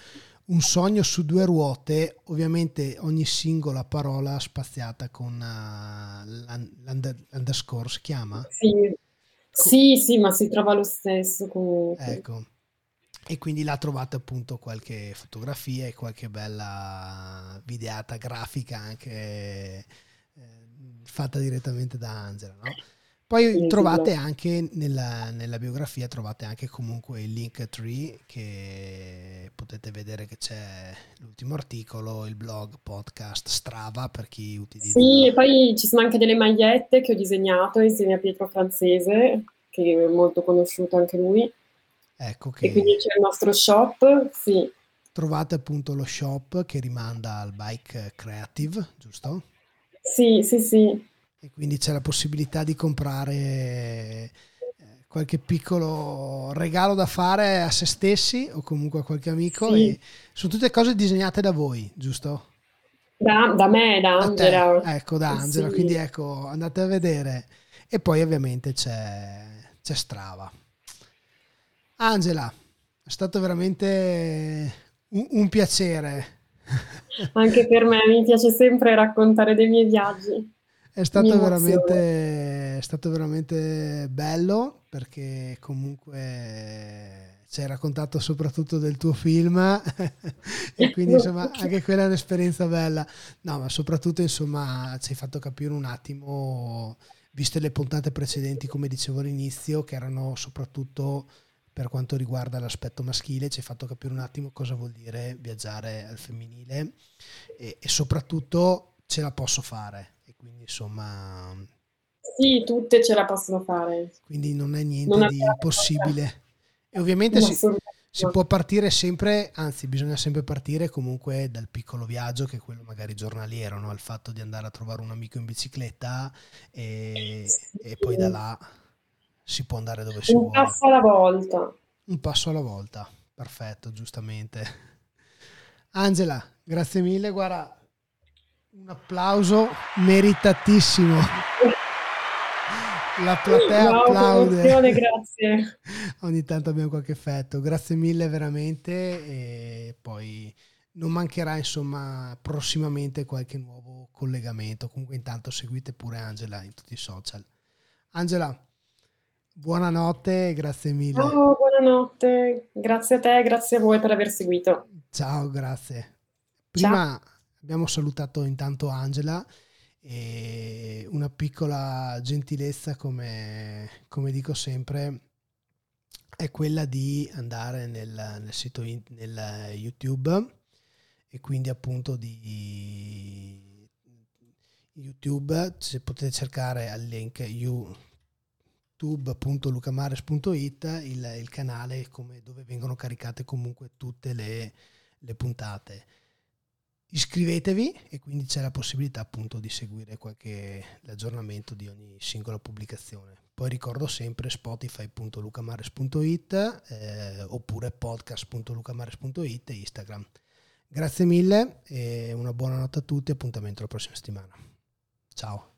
[0.46, 6.24] un sogno su due ruote, ovviamente ogni singola parola spaziata con uh,
[7.30, 8.46] l'underscore si chiama?
[8.50, 8.94] Sì.
[9.50, 12.04] sì, sì, ma si trova lo stesso comunque.
[12.04, 12.44] Ecco
[13.28, 19.84] e quindi là trovate appunto qualche fotografia e qualche bella videata grafica anche
[20.34, 20.64] eh,
[21.02, 22.70] fatta direttamente da Angela no?
[23.26, 30.26] Poi trovate anche nella, nella, biografia trovate anche comunque il link tree che potete vedere
[30.26, 35.86] che c'è l'ultimo articolo il blog podcast Strava per chi utilizza sì e poi ci
[35.86, 40.96] sono anche delle magliette che ho disegnato insieme a Pietro Francese che è molto conosciuto
[40.96, 41.52] anche lui
[42.16, 42.66] Ecco che...
[42.66, 44.70] E quindi c'è il nostro shop, sì.
[45.12, 49.42] Trovate appunto lo shop che rimanda al Bike Creative, giusto?
[50.00, 51.08] Sì, sì, sì.
[51.38, 54.30] E quindi c'è la possibilità di comprare eh,
[55.06, 59.72] qualche piccolo regalo da fare a se stessi o comunque a qualche amico.
[59.72, 59.98] Sì.
[60.32, 62.48] Sono tutte cose disegnate da voi, giusto?
[63.18, 64.94] Da, da me, da Angela.
[64.94, 65.68] Ecco, da Angela.
[65.68, 65.74] Sì.
[65.74, 67.46] Quindi ecco, andate a vedere.
[67.88, 69.44] E poi ovviamente c'è,
[69.82, 70.50] c'è Strava.
[71.96, 72.52] Angela,
[73.02, 74.72] è stato veramente
[75.10, 76.26] un, un piacere.
[77.34, 80.54] Anche per me, mi piace sempre raccontare dei miei viaggi.
[80.96, 89.12] È stato, veramente, è stato veramente bello perché comunque ci hai raccontato soprattutto del tuo
[89.12, 89.58] film
[90.74, 93.06] e quindi insomma anche quella è un'esperienza bella.
[93.42, 96.96] No, ma soprattutto insomma ci hai fatto capire un attimo,
[97.32, 101.28] viste le puntate precedenti come dicevo all'inizio, che erano soprattutto
[101.74, 106.06] per quanto riguarda l'aspetto maschile, ci hai fatto capire un attimo cosa vuol dire viaggiare
[106.06, 106.94] al femminile
[107.58, 110.14] e, e soprattutto ce la posso fare.
[110.46, 111.54] Quindi insomma...
[112.36, 114.12] Sì, tutte ce la possono fare.
[114.24, 116.42] Quindi non è niente non di impossibile.
[116.88, 117.58] E ovviamente si,
[118.10, 122.82] si, può partire sempre, anzi bisogna sempre partire comunque dal piccolo viaggio che è quello
[122.82, 123.90] magari giornaliero, no?
[123.92, 126.32] il fatto di andare a trovare un amico in bicicletta
[126.70, 127.78] e, sì.
[127.78, 128.58] e poi da là
[129.42, 130.58] si può andare dove si un vuole.
[130.58, 131.74] Un passo alla volta.
[132.04, 134.64] Un passo alla volta, perfetto, giustamente.
[135.92, 137.75] Angela, grazie mille, guarda,
[138.78, 141.16] un applauso meritatissimo.
[143.24, 144.92] La platea wow, applaude.
[144.92, 145.80] grazie.
[146.20, 147.60] Ogni tanto abbiamo qualche effetto.
[147.60, 150.54] Grazie mille veramente e poi
[150.92, 154.88] non mancherà insomma prossimamente qualche nuovo collegamento.
[154.88, 157.44] Comunque intanto seguite pure Angela in tutti i social.
[158.10, 158.54] Angela,
[159.58, 161.18] Buonanotte, grazie mille.
[161.18, 164.88] Oh, buonanotte, grazie a te, grazie a voi per aver seguito.
[165.08, 166.18] Ciao, grazie.
[166.70, 167.35] Prima Ciao.
[167.66, 169.44] Abbiamo salutato intanto Angela
[170.00, 175.22] e una piccola gentilezza, come, come dico sempre,
[176.36, 180.46] è quella di andare nel, nel sito in, nel YouTube
[181.28, 183.84] e quindi appunto di
[184.92, 187.92] YouTube, se potete cercare al link you
[188.98, 194.72] youtube.lucamares.it il, il canale come, dove vengono caricate comunque tutte le,
[195.18, 196.06] le puntate
[197.10, 203.34] iscrivetevi e quindi c'è la possibilità appunto di seguire qualche l'aggiornamento di ogni singola pubblicazione.
[203.54, 210.26] Poi ricordo sempre spotify.lucamares.it eh, oppure podcast.lucamares.it e Instagram.
[210.88, 214.54] Grazie mille e una buona notte a tutti, appuntamento la prossima settimana.
[215.32, 215.75] Ciao.